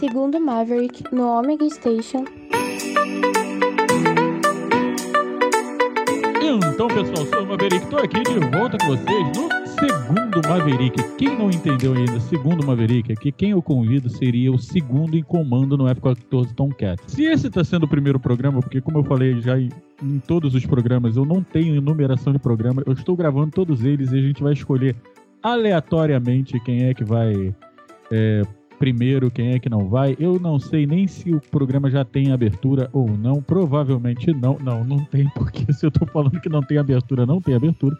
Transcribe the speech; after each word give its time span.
Segundo 0.00 0.40
Maverick, 0.40 1.04
no 1.14 1.26
Omega 1.28 1.68
Station. 1.68 2.24
Então, 6.72 6.88
pessoal, 6.88 7.26
sou 7.26 7.42
o 7.42 7.46
Maverick, 7.46 7.86
tô 7.90 7.98
aqui 7.98 8.22
de 8.22 8.40
volta 8.56 8.78
com 8.78 8.86
vocês 8.86 9.26
no 9.36 9.66
segundo 9.78 10.48
Maverick. 10.48 11.16
Quem 11.18 11.36
não 11.36 11.50
entendeu 11.50 11.92
ainda, 11.92 12.18
segundo 12.18 12.66
Maverick, 12.66 13.12
aqui 13.12 13.30
quem 13.30 13.50
eu 13.50 13.60
convido 13.60 14.08
seria 14.08 14.50
o 14.50 14.58
segundo 14.58 15.18
em 15.18 15.22
comando 15.22 15.76
no 15.76 15.86
F-14 15.86 16.54
Tomcat. 16.54 16.98
Se 17.06 17.24
esse 17.24 17.48
está 17.48 17.62
sendo 17.62 17.84
o 17.84 17.88
primeiro 17.88 18.18
programa, 18.18 18.60
porque 18.60 18.80
como 18.80 18.96
eu 18.96 19.04
falei 19.04 19.38
já 19.42 19.60
em, 19.60 19.68
em 20.02 20.18
todos 20.18 20.54
os 20.54 20.64
programas, 20.64 21.14
eu 21.18 21.26
não 21.26 21.42
tenho 21.42 21.76
enumeração 21.76 22.32
de 22.32 22.38
programa, 22.38 22.82
eu 22.86 22.94
estou 22.94 23.14
gravando 23.14 23.50
todos 23.50 23.84
eles 23.84 24.12
e 24.12 24.18
a 24.18 24.22
gente 24.22 24.42
vai 24.42 24.54
escolher 24.54 24.96
aleatoriamente 25.42 26.58
quem 26.60 26.84
é 26.84 26.94
que 26.94 27.04
vai 27.04 27.54
é, 28.10 28.42
primeiro, 28.80 29.30
quem 29.30 29.52
é 29.52 29.58
que 29.58 29.68
não 29.68 29.90
vai. 29.90 30.16
Eu 30.18 30.40
não 30.40 30.58
sei 30.58 30.86
nem 30.86 31.06
se 31.06 31.34
o 31.34 31.40
programa 31.40 31.90
já 31.90 32.02
tem 32.02 32.32
abertura 32.32 32.88
ou 32.94 33.06
não. 33.06 33.42
Provavelmente 33.42 34.32
não. 34.32 34.58
Não, 34.58 34.82
não 34.82 35.04
tem, 35.04 35.28
porque 35.36 35.70
se 35.72 35.84
eu 35.84 35.90
tô 35.90 36.06
falando 36.06 36.40
que 36.40 36.48
não 36.48 36.62
tem 36.62 36.78
abertura, 36.78 37.26
não 37.26 37.42
tem 37.42 37.54
abertura. 37.54 37.94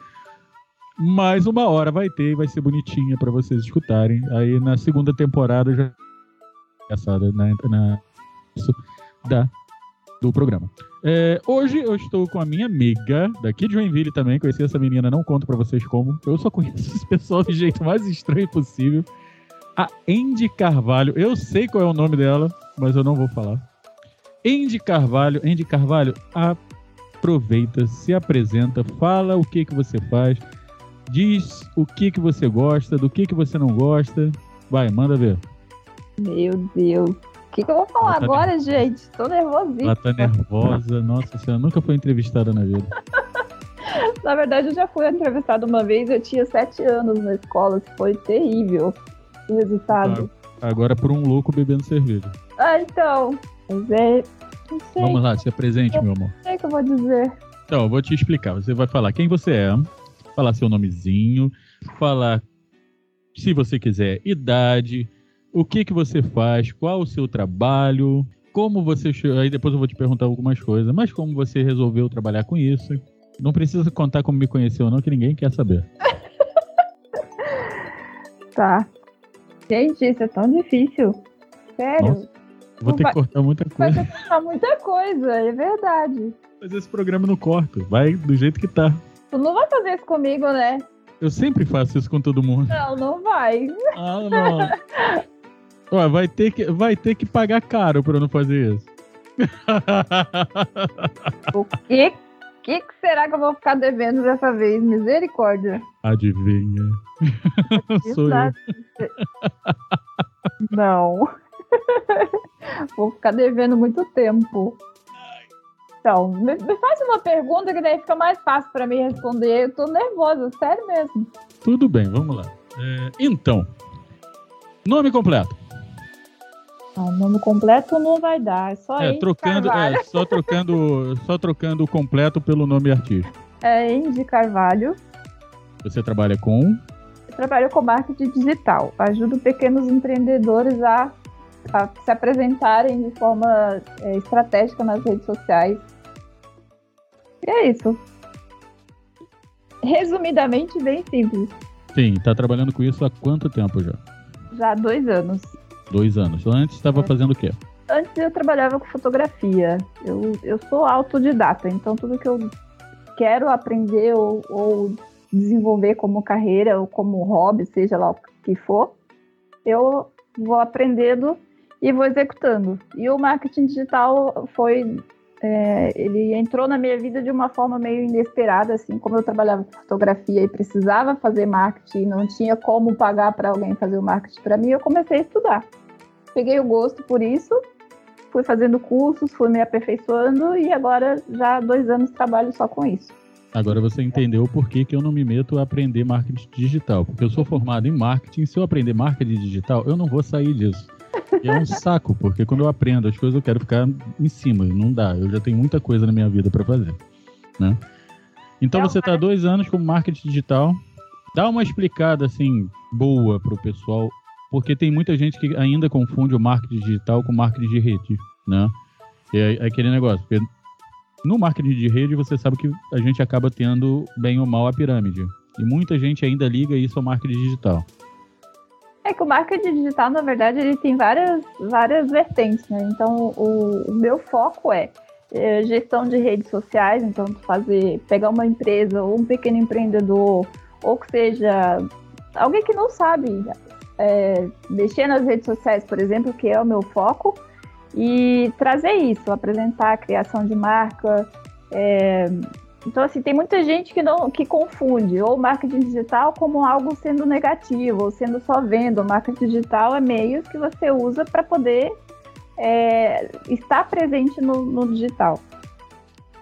Mas 0.99 1.47
uma 1.47 1.69
hora 1.69 1.93
vai 1.93 2.09
ter 2.09 2.33
e 2.33 2.35
vai 2.35 2.49
ser 2.49 2.63
bonitinha 2.63 3.17
para 3.19 3.31
vocês 3.31 3.63
escutarem. 3.63 4.23
Aí 4.31 4.59
na 4.59 4.77
segunda 4.79 5.15
temporada 5.15 5.75
já. 5.75 5.93
Engraçada, 6.87 7.31
na, 7.33 7.55
na, 7.69 8.01
da, 9.29 9.49
do 10.21 10.33
programa. 10.33 10.69
É, 11.05 11.41
hoje 11.47 11.79
eu 11.79 11.95
estou 11.95 12.27
com 12.29 12.41
a 12.41 12.45
minha 12.45 12.67
amiga 12.67 13.31
daqui 13.43 13.69
de 13.69 13.75
Joinville 13.75 14.13
também. 14.13 14.39
Conheci 14.39 14.65
essa 14.65 14.79
menina, 14.79 15.11
não 15.11 15.23
conto 15.23 15.47
para 15.47 15.57
vocês 15.57 15.87
como. 15.87 16.19
Eu 16.27 16.39
só 16.39 16.51
conheço 16.51 16.79
esse 16.97 17.07
pessoal 17.07 17.45
do 17.45 17.53
jeito 17.53 17.85
mais 17.85 18.07
estranho 18.07 18.49
possível 18.49 19.05
a 19.81 19.89
Andy 20.07 20.49
Carvalho. 20.51 21.15
Eu 21.17 21.35
sei 21.35 21.67
qual 21.67 21.85
é 21.85 21.87
o 21.87 21.95
nome 21.95 22.17
dela, 22.17 22.49
mas 22.79 22.97
eu 22.97 23.03
não 23.03 23.15
vou 23.15 23.29
falar. 23.29 23.59
Andy 24.47 24.79
Carvalho, 24.79 25.41
Andy 25.45 25.65
Carvalho, 25.65 26.13
aproveita, 26.35 27.87
se 27.87 28.13
apresenta, 28.13 28.85
fala 28.99 29.37
o 29.37 29.43
que 29.43 29.65
que 29.65 29.75
você 29.75 29.99
faz, 30.11 30.39
diz 31.11 31.63
o 31.77 31.87
que 31.87 32.11
que 32.11 32.21
você 32.21 32.47
gosta, 32.47 32.97
do 32.99 33.09
que 33.09 33.27
que 33.27 33.35
você 33.35 33.59
não 33.59 33.69
gosta. 33.69 34.31
Vai, 34.71 34.91
manda 34.91 35.17
ver. 35.17 35.39
Meu 36.21 36.69
Deus. 36.77 37.11
O 37.11 37.53
que, 37.53 37.65
que 37.65 37.71
eu 37.71 37.77
vou 37.77 37.87
falar 37.87 38.19
tá 38.19 38.25
agora, 38.25 38.47
nervosa. 38.53 38.71
gente? 38.71 39.11
Tô 39.11 39.27
nervosíssima. 39.27 39.83
Ela 39.83 39.97
tá 39.97 40.13
nervosa. 40.13 41.01
Nossa 41.01 41.39
senhora, 41.39 41.61
nunca 41.61 41.81
foi 41.81 41.95
entrevistada 41.97 42.53
na 42.53 42.65
vida. 42.65 42.87
na 44.23 44.35
verdade, 44.37 44.69
eu 44.69 44.75
já 44.75 44.87
fui 44.87 45.09
entrevistada 45.09 45.67
uma 45.67 45.83
vez. 45.83 46.09
Eu 46.09 46.21
tinha 46.21 46.47
sete 46.47 46.83
anos 46.85 47.19
na 47.19 47.35
escola. 47.35 47.83
Foi 47.97 48.15
terrível 48.15 48.95
o 49.51 49.57
resultado. 49.57 50.31
Agora 50.61 50.95
por 50.95 51.11
um 51.11 51.23
louco 51.23 51.53
bebendo 51.53 51.85
cerveja. 51.85 52.31
Ah, 52.59 52.81
então. 52.81 53.39
Mas 53.69 53.91
é. 53.91 54.23
Vamos 54.95 55.23
lá, 55.23 55.37
se 55.37 55.49
apresente, 55.49 55.97
eu 55.97 56.03
meu 56.03 56.13
amor. 56.13 56.29
Não 56.29 56.43
sei 56.43 56.57
o 56.57 56.59
que 56.59 56.67
eu 56.67 56.71
vou 56.71 56.83
dizer. 56.83 57.33
Então, 57.65 57.83
eu 57.85 57.89
vou 57.89 58.03
te 58.03 58.15
explicar. 58.15 58.55
Você 58.55 58.75
vai 58.75 58.87
falar 58.87 59.13
quem 59.13 59.29
você 59.29 59.53
é, 59.53 59.71
falar 60.35 60.55
seu 60.55 60.69
nomezinho, 60.69 61.51
falar, 61.99 62.43
se 63.37 63.53
você 63.53 63.79
quiser, 63.79 64.21
idade, 64.25 65.09
o 65.53 65.65
que 65.65 65.85
que 65.85 65.93
você 65.93 66.23
faz, 66.23 66.73
qual 66.73 67.01
o 67.01 67.07
seu 67.07 67.27
trabalho, 67.27 68.27
como 68.53 68.83
você. 68.83 69.13
Aí 69.41 69.51
depois 69.51 69.73
eu 69.73 69.79
vou 69.79 69.87
te 69.87 69.95
perguntar 69.95 70.27
algumas 70.27 70.61
coisas, 70.61 70.93
mas 70.95 71.13
como 71.13 71.35
você 71.35 71.63
resolveu 71.63 72.09
trabalhar 72.09 72.45
com 72.45 72.57
isso. 72.57 72.95
Não 73.41 73.53
precisa 73.53 73.91
contar 73.91 74.23
como 74.23 74.39
me 74.39 74.47
conheceu, 74.47 74.91
não, 74.91 75.01
que 75.01 75.11
ninguém 75.11 75.35
quer 75.35 75.53
saber. 75.53 75.89
tá. 78.55 78.87
Gente, 79.71 80.05
isso 80.05 80.23
é 80.25 80.27
tão 80.27 80.51
difícil. 80.51 81.15
Sério. 81.77 82.09
Nossa, 82.09 82.29
vou 82.83 82.93
ter 82.93 83.05
vai, 83.05 83.13
que 83.13 83.19
cortar 83.21 83.41
muita 83.41 83.65
coisa. 83.65 83.79
Vai 83.79 83.93
ter 83.93 84.05
que 84.05 84.19
cortar 84.19 84.41
muita 84.41 84.77
coisa, 84.79 85.33
é 85.33 85.53
verdade. 85.53 86.35
Mas 86.61 86.73
esse 86.73 86.89
programa 86.89 87.25
não 87.29 87.37
corta, 87.37 87.81
vai 87.85 88.15
do 88.15 88.35
jeito 88.35 88.59
que 88.59 88.67
tá. 88.67 88.93
Tu 89.31 89.39
não 89.39 89.55
vai 89.55 89.71
fazer 89.71 89.95
isso 89.95 90.05
comigo, 90.05 90.47
né? 90.53 90.79
Eu 91.21 91.31
sempre 91.31 91.65
faço 91.65 91.97
isso 91.99 92.11
com 92.11 92.21
todo 92.21 92.43
mundo. 92.43 92.69
Não, 92.69 92.97
não 92.97 93.23
vai. 93.23 93.69
Ah, 93.97 94.19
não. 94.29 94.59
Ó, 95.97 96.09
vai 96.09 96.27
ter 96.27 96.51
que, 96.51 96.65
vai 96.65 96.97
ter 96.97 97.15
que 97.15 97.25
pagar 97.25 97.63
caro 97.63 98.03
pra 98.03 98.15
eu 98.15 98.21
não 98.21 98.29
fazer 98.29 98.75
isso. 98.75 98.87
O 101.55 101.65
que, 101.65 102.13
que, 102.63 102.81
que 102.81 102.95
será 103.01 103.29
que 103.29 103.35
eu 103.35 103.39
vou 103.39 103.55
ficar 103.55 103.75
devendo 103.75 104.23
dessa 104.23 104.53
vez? 104.53 104.83
Misericórdia. 104.83 105.81
Adivinha. 106.03 106.83
Sou 108.15 108.29
eu. 108.29 108.53
Não. 110.71 111.29
Vou 112.97 113.11
ficar 113.13 113.33
devendo 113.33 113.77
muito 113.77 114.05
tempo. 114.07 114.77
Então, 116.01 116.29
me, 116.29 116.55
me, 116.55 116.77
faz 116.77 117.01
uma 117.03 117.19
pergunta 117.19 117.75
que 117.75 117.83
daí 117.83 117.99
fica 117.99 118.15
mais 118.15 118.39
fácil 118.43 118.71
para 118.73 118.87
mim 118.87 119.03
responder. 119.03 119.65
Eu 119.65 119.75
tô 119.75 119.85
nervosa, 119.85 120.51
sério 120.59 120.87
mesmo. 120.87 121.27
Tudo 121.63 121.89
bem, 121.89 122.05
vamos 122.11 122.37
lá. 122.37 122.43
É, 122.79 123.11
então, 123.19 123.67
nome 124.87 125.11
completo. 125.11 125.60
Não, 127.01 127.11
nome 127.13 127.39
completo 127.41 127.99
não 127.99 128.21
vai 128.21 128.39
dar, 128.39 128.73
é 128.73 128.77
só 128.77 128.99
é, 129.01 129.15
trocando, 129.15 129.71
é, 129.71 130.05
só 130.05 130.23
trocando, 130.27 131.17
só 131.25 131.39
trocando 131.39 131.85
o 131.85 131.89
completo 131.89 132.43
pelo 132.43 132.67
nome 132.67 132.91
artístico. 132.91 133.39
É 133.63 133.91
Indy 133.91 134.23
Carvalho. 134.23 134.95
Você 135.83 136.03
trabalha 136.03 136.37
com? 136.37 136.77
Eu 137.27 137.37
trabalho 137.37 137.71
com 137.71 137.81
marketing 137.81 138.31
digital. 138.33 138.93
Ajudo 138.99 139.39
pequenos 139.39 139.89
empreendedores 139.89 140.83
a, 140.83 141.11
a 141.73 141.89
se 142.05 142.11
apresentarem 142.11 143.09
de 143.09 143.19
forma 143.19 143.81
é, 144.03 144.17
estratégica 144.19 144.85
nas 144.85 145.03
redes 145.03 145.25
sociais. 145.25 145.79
E 147.47 147.51
é 147.51 147.71
isso. 147.71 147.99
Resumidamente, 149.83 150.79
bem 150.83 151.03
simples. 151.09 151.49
Sim, 151.95 152.13
está 152.19 152.35
trabalhando 152.35 152.75
com 152.75 152.83
isso 152.83 153.03
há 153.07 153.11
quanto 153.11 153.49
tempo 153.49 153.83
já? 153.83 153.95
Já 154.53 154.73
há 154.73 154.75
dois 154.75 155.09
anos. 155.09 155.41
Dois 155.91 156.17
anos. 156.17 156.47
Antes 156.47 156.77
estava 156.77 157.03
fazendo 157.03 157.33
o 157.33 157.37
quê? 157.37 157.51
Antes 157.89 158.17
eu 158.17 158.31
trabalhava 158.31 158.79
com 158.79 158.87
fotografia. 158.87 159.79
Eu, 160.05 160.33
eu 160.43 160.59
sou 160.69 160.85
autodidata, 160.85 161.69
então 161.69 161.97
tudo 161.97 162.19
que 162.19 162.29
eu 162.29 162.39
quero 163.17 163.49
aprender 163.49 164.15
ou, 164.15 164.43
ou 164.49 164.95
desenvolver 165.33 165.95
como 165.97 166.23
carreira 166.23 166.81
ou 166.81 166.87
como 166.87 167.23
hobby, 167.25 167.67
seja 167.67 167.97
lá 167.99 168.11
o 168.11 168.17
que 168.43 168.55
for, 168.55 168.93
eu 169.65 170.07
vou 170.39 170.61
aprendendo 170.61 171.37
e 171.83 171.93
vou 171.93 172.05
executando. 172.05 172.79
E 172.97 173.09
o 173.09 173.19
marketing 173.19 173.67
digital 173.67 174.49
foi. 174.55 174.99
É, 175.43 175.91
ele 175.97 176.35
entrou 176.35 176.69
na 176.69 176.77
minha 176.77 176.99
vida 176.99 177.23
de 177.23 177.31
uma 177.31 177.49
forma 177.49 177.79
meio 177.79 178.05
inesperada, 178.05 178.75
assim, 178.75 178.99
como 178.99 179.17
eu 179.17 179.23
trabalhava 179.23 179.65
com 179.65 179.73
fotografia 179.73 180.43
e 180.43 180.49
precisava 180.49 181.17
fazer 181.17 181.47
marketing, 181.47 182.05
não 182.05 182.27
tinha 182.27 182.55
como 182.55 182.95
pagar 182.95 183.33
para 183.33 183.49
alguém 183.49 183.75
fazer 183.75 183.97
o 183.97 184.03
marketing 184.03 184.43
para 184.43 184.59
mim, 184.59 184.69
eu 184.69 184.81
comecei 184.81 185.17
a 185.17 185.23
estudar. 185.23 185.65
Peguei 186.35 186.61
o 186.61 186.65
gosto 186.65 187.03
por 187.03 187.23
isso, 187.23 187.55
fui 188.31 188.43
fazendo 188.43 188.79
cursos, 188.79 189.33
fui 189.33 189.49
me 189.49 189.61
aperfeiçoando 189.61 190.57
e 190.57 190.73
agora 190.73 191.17
já 191.31 191.57
há 191.57 191.61
dois 191.61 191.89
anos 191.91 192.11
trabalho 192.11 192.53
só 192.53 192.69
com 192.69 192.87
isso. 192.87 193.13
Agora 193.53 193.81
você 193.81 194.01
entendeu 194.01 194.47
por 194.47 194.69
que, 194.69 194.85
que 194.85 194.95
eu 194.95 195.03
não 195.03 195.11
me 195.11 195.25
meto 195.25 195.59
a 195.59 195.63
aprender 195.63 196.05
marketing 196.05 196.49
digital. 196.57 197.05
Porque 197.05 197.25
eu 197.25 197.31
sou 197.31 197.45
formado 197.45 197.89
em 197.89 197.91
marketing, 197.91 198.47
se 198.47 198.57
eu 198.57 198.63
aprender 198.63 198.95
marketing 198.95 199.41
digital, 199.41 199.83
eu 199.87 199.97
não 199.97 200.07
vou 200.07 200.23
sair 200.23 200.55
disso. 200.55 200.87
E 201.43 201.49
é 201.49 201.59
um 201.59 201.67
saco, 201.67 202.15
porque 202.15 202.47
quando 202.47 202.61
eu 202.61 202.69
aprendo 202.69 203.09
as 203.09 203.17
coisas, 203.17 203.35
eu 203.35 203.43
quero 203.43 203.59
ficar 203.59 203.89
em 204.21 204.29
cima. 204.29 204.65
Não 204.65 204.93
dá, 204.93 205.17
eu 205.17 205.29
já 205.31 205.41
tenho 205.41 205.57
muita 205.57 205.81
coisa 205.81 206.07
na 206.07 206.13
minha 206.13 206.29
vida 206.29 206.49
para 206.49 206.65
fazer. 206.65 206.95
Né? 207.59 207.77
Então 208.63 208.81
você 208.81 209.01
está 209.01 209.17
dois 209.17 209.45
anos 209.45 209.69
com 209.69 209.79
marketing 209.79 210.29
digital. 210.29 210.73
Dá 211.35 211.49
uma 211.49 211.63
explicada 211.63 212.27
assim 212.27 212.69
boa 212.93 213.41
para 213.41 213.55
o 213.55 213.63
pessoal, 213.63 214.09
porque 214.51 214.75
tem 214.75 214.91
muita 214.91 215.17
gente 215.17 215.39
que 215.39 215.57
ainda 215.57 215.89
confunde 215.89 216.35
o 216.35 216.41
marketing 216.41 216.81
digital 216.81 217.23
com 217.23 217.33
marketing 217.33 217.69
de 217.69 217.79
rede, 217.79 218.17
né? 218.47 218.69
É, 219.33 219.57
é 219.57 219.67
aquele 219.67 219.91
negócio, 219.91 220.25
no 221.25 221.39
marketing 221.39 221.71
de 221.71 221.89
rede, 221.89 222.15
você 222.15 222.37
sabe 222.39 222.57
que 222.57 222.71
a 222.93 222.99
gente 222.99 223.23
acaba 223.23 223.51
tendo, 223.51 224.05
bem 224.17 224.41
ou 224.41 224.47
mal, 224.47 224.67
a 224.67 224.73
pirâmide. 224.73 225.27
E 225.59 225.65
muita 225.65 225.99
gente 225.99 226.25
ainda 226.25 226.49
liga 226.49 226.75
isso 226.75 226.99
ao 226.99 227.05
marketing 227.05 227.35
digital. 227.35 227.85
É 229.05 229.13
que 229.13 229.23
o 229.23 229.27
marketing 229.27 229.83
digital, 229.83 230.11
na 230.11 230.23
verdade, 230.23 230.61
ele 230.61 230.77
tem 230.77 230.97
várias, 230.97 231.43
várias 231.69 232.11
vertentes, 232.11 232.67
né? 232.69 232.89
Então, 232.91 233.33
o, 233.37 233.91
o 233.91 233.95
meu 233.95 234.19
foco 234.19 234.73
é, 234.73 234.91
é, 235.33 235.63
gestão 235.63 236.05
de 236.05 236.17
redes 236.17 236.49
sociais, 236.49 237.03
então 237.03 237.27
fazer, 237.47 238.01
pegar 238.09 238.31
uma 238.31 238.47
empresa 238.47 239.03
ou 239.03 239.21
um 239.21 239.25
pequeno 239.25 239.59
empreendedor, 239.59 240.47
ou 240.83 240.97
que 240.97 241.11
seja 241.11 241.79
alguém 242.35 242.63
que 242.63 242.75
não 242.75 242.89
sabe 242.89 243.45
é, 244.01 244.49
mexer 244.71 245.07
nas 245.07 245.25
redes 245.25 245.45
sociais, 245.45 245.85
por 245.85 246.01
exemplo, 246.01 246.33
que 246.33 246.49
é 246.49 246.59
o 246.59 246.65
meu 246.65 246.81
foco, 246.81 247.39
e 247.95 248.51
trazer 248.57 248.95
isso, 248.95 249.31
apresentar 249.31 249.93
a 249.93 249.97
criação 249.97 250.47
de 250.47 250.55
marca, 250.55 251.29
é, 251.71 252.25
então, 252.87 253.03
assim, 253.03 253.21
tem 253.21 253.35
muita 253.35 253.63
gente 253.63 253.93
que 253.93 254.03
não 254.03 254.31
que 254.31 254.47
confunde 254.47 255.21
ou 255.21 255.37
marketing 255.37 255.81
digital 255.81 256.33
como 256.33 256.65
algo 256.65 256.97
sendo 256.97 257.27
negativo, 257.27 258.05
ou 258.05 258.11
sendo 258.11 258.41
só 258.41 258.63
venda. 258.63 259.03
O 259.03 259.05
marketing 259.07 259.47
digital 259.47 259.95
é 259.95 260.01
meios 260.01 260.49
que 260.49 260.57
você 260.57 260.91
usa 260.91 261.25
para 261.25 261.43
poder 261.43 261.93
é, 262.57 263.31
estar 263.51 263.87
presente 263.89 264.41
no, 264.41 264.65
no, 264.65 264.89
digital. 264.89 265.39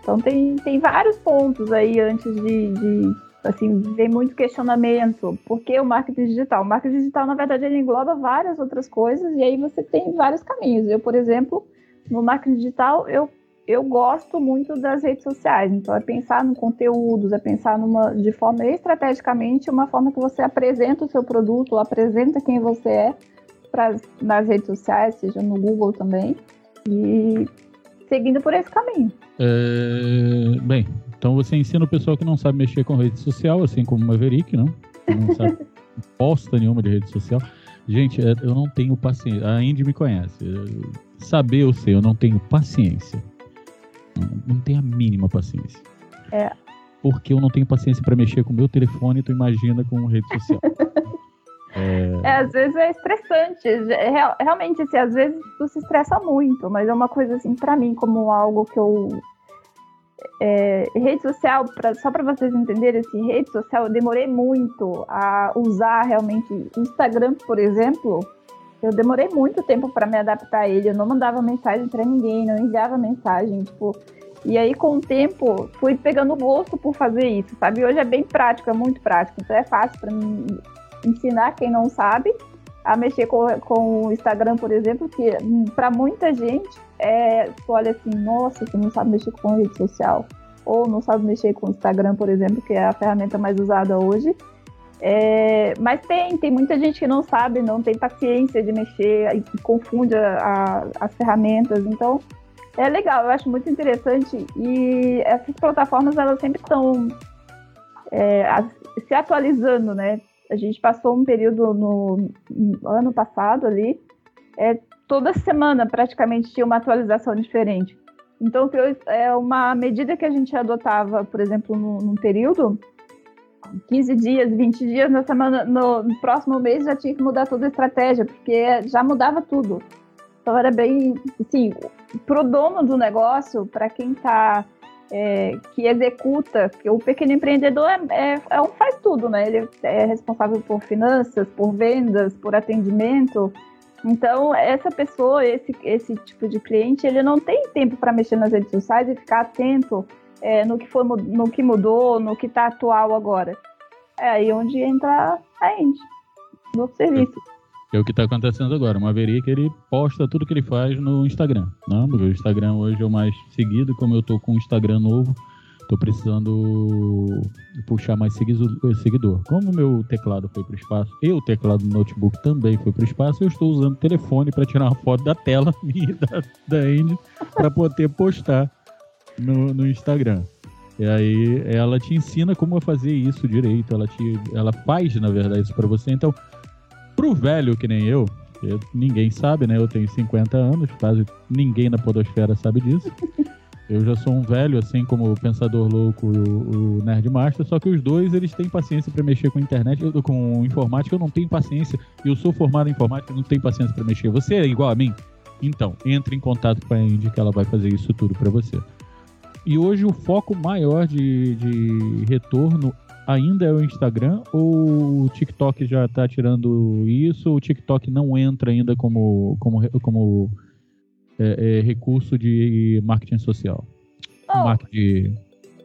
Então, 0.00 0.20
tem, 0.20 0.54
tem 0.56 0.78
vários 0.78 1.18
pontos 1.18 1.72
aí 1.72 1.98
antes 1.98 2.32
de, 2.36 2.72
de 2.72 3.14
assim, 3.44 3.80
vem 3.94 4.08
muito 4.08 4.34
questionamento. 4.34 5.38
Por 5.46 5.60
que 5.60 5.78
o 5.78 5.84
marketing 5.84 6.26
digital? 6.26 6.62
O 6.62 6.66
marketing 6.66 6.98
digital, 6.98 7.26
na 7.26 7.34
verdade, 7.34 7.64
ele 7.64 7.78
engloba 7.78 8.14
várias 8.14 8.58
outras 8.58 8.88
coisas 8.88 9.34
e 9.36 9.42
aí 9.42 9.56
você 9.56 9.82
tem 9.82 10.14
vários 10.14 10.42
caminhos. 10.42 10.88
Eu, 10.88 10.98
por 10.98 11.14
exemplo, 11.14 11.66
no 12.10 12.22
marketing 12.22 12.56
digital, 12.56 13.08
eu 13.08 13.28
eu 13.68 13.82
gosto 13.82 14.40
muito 14.40 14.80
das 14.80 15.02
redes 15.02 15.22
sociais, 15.22 15.70
então 15.70 15.94
é 15.94 16.00
pensar 16.00 16.42
no 16.42 16.54
conteúdos, 16.54 17.32
é 17.32 17.38
pensar 17.38 17.78
numa, 17.78 18.14
de 18.14 18.32
forma 18.32 18.64
estrategicamente, 18.64 19.68
uma 19.68 19.86
forma 19.86 20.10
que 20.10 20.18
você 20.18 20.40
apresenta 20.40 21.04
o 21.04 21.10
seu 21.10 21.22
produto, 21.22 21.76
apresenta 21.76 22.40
quem 22.40 22.58
você 22.58 22.88
é 22.88 23.14
pra, 23.70 23.94
nas 24.22 24.48
redes 24.48 24.64
sociais, 24.64 25.16
seja 25.16 25.42
no 25.42 25.60
Google 25.60 25.92
também, 25.92 26.34
e 26.88 27.46
seguindo 28.08 28.40
por 28.40 28.54
esse 28.54 28.70
caminho. 28.70 29.12
É, 29.38 30.58
bem, 30.62 30.86
então 31.18 31.34
você 31.34 31.56
ensina 31.56 31.84
o 31.84 31.88
pessoal 31.88 32.16
que 32.16 32.24
não 32.24 32.36
sabe 32.36 32.58
mexer 32.58 32.84
com 32.84 32.96
rede 32.96 33.18
social, 33.18 33.62
assim 33.62 33.84
como 33.84 34.04
o 34.04 34.06
Maverick, 34.06 34.56
não? 34.56 34.66
Não 35.08 35.34
sabe 35.34 35.58
bosta 36.18 36.56
nenhuma 36.58 36.82
de 36.82 36.90
rede 36.90 37.10
social. 37.10 37.40
Gente, 37.86 38.20
é, 38.20 38.34
eu 38.42 38.54
não 38.54 38.68
tenho 38.68 38.96
paciência. 38.96 39.48
A 39.48 39.62
Indy 39.62 39.82
me 39.82 39.92
conhece. 39.92 40.44
Saber 41.18 41.62
eu 41.62 41.72
sei, 41.72 41.94
eu 41.94 42.02
não 42.02 42.14
tenho 42.14 42.38
paciência 42.38 43.22
não 44.46 44.60
tenho 44.60 44.78
a 44.78 44.82
mínima 44.82 45.28
paciência. 45.28 45.80
É. 46.32 46.50
Porque 47.02 47.32
eu 47.32 47.40
não 47.40 47.48
tenho 47.48 47.66
paciência 47.66 48.02
para 48.02 48.16
mexer 48.16 48.42
com 48.42 48.52
o 48.52 48.56
meu 48.56 48.68
telefone, 48.68 49.22
tu 49.22 49.32
imagina 49.32 49.84
com 49.84 50.06
rede 50.06 50.26
social. 50.28 50.60
é... 51.74 52.12
é... 52.24 52.36
às 52.36 52.50
vezes 52.50 52.76
é 52.76 52.90
estressante. 52.90 53.68
Real, 53.86 54.34
realmente, 54.40 54.82
assim, 54.82 54.96
às 54.96 55.14
vezes 55.14 55.40
tu 55.58 55.68
se 55.68 55.78
estressa 55.78 56.18
muito, 56.18 56.68
mas 56.68 56.88
é 56.88 56.92
uma 56.92 57.08
coisa 57.08 57.36
assim, 57.36 57.54
para 57.54 57.76
mim, 57.76 57.94
como 57.94 58.30
algo 58.30 58.64
que 58.64 58.78
eu. 58.78 59.08
É, 60.40 60.84
rede 60.94 61.22
social, 61.22 61.64
pra, 61.64 61.94
só 61.94 62.10
para 62.10 62.24
vocês 62.24 62.52
entenderem, 62.52 63.00
assim, 63.00 63.26
rede 63.26 63.50
social, 63.50 63.84
eu 63.84 63.92
demorei 63.92 64.26
muito 64.26 65.04
a 65.08 65.52
usar 65.54 66.02
realmente. 66.02 66.70
Instagram, 66.76 67.34
por 67.46 67.58
exemplo, 67.58 68.20
eu 68.82 68.90
demorei 68.90 69.28
muito 69.28 69.62
tempo 69.62 69.88
para 69.88 70.06
me 70.06 70.16
adaptar 70.16 70.60
a 70.60 70.68
ele. 70.68 70.88
Eu 70.88 70.94
não 70.94 71.06
mandava 71.06 71.42
mensagem 71.42 71.88
para 71.88 72.04
ninguém, 72.04 72.46
não 72.46 72.56
enviava 72.58 72.96
mensagem, 72.96 73.62
tipo. 73.62 73.96
E 74.44 74.56
aí, 74.56 74.72
com 74.72 74.96
o 74.96 75.00
tempo, 75.00 75.68
fui 75.80 75.96
pegando 75.96 76.36
gosto 76.36 76.76
por 76.76 76.94
fazer 76.94 77.26
isso, 77.26 77.56
sabe? 77.58 77.84
Hoje 77.84 77.98
é 77.98 78.04
bem 78.04 78.22
prático, 78.22 78.70
é 78.70 78.72
muito 78.72 79.00
prático. 79.00 79.40
Então 79.42 79.56
é 79.56 79.64
fácil 79.64 79.98
para 80.00 80.12
mim 80.12 80.46
ensinar 81.04 81.52
quem 81.52 81.70
não 81.70 81.88
sabe 81.88 82.32
a 82.84 82.96
mexer 82.96 83.26
com, 83.26 83.46
com 83.60 84.06
o 84.06 84.12
Instagram, 84.12 84.56
por 84.56 84.70
exemplo, 84.70 85.08
que 85.08 85.30
para 85.74 85.90
muita 85.90 86.32
gente 86.32 86.68
é, 86.98 87.44
tu 87.44 87.72
olha 87.72 87.92
assim, 87.92 88.10
nossa, 88.10 88.66
você 88.66 88.76
não 88.76 88.90
sabe 88.90 89.10
mexer 89.10 89.30
com 89.32 89.56
rede 89.56 89.76
social. 89.76 90.26
Ou 90.64 90.86
não 90.86 91.00
sabe 91.00 91.24
mexer 91.24 91.54
com 91.54 91.68
o 91.68 91.70
Instagram, 91.70 92.14
por 92.14 92.28
exemplo, 92.28 92.60
que 92.62 92.74
é 92.74 92.84
a 92.84 92.92
ferramenta 92.92 93.38
mais 93.38 93.58
usada 93.58 93.98
hoje. 93.98 94.36
É, 95.00 95.74
mas 95.78 96.00
tem, 96.06 96.36
tem 96.36 96.50
muita 96.50 96.78
gente 96.78 96.98
que 96.98 97.06
não 97.06 97.22
sabe, 97.22 97.62
não 97.62 97.80
tem 97.82 97.96
paciência 97.96 98.62
de 98.62 98.72
mexer 98.72 99.34
e 99.36 99.60
confunde 99.62 100.14
a, 100.14 100.38
a, 100.38 100.86
as 101.00 101.14
ferramentas. 101.14 101.86
Então, 101.86 102.20
é 102.76 102.88
legal, 102.88 103.24
eu 103.24 103.30
acho 103.30 103.48
muito 103.48 103.70
interessante. 103.70 104.46
E 104.56 105.22
essas 105.24 105.54
plataformas, 105.54 106.16
elas 106.16 106.40
sempre 106.40 106.60
estão 106.60 107.08
é, 108.10 108.44
se 109.06 109.14
atualizando, 109.14 109.94
né? 109.94 110.20
A 110.50 110.56
gente 110.56 110.80
passou 110.80 111.16
um 111.16 111.24
período 111.24 111.74
no, 111.74 112.30
no 112.50 112.88
ano 112.88 113.12
passado 113.12 113.66
ali, 113.66 114.00
é, 114.56 114.78
toda 115.08 115.32
semana 115.32 115.86
praticamente 115.86 116.52
tinha 116.52 116.64
uma 116.64 116.76
atualização 116.76 117.34
diferente. 117.34 117.98
Então, 118.40 118.70
é 119.06 119.34
uma 119.34 119.74
medida 119.74 120.16
que 120.16 120.24
a 120.24 120.30
gente 120.30 120.54
adotava, 120.56 121.24
por 121.24 121.40
exemplo, 121.40 121.74
num, 121.74 122.14
período, 122.14 122.78
15 123.88 124.14
dias, 124.14 124.52
20 124.52 124.78
dias, 124.78 125.10
na 125.10 125.24
semana, 125.24 125.64
no, 125.64 126.04
próximo 126.20 126.60
mês 126.60 126.84
já 126.84 126.94
tinha 126.94 127.14
que 127.14 127.22
mudar 127.22 127.46
toda 127.46 127.66
a 127.66 127.68
estratégia, 127.68 128.24
porque 128.24 128.82
já 128.82 129.02
mudava 129.02 129.42
tudo. 129.42 129.82
Então 130.40 130.56
era 130.56 130.70
bem, 130.70 131.14
assim, 131.40 131.72
pro 132.24 132.44
dono 132.44 132.84
do 132.84 132.96
negócio, 132.96 133.66
para 133.66 133.90
quem 133.90 134.14
tá, 134.14 134.64
é, 135.10 135.58
que 135.74 135.86
executa, 135.86 136.70
que 136.80 136.88
o 136.88 136.98
pequeno 136.98 137.32
empreendedor 137.32 137.88
é, 137.90 138.34
é, 138.34 138.42
é, 138.50 138.60
um 138.60 138.66
faz 138.66 138.96
tudo, 139.02 139.28
né? 139.28 139.48
Ele 139.48 139.68
é 139.82 140.06
responsável 140.06 140.60
por 140.60 140.80
finanças, 140.80 141.48
por 141.48 141.72
vendas, 141.72 142.34
por 142.34 142.54
atendimento. 142.54 143.52
Então, 144.04 144.54
essa 144.54 144.90
pessoa, 144.90 145.44
esse, 145.44 145.74
esse 145.82 146.14
tipo 146.16 146.48
de 146.48 146.60
cliente, 146.60 147.06
ele 147.06 147.22
não 147.22 147.38
tem 147.38 147.64
tempo 147.74 147.96
para 147.96 148.12
mexer 148.12 148.36
nas 148.36 148.52
redes 148.52 148.70
sociais 148.70 149.08
e 149.08 149.14
ficar 149.14 149.40
atento 149.40 150.06
é, 150.40 150.64
no, 150.64 150.78
que 150.78 150.86
foi, 150.86 151.04
no 151.04 151.50
que 151.50 151.62
mudou, 151.62 152.20
no 152.20 152.36
que 152.36 152.46
está 152.46 152.66
atual 152.66 153.14
agora. 153.14 153.56
É 154.18 154.30
aí 154.30 154.52
onde 154.52 154.78
entra 154.78 155.38
a 155.60 155.80
End, 155.80 155.98
no 156.76 156.88
serviço. 156.96 157.34
É, 157.92 157.96
é 157.96 158.00
o 158.00 158.04
que 158.04 158.12
está 158.12 158.24
acontecendo 158.24 158.74
agora. 158.74 158.98
O 158.98 159.00
Maverick, 159.00 159.50
ele 159.50 159.70
posta 159.90 160.28
tudo 160.28 160.46
que 160.46 160.52
ele 160.52 160.62
faz 160.62 160.98
no 161.00 161.26
Instagram. 161.26 161.66
Né? 161.88 162.06
O 162.10 162.28
Instagram 162.28 162.74
hoje 162.74 163.02
é 163.02 163.06
o 163.06 163.10
mais 163.10 163.34
seguido, 163.50 163.94
como 163.96 164.14
eu 164.14 164.20
estou 164.20 164.38
com 164.38 164.52
um 164.52 164.58
Instagram 164.58 165.00
novo, 165.00 165.34
estou 165.88 165.98
precisando 165.98 167.40
puxar 167.86 168.14
mais 168.14 168.34
seguidor. 168.34 169.42
Como 169.44 169.72
meu 169.72 170.04
teclado 170.04 170.48
foi 170.52 170.62
para 170.62 170.74
o 170.74 170.78
espaço 170.78 171.10
e 171.22 171.32
o 171.32 171.40
teclado 171.40 171.82
do 171.82 171.98
notebook 171.98 172.40
também 172.42 172.76
foi 172.78 172.92
para 172.92 173.00
o 173.00 173.04
espaço, 173.04 173.42
eu 173.42 173.48
estou 173.48 173.70
usando 173.70 173.92
o 173.92 173.96
telefone 173.96 174.50
para 174.50 174.66
tirar 174.66 174.84
uma 174.84 174.94
foto 174.96 175.24
da 175.24 175.34
tela 175.34 175.72
minha 175.82 176.14
da, 176.20 176.42
da 176.68 176.76
Andy 176.76 177.18
para 177.54 177.70
poder 177.70 178.08
postar 178.10 178.70
no, 179.38 179.72
no 179.72 179.86
Instagram. 179.86 180.42
E 180.98 181.06
aí 181.06 181.62
ela 181.64 181.98
te 181.98 182.14
ensina 182.14 182.54
como 182.54 182.78
fazer 182.80 183.14
isso 183.14 183.48
direito, 183.48 183.94
ela 183.94 184.06
te 184.06 184.40
ela 184.52 184.72
faz, 184.72 185.14
na 185.14 185.30
verdade, 185.30 185.62
isso 185.62 185.74
para 185.74 185.86
você. 185.86 186.10
Então, 186.10 186.34
pro 187.16 187.34
velho 187.34 187.76
que 187.76 187.88
nem 187.88 188.04
eu, 188.04 188.26
ninguém 188.92 189.30
sabe, 189.30 189.66
né? 189.66 189.76
Eu 189.76 189.88
tenho 189.88 190.08
50 190.08 190.56
anos, 190.56 190.90
quase 191.00 191.24
ninguém 191.48 191.88
na 191.88 191.96
podosfera 191.96 192.54
sabe 192.56 192.80
disso. 192.80 193.10
Eu 193.88 194.04
já 194.04 194.14
sou 194.16 194.34
um 194.34 194.42
velho, 194.42 194.78
assim 194.78 195.02
como 195.04 195.32
o 195.32 195.34
Pensador 195.34 195.88
Louco 195.90 196.30
e 196.30 196.38
o, 196.38 196.98
o 196.98 197.04
Nerd 197.04 197.28
Master, 197.30 197.64
só 197.66 197.78
que 197.78 197.88
os 197.88 198.02
dois, 198.02 198.34
eles 198.34 198.52
têm 198.52 198.68
paciência 198.68 199.10
para 199.10 199.22
mexer 199.22 199.50
com 199.50 199.58
internet, 199.58 200.02
eu, 200.02 200.22
com 200.22 200.62
informática, 200.64 201.14
eu 201.14 201.18
não 201.18 201.30
tenho 201.30 201.48
paciência. 201.48 201.98
Eu 202.22 202.36
sou 202.36 202.52
formado 202.52 202.88
em 202.88 202.92
informática, 202.92 203.32
eu 203.32 203.36
não 203.36 203.42
tenho 203.42 203.62
paciência 203.62 203.94
para 203.94 204.04
mexer. 204.04 204.28
Você 204.28 204.56
é 204.56 204.66
igual 204.66 204.90
a 204.90 204.94
mim? 204.94 205.14
Então, 205.62 205.96
entre 206.04 206.36
em 206.36 206.40
contato 206.40 206.84
com 206.86 206.94
a 206.94 207.00
Indy 207.00 207.30
que 207.30 207.40
ela 207.40 207.50
vai 207.50 207.64
fazer 207.64 207.88
isso 207.88 208.12
tudo 208.12 208.34
para 208.34 208.50
você. 208.50 208.78
E 209.64 209.78
hoje 209.78 210.04
o 210.04 210.12
foco 210.12 210.54
maior 210.54 211.06
de, 211.06 211.54
de 211.56 212.24
retorno 212.28 212.92
ainda 213.26 213.66
é 213.66 213.72
o 213.72 213.82
Instagram 213.82 214.42
ou 214.52 215.24
o 215.24 215.28
TikTok 215.28 215.84
já 215.86 216.06
está 216.06 216.26
tirando 216.26 217.04
isso? 217.06 217.54
O 217.54 217.60
TikTok 217.60 218.10
não 218.10 218.38
entra 218.38 218.70
ainda 218.70 218.96
como, 218.96 219.56
como, 219.60 219.86
como 220.00 220.50
é, 221.38 221.78
é, 221.78 221.80
recurso 221.80 222.38
de 222.38 223.00
marketing 223.04 223.38
social? 223.38 223.84
Oh. 224.48 224.58
Marketing 224.58 225.34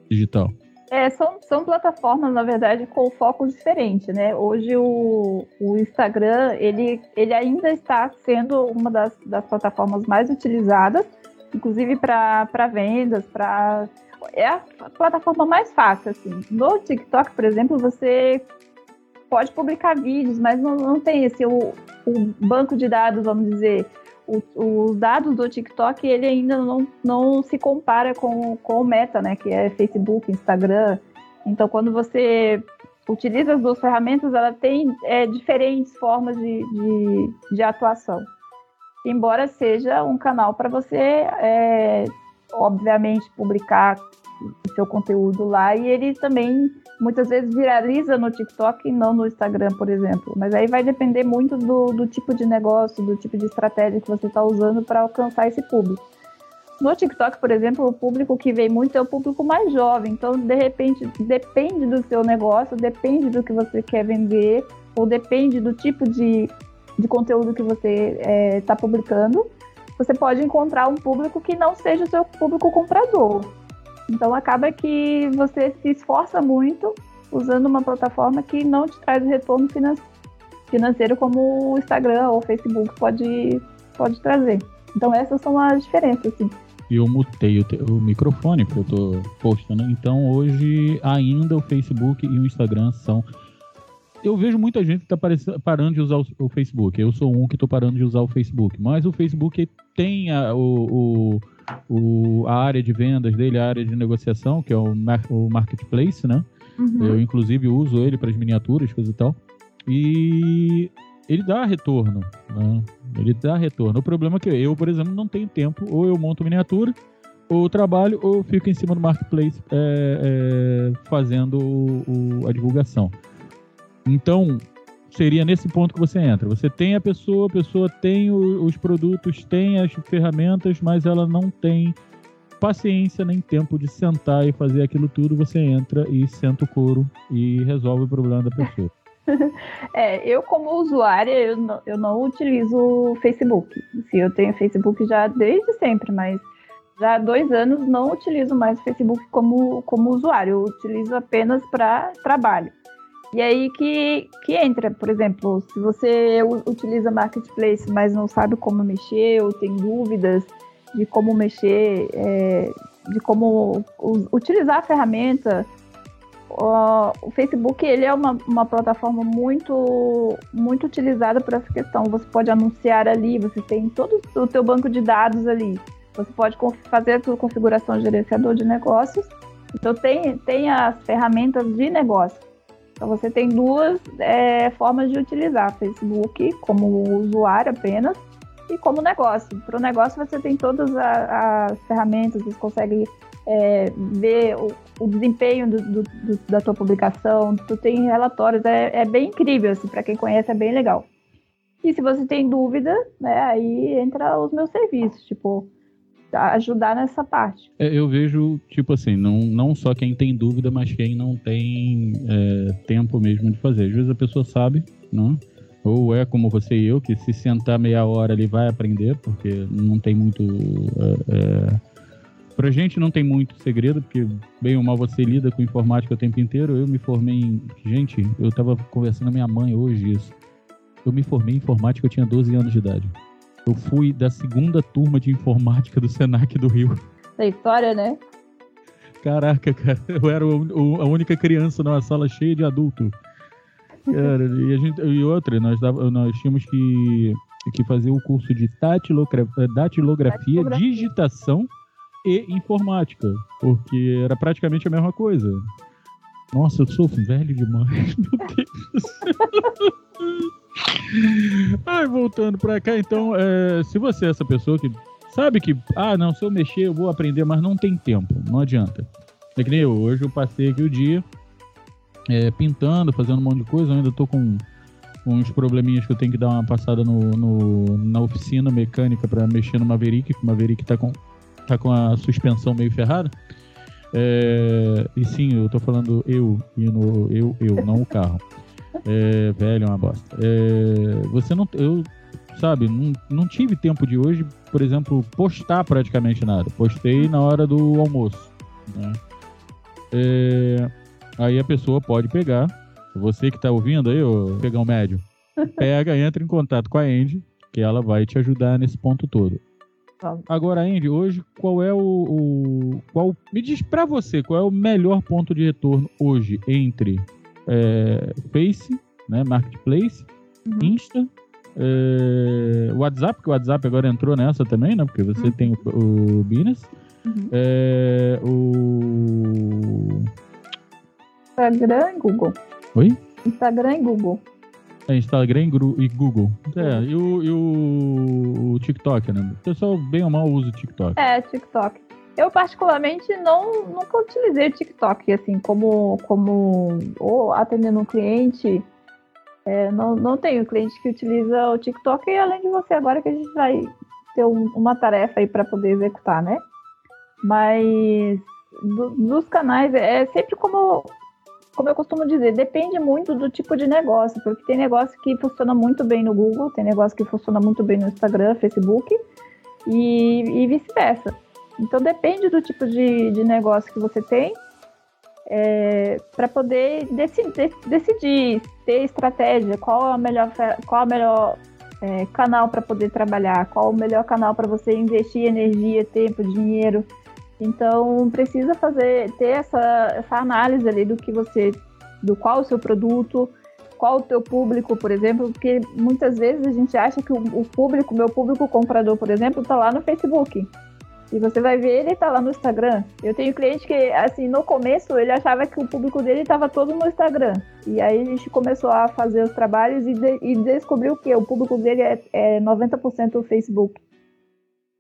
digital? 0.10 0.50
É, 0.92 1.10
são, 1.10 1.40
são 1.42 1.66
plataformas, 1.66 2.32
na 2.32 2.44
verdade, 2.44 2.86
com 2.86 3.10
foco 3.10 3.48
diferente, 3.48 4.14
né? 4.14 4.36
Hoje 4.36 4.78
o, 4.78 5.44
o 5.60 5.78
Instagram, 5.78 6.54
ele, 6.60 7.02
ele 7.16 7.34
ainda 7.34 7.72
está 7.72 8.12
sendo 8.24 8.66
uma 8.66 8.92
das, 8.92 9.18
das 9.26 9.44
plataformas 9.46 10.06
mais 10.06 10.30
utilizadas, 10.30 11.04
inclusive 11.54 11.96
para 11.96 12.68
vendas, 12.72 13.26
para 13.26 13.90
é 14.34 14.48
a 14.48 14.60
plataforma 14.96 15.46
mais 15.46 15.72
fácil, 15.72 16.12
assim. 16.12 16.42
No 16.50 16.80
TikTok, 16.80 17.32
por 17.32 17.44
exemplo, 17.44 17.78
você 17.78 18.42
pode 19.30 19.52
publicar 19.52 19.96
vídeos, 19.96 20.38
mas 20.40 20.60
não, 20.60 20.76
não 20.76 21.00
tem 21.00 21.26
esse 21.26 21.46
o, 21.46 21.74
o 22.06 22.20
banco 22.40 22.78
de 22.78 22.88
dados, 22.88 23.26
vamos 23.26 23.50
dizer. 23.50 23.86
Os 24.28 24.96
dados 24.98 25.36
do 25.36 25.50
TikTok, 25.50 26.08
ele 26.08 26.26
ainda 26.26 26.58
não, 26.58 26.88
não 27.04 27.44
se 27.44 27.58
compara 27.58 28.14
com, 28.14 28.56
com 28.58 28.82
o 28.82 28.86
Meta, 28.86 29.22
né? 29.22 29.36
Que 29.36 29.50
é 29.50 29.70
Facebook, 29.72 30.32
Instagram. 30.32 30.98
Então, 31.46 31.68
quando 31.68 31.92
você 31.92 32.64
utiliza 33.08 33.56
as 33.56 33.62
duas 33.62 33.80
ferramentas, 33.80 34.34
ela 34.34 34.54
tem 34.54 34.88
é, 35.06 35.26
diferentes 35.28 35.96
formas 35.98 36.38
de, 36.38 36.64
de, 36.64 37.56
de 37.56 37.64
atuação 37.64 38.24
embora 39.06 39.48
seja 39.48 40.04
um 40.04 40.18
canal 40.18 40.54
para 40.54 40.70
você, 40.70 40.98
é, 40.98 42.06
obviamente, 42.54 43.30
publicar 43.36 43.98
seu 44.76 44.86
conteúdo 44.86 45.46
lá 45.46 45.76
e 45.76 45.88
ele 45.88 46.14
também 46.16 46.70
muitas 47.00 47.30
vezes 47.30 47.54
viraliza 47.54 48.18
no 48.18 48.32
TikTok 48.32 48.88
e 48.88 48.92
não 48.92 49.14
no 49.14 49.28
Instagram, 49.28 49.70
por 49.78 49.90
exemplo. 49.90 50.34
Mas 50.36 50.54
aí 50.54 50.68
vai 50.68 50.84
depender 50.84 51.24
muito 51.24 51.58
do, 51.58 51.88
do 51.88 52.08
tipo 52.08 52.34
de 52.34 52.46
negócio, 52.46 53.06
do 53.06 53.16
tipo 53.18 53.38
de 53.38 53.46
estratégia 53.46 54.00
que 54.00 54.08
você 54.08 54.28
está 54.28 54.44
usando 54.44 54.84
para 54.84 55.02
alcançar 55.02 55.48
esse 55.48 55.62
público. 55.64 56.02
No 56.82 56.96
TikTok, 56.96 57.38
por 57.40 57.52
exemplo, 57.52 57.86
o 57.86 57.94
público 57.94 58.36
que 58.38 58.52
vem 58.52 58.68
muito 58.68 58.98
é 58.98 59.02
o 59.02 59.06
público 59.06 59.44
mais 59.44 59.72
jovem. 59.72 60.14
Então, 60.14 60.34
de 60.34 60.56
repente, 60.56 61.06
depende 61.20 61.86
do 61.86 62.04
seu 62.08 62.24
negócio, 62.24 62.76
depende 62.76 63.30
do 63.30 63.44
que 63.44 63.54
você 63.54 63.82
quer 63.82 64.04
vender, 64.06 64.66
ou 64.96 65.06
depende 65.06 65.60
do 65.60 65.74
tipo 65.74 66.04
de, 66.10 66.50
de 66.98 67.08
conteúdo 67.08 67.54
que 67.54 67.64
você 67.64 68.58
está 68.58 68.74
é, 68.74 68.78
publicando. 68.78 69.46
Você 69.98 70.14
pode 70.14 70.42
encontrar 70.42 70.88
um 70.88 70.96
público 70.96 71.40
que 71.40 71.56
não 71.56 71.76
seja 71.76 72.04
o 72.04 72.10
seu 72.10 72.26
público 72.26 72.72
comprador. 72.72 73.42
Então, 74.14 74.34
acaba 74.34 74.72
que 74.72 75.30
você 75.36 75.74
se 75.82 75.90
esforça 75.90 76.42
muito 76.42 76.94
usando 77.34 77.66
uma 77.66 77.82
plataforma 77.82 78.44
que 78.44 78.64
não 78.64 78.86
te 78.86 79.00
traz 79.02 79.26
retorno 79.26 79.68
financeiro 80.70 81.18
como 81.18 81.74
o 81.74 81.80
Instagram 81.80 82.30
ou 82.30 82.38
o 82.38 82.42
Facebook 82.42 82.94
pode, 82.96 83.60
pode 83.98 84.22
trazer. 84.22 84.60
Então 84.96 85.14
essas 85.14 85.42
são 85.42 85.58
as 85.58 85.84
diferenças, 85.84 86.34
assim. 86.34 86.50
Eu 86.92 87.08
mutei 87.08 87.60
o, 87.60 87.66
o, 87.90 88.00
microfone 88.00 88.66
porque 88.66 88.80
eu 88.80 88.84
tô 88.84 89.22
postando. 89.40 89.84
Então 89.84 90.32
hoje 90.32 91.00
ainda 91.02 91.58
o 91.58 91.62
Facebook 91.62 92.26
e 92.26 92.40
o 92.40 92.46
Instagram 92.46 92.92
são. 92.92 93.24
Eu 94.24 94.38
vejo 94.38 94.58
muita 94.58 94.86
gente 94.86 95.06
que 95.06 95.14
está 95.14 95.18
parando 95.60 95.96
de 95.96 96.02
usar 96.02 96.18
o, 96.18 96.26
o, 96.40 96.48
Facebook. 96.48 97.02
Eu 97.02 97.12
sou 97.12 97.36
um 97.36 97.48
que 97.48 97.56
estou 97.56 97.68
parando 97.68 97.98
de 97.98 98.04
usar 98.04 98.22
o 98.22 98.28
Facebook. 98.28 98.80
Mas 98.80 99.06
o 99.06 99.12
Facebook 99.12 99.68
tem 99.96 100.32
a, 100.32 100.54
o, 100.54 100.60
o, 100.60 101.40
a 102.48 102.56
área 102.56 102.82
de 102.82 102.94
vendas 102.94 103.36
dele, 103.36 103.58
a 103.58 103.68
área 103.68 103.86
de 103.86 103.96
negociação, 103.96 104.62
que 104.62 104.74
é 104.74 104.78
o, 104.78 104.94
o 105.30 105.50
marketplace, 105.50 106.28
né? 106.28 106.44
Uhum. 106.78 107.06
Eu, 107.06 107.20
inclusive, 107.20 107.68
uso 107.68 108.00
ele 108.00 108.18
para 108.18 108.30
as 108.30 108.36
miniaturas, 108.36 108.92
coisa 108.94 109.12
e 109.12 109.14
tal. 109.14 109.36
E 109.88 110.92
ele 111.30 111.44
dá 111.44 111.66
retorno. 111.66 112.22
Né? 112.56 112.84
Ele 113.18 113.34
dá 113.34 113.58
retorno. 113.58 114.00
O 114.00 114.04
problema 114.04 114.38
é 114.38 114.40
que 114.40 114.50
eu, 114.50 114.76
por 114.76 114.90
exemplo, 114.90 115.14
não 115.14 115.28
tenho 115.28 115.48
tempo. 115.48 115.86
Ou 115.90 116.06
eu 116.06 116.18
monto 116.18 116.44
miniatura, 116.44 116.94
ou 117.50 117.70
trabalho, 117.70 118.20
ou 118.22 118.44
fico 118.44 118.70
em 118.70 118.74
cima 118.74 118.96
do 118.96 119.02
marketplace 119.02 119.62
é, 119.72 120.92
é, 120.92 120.94
fazendo 121.08 121.60
o, 121.60 122.04
o, 122.08 122.48
a 122.48 122.52
divulgação. 122.52 123.12
Então, 124.06 124.58
seria 125.16 125.46
nesse 125.46 125.68
ponto 125.68 125.94
que 125.94 126.00
você 126.00 126.20
entra. 126.20 126.48
Você 126.50 126.70
tem 126.70 126.96
a 126.96 127.02
pessoa, 127.02 127.48
a 127.48 127.54
pessoa 127.54 127.90
tem 127.90 128.32
o, 128.32 128.64
os 128.64 128.78
produtos, 128.78 129.44
tem 129.46 129.80
as 129.80 129.92
ferramentas, 130.06 130.82
mas 130.82 131.06
ela 131.06 131.28
não 131.28 131.50
tem 131.50 131.94
paciência 132.60 133.26
nem 133.26 133.42
tempo 133.42 133.78
de 133.78 133.88
sentar 133.88 134.48
e 134.48 134.52
fazer 134.52 134.84
aquilo 134.84 135.08
tudo. 135.08 135.36
Você 135.36 135.60
entra 135.60 136.08
e 136.10 136.28
senta 136.28 136.66
o 136.66 136.68
couro 136.68 137.06
e 137.30 137.64
resolve 137.64 138.04
o 138.04 138.08
problema 138.08 138.44
da 138.44 138.52
pessoa. 138.52 138.92
É, 139.96 140.28
eu 140.28 140.44
como 140.44 140.82
usuária, 140.82 141.32
eu 141.32 141.56
não, 141.56 141.82
eu 141.86 141.98
não 141.98 142.24
utilizo 142.24 142.76
o 142.76 143.16
Facebook. 143.22 143.70
Assim, 143.98 144.18
eu 144.18 144.34
tenho 144.34 144.54
Facebook 144.56 145.06
já 145.06 145.28
desde 145.28 145.72
sempre, 145.74 146.12
mas 146.12 146.42
já 147.00 147.16
há 147.16 147.20
dois 147.20 147.50
anos 147.50 147.88
não 147.88 148.12
utilizo 148.12 148.54
mais 148.54 148.78
o 148.80 148.84
Facebook 148.84 149.24
como, 149.32 149.82
como 149.84 150.10
usuário. 150.10 150.52
Eu 150.52 150.64
utilizo 150.64 151.16
apenas 151.16 151.64
para 151.72 152.12
trabalho. 152.22 152.70
E 153.34 153.42
aí 153.42 153.70
que, 153.72 154.30
que 154.46 154.54
entra, 154.54 154.92
por 154.92 155.10
exemplo, 155.10 155.62
se 155.74 155.80
você 155.80 156.40
utiliza 156.68 157.10
Marketplace, 157.10 157.92
mas 157.92 158.14
não 158.14 158.28
sabe 158.28 158.56
como 158.56 158.84
mexer, 158.84 159.42
ou 159.42 159.52
tem 159.52 159.76
dúvidas 159.76 160.44
de 160.94 161.06
como 161.08 161.34
mexer, 161.34 162.10
é, 162.14 162.70
de 163.10 163.20
como 163.20 163.84
utilizar 164.32 164.78
a 164.78 164.82
ferramenta, 164.84 165.66
o 166.50 167.32
Facebook 167.32 167.84
ele 167.84 168.06
é 168.06 168.14
uma, 168.14 168.38
uma 168.48 168.66
plataforma 168.66 169.24
muito 169.24 170.38
muito 170.54 170.86
utilizada 170.86 171.42
por 171.42 171.56
essa 171.56 171.74
questão. 171.74 172.04
Você 172.04 172.26
pode 172.26 172.52
anunciar 172.52 173.08
ali, 173.08 173.40
você 173.40 173.60
tem 173.62 173.90
todo 173.90 174.22
o 174.36 174.46
teu 174.46 174.64
banco 174.64 174.88
de 174.88 175.02
dados 175.02 175.48
ali. 175.48 175.80
Você 176.14 176.32
pode 176.34 176.56
fazer 176.84 177.14
a 177.14 177.24
sua 177.24 177.36
configuração 177.36 177.98
de 177.98 178.04
gerenciador 178.04 178.54
de 178.54 178.64
negócios. 178.64 179.28
Então 179.74 179.96
tem, 179.96 180.38
tem 180.40 180.70
as 180.70 181.02
ferramentas 181.04 181.66
de 181.76 181.90
negócio. 181.90 182.53
Então 182.94 183.08
você 183.08 183.30
tem 183.30 183.50
duas 183.50 184.00
é, 184.20 184.70
formas 184.72 185.12
de 185.12 185.20
utilizar 185.20 185.76
Facebook 185.78 186.54
como 186.62 187.20
usuário 187.20 187.72
apenas 187.72 188.18
e 188.70 188.78
como 188.78 189.02
negócio. 189.02 189.50
Para 189.66 189.78
o 189.78 189.82
negócio 189.82 190.26
você 190.26 190.40
tem 190.40 190.56
todas 190.56 190.96
as 190.96 191.78
ferramentas, 191.88 192.42
você 192.42 192.58
consegue 192.58 193.04
é, 193.46 193.92
ver 193.98 194.56
o, 194.56 194.72
o 195.00 195.08
desempenho 195.08 195.70
do, 195.70 195.82
do, 195.82 196.04
do, 196.04 196.40
da 196.48 196.62
tua 196.62 196.74
publicação, 196.74 197.56
tu 197.56 197.76
tem 197.76 198.06
relatórios, 198.06 198.64
é, 198.66 198.92
é 198.94 199.06
bem 199.06 199.30
incrível, 199.30 199.72
assim, 199.72 199.88
para 199.88 200.04
quem 200.04 200.16
conhece 200.16 200.52
é 200.52 200.56
bem 200.56 200.74
legal. 200.74 201.06
E 201.84 201.94
se 201.94 202.02
você 202.02 202.26
tem 202.26 202.48
dúvida, 202.48 202.96
né, 203.20 203.42
aí 203.42 204.00
entra 204.00 204.40
os 204.40 204.52
meus 204.54 204.70
serviços, 204.70 205.26
tipo, 205.26 205.68
ajudar 206.34 206.96
nessa 206.96 207.24
parte. 207.24 207.72
É, 207.80 207.88
eu 207.88 208.08
vejo, 208.08 208.60
tipo 208.70 208.94
assim, 208.94 209.16
não, 209.16 209.40
não 209.40 209.76
só 209.76 209.94
quem 209.94 210.16
tem 210.16 210.36
dúvida, 210.36 210.70
mas 210.72 210.92
quem 210.92 211.16
não 211.16 211.36
tem 211.36 212.14
é, 212.28 212.74
tempo 212.88 213.20
mesmo 213.20 213.52
de 213.52 213.58
fazer. 213.58 213.86
Às 213.86 213.94
vezes 213.94 214.10
a 214.10 214.16
pessoa 214.16 214.44
sabe, 214.44 214.84
não? 215.12 215.38
Ou 215.84 216.16
é 216.16 216.26
como 216.26 216.50
você 216.50 216.76
e 216.76 216.86
eu, 216.86 217.02
que 217.02 217.16
se 217.16 217.34
sentar 217.34 217.78
meia 217.78 218.06
hora 218.06 218.34
ele 218.34 218.48
vai 218.48 218.70
aprender, 218.70 219.18
porque 219.18 219.68
não 219.70 220.00
tem 220.00 220.16
muito 220.16 220.44
é, 221.30 221.36
é 221.36 221.94
Pra 222.56 222.70
gente 222.70 223.00
não 223.00 223.10
tem 223.10 223.24
muito 223.24 223.58
segredo, 223.62 224.02
porque 224.02 224.28
bem 224.62 224.78
ou 224.78 224.84
mal 224.84 224.96
você 224.96 225.24
lida 225.24 225.52
com 225.52 225.62
informática 225.62 226.14
o 226.14 226.18
tempo 226.18 226.40
inteiro. 226.40 226.78
Eu 226.78 226.88
me 226.88 226.98
formei 226.98 227.36
em. 227.36 227.62
Gente, 227.86 228.28
eu 228.40 228.52
tava 228.52 228.76
conversando 228.76 229.28
com 229.28 229.34
minha 229.34 229.48
mãe 229.48 229.76
hoje 229.76 230.12
isso. 230.12 230.32
Eu 231.06 231.12
me 231.12 231.24
formei 231.24 231.56
em 231.56 231.58
informática, 231.58 232.06
eu 232.06 232.10
tinha 232.10 232.26
12 232.26 232.56
anos 232.56 232.72
de 232.72 232.78
idade. 232.78 233.10
Eu 233.66 233.74
fui 233.74 234.12
da 234.12 234.30
segunda 234.30 234.82
turma 234.82 235.20
de 235.20 235.32
informática 235.32 236.02
do 236.02 236.10
Senac 236.10 236.58
do 236.58 236.68
Rio. 236.68 236.96
Da 237.38 237.46
história, 237.46 237.94
né? 237.94 238.18
Caraca, 239.24 239.74
cara, 239.74 240.00
eu 240.08 240.30
era 240.30 240.46
o, 240.46 240.98
o, 240.98 241.02
a 241.02 241.06
única 241.06 241.36
criança 241.38 241.82
numa 241.82 242.02
sala 242.02 242.28
cheia 242.28 242.56
de 242.56 242.64
adulto. 242.64 243.10
Cara, 244.06 244.44
e, 244.44 244.74
a 244.74 244.78
gente, 244.78 245.02
e 245.02 245.24
outra, 245.24 245.60
nós, 245.62 245.80
nós 245.80 246.36
tínhamos 246.40 246.66
que, 246.66 247.34
que 247.74 247.86
fazer 247.86 248.12
o 248.12 248.22
curso 248.24 248.54
de 248.54 248.70
datilografia, 248.82 249.68
datilografia. 249.74 250.64
digitação 250.66 251.66
e 252.26 252.46
informática, 252.50 253.34
porque 253.62 254.20
era 254.24 254.36
praticamente 254.36 254.88
a 254.88 254.92
mesma 254.92 255.14
coisa. 255.14 255.50
Nossa, 256.54 256.82
eu 256.82 256.88
sou 256.88 257.08
velho 257.08 257.56
demais, 257.56 258.16
meu 258.20 258.32
Deus. 258.56 259.04
Ai, 261.86 262.08
voltando 262.08 262.58
pra 262.58 262.80
cá, 262.82 262.98
então, 262.98 263.36
é, 263.36 263.84
se 263.84 264.00
você 264.00 264.26
é 264.26 264.30
essa 264.30 264.46
pessoa 264.46 264.78
que 264.80 264.92
sabe 265.34 265.60
que, 265.60 265.76
ah, 265.96 266.18
não, 266.18 266.34
se 266.34 266.44
eu 266.44 266.52
mexer 266.52 266.82
eu 266.82 266.94
vou 266.94 267.10
aprender, 267.10 267.44
mas 267.44 267.62
não 267.62 267.76
tem 267.76 267.98
tempo, 267.98 268.34
não 268.50 268.60
adianta. 268.60 269.08
É 269.58 269.64
que 269.64 269.70
nem 269.70 269.82
eu, 269.82 269.92
hoje 269.92 270.24
eu 270.24 270.30
passei 270.30 270.70
aqui 270.70 270.82
o 270.82 270.90
dia 270.90 271.24
é, 272.30 272.52
pintando, 272.52 273.12
fazendo 273.12 273.40
um 273.40 273.44
monte 273.44 273.58
de 273.58 273.66
coisa, 273.66 273.92
eu 273.92 273.98
ainda 273.98 274.12
tô 274.12 274.26
com 274.26 274.58
uns 275.26 275.50
probleminhas 275.52 276.06
que 276.06 276.12
eu 276.12 276.18
tenho 276.18 276.32
que 276.32 276.38
dar 276.38 276.50
uma 276.50 276.66
passada 276.66 277.04
no, 277.04 277.32
no 277.32 277.98
na 277.98 278.20
oficina 278.20 278.70
mecânica 278.70 279.28
para 279.28 279.48
mexer 279.48 279.80
no 279.80 279.86
Maverick, 279.86 280.34
que 280.34 280.44
o 280.44 280.46
Maverick 280.46 280.84
tá 280.84 280.98
com 280.98 281.12
tá 281.68 281.78
com 281.78 281.92
a 281.92 282.18
suspensão 282.18 282.74
meio 282.74 282.92
ferrada. 282.92 283.32
É, 284.14 285.10
e 285.16 285.26
sim, 285.26 285.56
eu 285.56 285.70
tô 285.70 285.80
falando 285.80 286.24
eu, 286.28 286.62
e 286.78 286.86
no, 286.86 287.32
eu, 287.32 287.56
eu, 287.60 287.84
não 287.86 287.96
o 287.96 288.06
carro. 288.06 288.38
É, 289.06 289.52
velho, 289.52 289.86
é 289.86 289.88
uma 289.88 289.98
bosta. 289.98 290.38
É, 290.42 291.28
você 291.28 291.56
não. 291.56 291.68
Eu, 291.74 292.04
sabe, 292.60 292.88
não, 292.88 293.14
não 293.30 293.48
tive 293.48 293.76
tempo 293.76 294.06
de 294.06 294.18
hoje, 294.18 294.46
por 294.72 294.82
exemplo, 294.82 295.24
postar 295.32 295.84
praticamente 295.84 296.46
nada. 296.46 296.70
Postei 296.78 297.28
na 297.28 297.42
hora 297.42 297.66
do 297.66 298.00
almoço. 298.00 298.52
Né? 298.96 299.14
É, 300.12 300.92
aí 301.38 301.60
a 301.60 301.64
pessoa 301.64 302.00
pode 302.00 302.28
pegar. 302.28 302.68
Você 303.16 303.52
que 303.52 303.62
tá 303.62 303.70
ouvindo 303.70 304.10
aí, 304.10 304.24
ô, 304.24 304.58
pegar 304.60 304.80
um 304.80 304.86
médio, 304.86 305.20
pega, 305.78 306.18
entra 306.18 306.44
em 306.44 306.48
contato 306.48 306.90
com 306.90 306.98
a 306.98 307.04
Andy, 307.04 307.44
que 307.72 307.82
ela 307.82 308.02
vai 308.02 308.26
te 308.26 308.40
ajudar 308.40 308.80
nesse 308.80 308.98
ponto 308.98 309.28
todo. 309.28 309.60
Agora, 310.48 310.82
Andy, 310.82 311.10
hoje, 311.10 311.44
qual 311.60 311.84
é 311.84 311.94
o, 311.94 311.98
o. 312.00 313.02
qual, 313.12 313.36
me 313.52 313.62
diz 313.62 313.82
para 313.82 314.06
você, 314.06 314.42
qual 314.42 314.60
é 314.60 314.64
o 314.64 314.72
melhor 314.72 315.22
ponto 315.22 315.54
de 315.54 315.66
retorno 315.66 316.10
hoje 316.20 316.60
entre 316.66 317.20
é, 317.68 318.34
Face, 318.52 319.00
né, 319.30 319.44
Marketplace, 319.48 320.26
uhum. 320.66 320.80
Insta, 320.82 321.28
é, 321.76 322.94
WhatsApp, 322.94 323.42
que 323.42 323.50
o 323.50 323.52
WhatsApp 323.52 323.88
agora 323.88 324.08
entrou 324.08 324.36
nessa 324.36 324.64
também, 324.64 324.96
né? 324.96 325.06
Porque 325.06 325.24
você 325.24 325.46
uhum. 325.46 325.52
tem 325.52 325.74
o, 325.74 325.90
o 325.90 326.44
Business. 326.44 326.84
Uhum. 327.26 327.50
É, 327.52 328.40
o. 328.44 330.22
Instagram 331.50 332.12
e 332.12 332.20
Google. 332.20 332.54
Oi? 332.96 333.18
Instagram 333.46 333.94
e 333.94 334.02
Google. 334.02 334.40
É, 335.08 335.18
Instagram 335.18 335.70
e 335.98 336.08
Google. 336.08 336.52
É, 336.76 337.02
e 337.04 337.16
o, 337.16 337.44
e 337.44 337.50
o, 337.50 338.74
o 338.74 338.80
TikTok, 338.80 339.32
né? 339.32 339.54
O 339.60 339.64
pessoal 339.64 339.98
bem 339.98 340.24
ou 340.24 340.30
mal 340.30 340.48
usa 340.48 340.70
o 340.70 340.72
TikTok. 340.72 341.20
É, 341.20 341.42
TikTok. 341.42 342.00
Eu, 342.36 342.50
particularmente, 342.50 343.36
não, 343.38 343.84
nunca 343.84 344.18
utilizei 344.18 344.68
o 344.68 344.72
TikTok, 344.72 345.32
assim, 345.32 345.60
como, 345.60 346.18
como 346.28 346.98
ou 347.20 347.54
atendendo 347.54 348.00
um 348.00 348.06
cliente. 348.06 348.84
É, 349.66 349.92
não, 349.92 350.16
não 350.16 350.36
tenho 350.36 350.66
cliente 350.66 351.00
que 351.02 351.10
utiliza 351.10 351.70
o 351.70 351.78
TikTok, 351.78 352.30
e 352.30 352.38
além 352.38 352.62
de 352.62 352.70
você 352.70 352.96
agora 352.96 353.22
que 353.22 353.30
a 353.30 353.32
gente 353.32 353.54
vai 353.54 353.82
ter 354.36 354.44
um, 354.46 354.66
uma 354.76 354.96
tarefa 354.96 355.40
aí 355.40 355.48
para 355.48 355.64
poder 355.64 355.92
executar, 355.92 356.42
né? 356.42 356.58
Mas 357.44 358.40
do, 358.82 359.12
dos 359.12 359.48
canais, 359.48 359.94
é 359.94 360.26
sempre 360.28 360.56
como, 360.56 361.06
como 361.76 361.90
eu 361.90 361.96
costumo 361.96 362.26
dizer, 362.26 362.54
depende 362.54 363.00
muito 363.00 363.36
do 363.36 363.50
tipo 363.50 363.78
de 363.78 363.88
negócio, 363.88 364.42
porque 364.44 364.64
tem 364.66 364.78
negócio 364.78 365.20
que 365.22 365.38
funciona 365.38 365.74
muito 365.74 366.04
bem 366.04 366.24
no 366.24 366.34
Google, 366.34 366.72
tem 366.72 366.84
negócio 366.84 367.16
que 367.16 367.26
funciona 367.26 367.60
muito 367.60 367.84
bem 367.84 368.00
no 368.00 368.08
Instagram, 368.08 368.56
Facebook 368.56 369.16
e, 369.88 370.64
e 370.64 370.68
vice-versa. 370.68 371.34
Então 371.84 372.00
depende 372.00 372.50
do 372.50 372.62
tipo 372.62 372.88
de, 372.88 373.32
de 373.32 373.44
negócio 373.44 373.92
que 373.94 374.00
você 374.00 374.22
tem 374.22 374.54
é, 375.48 376.18
para 376.34 376.48
poder 376.48 377.06
decidir, 377.12 377.72
decidir, 377.86 378.62
ter 378.86 379.04
estratégia, 379.04 379.78
qual 379.78 380.12
é 380.12 380.16
o 380.16 380.18
melhor, 380.18 380.50
qual 380.88 381.02
é 381.02 381.06
o 381.06 381.10
melhor 381.10 381.58
é, 382.02 382.26
canal 382.28 382.70
para 382.70 382.82
poder 382.82 383.12
trabalhar, 383.12 383.66
qual 383.66 383.90
o 383.90 383.96
melhor 383.96 384.24
canal 384.24 384.56
para 384.56 384.68
você 384.68 384.94
investir 384.94 385.46
energia, 385.46 386.06
tempo, 386.06 386.42
dinheiro. 386.42 387.06
Então 387.60 388.30
precisa 388.32 388.74
fazer 388.76 389.30
ter 389.34 389.50
essa, 389.50 390.08
essa 390.16 390.38
análise 390.38 390.88
ali 390.88 391.04
do 391.04 391.18
que 391.18 391.34
você, 391.34 391.72
do 392.22 392.36
qual 392.36 392.62
o 392.62 392.64
seu 392.64 392.80
produto, 392.80 393.50
qual 393.98 394.18
o 394.18 394.22
teu 394.22 394.42
público, 394.42 394.96
por 394.96 395.12
exemplo, 395.12 395.52
porque 395.52 395.82
muitas 395.96 396.38
vezes 396.38 396.66
a 396.66 396.72
gente 396.72 396.96
acha 396.98 397.22
que 397.22 397.34
o, 397.34 397.38
o 397.38 397.66
público, 397.66 398.16
meu 398.16 398.28
público 398.28 398.68
comprador, 398.68 399.18
por 399.18 399.30
exemplo, 399.30 399.62
está 399.62 399.76
lá 399.76 399.92
no 399.92 400.02
Facebook. 400.02 400.66
E 401.34 401.40
você 401.40 401.60
vai 401.60 401.78
ver, 401.78 402.02
ele 402.02 402.16
tá 402.16 402.30
lá 402.30 402.40
no 402.40 402.52
Instagram. 402.52 403.04
Eu 403.24 403.34
tenho 403.34 403.56
cliente 403.56 403.88
que, 403.88 404.12
assim, 404.12 404.48
no 404.48 404.64
começo 404.64 405.18
ele 405.18 405.32
achava 405.32 405.66
que 405.66 405.80
o 405.82 405.88
público 405.88 406.22
dele 406.22 406.42
estava 406.42 406.70
todo 406.70 406.94
no 406.94 407.08
Instagram. 407.08 407.54
E 407.88 408.00
aí 408.00 408.22
a 408.22 408.24
gente 408.24 408.52
começou 408.52 408.92
a 408.92 409.08
fazer 409.08 409.42
os 409.42 409.52
trabalhos 409.52 410.06
e, 410.06 410.14
de, 410.14 410.38
e 410.44 410.56
descobriu 410.56 411.18
que 411.18 411.34
o 411.34 411.42
público 411.42 411.76
dele 411.76 412.04
é, 412.04 412.22
é 412.32 412.60
90% 412.60 413.34
o 413.34 413.44
Facebook. 413.44 414.00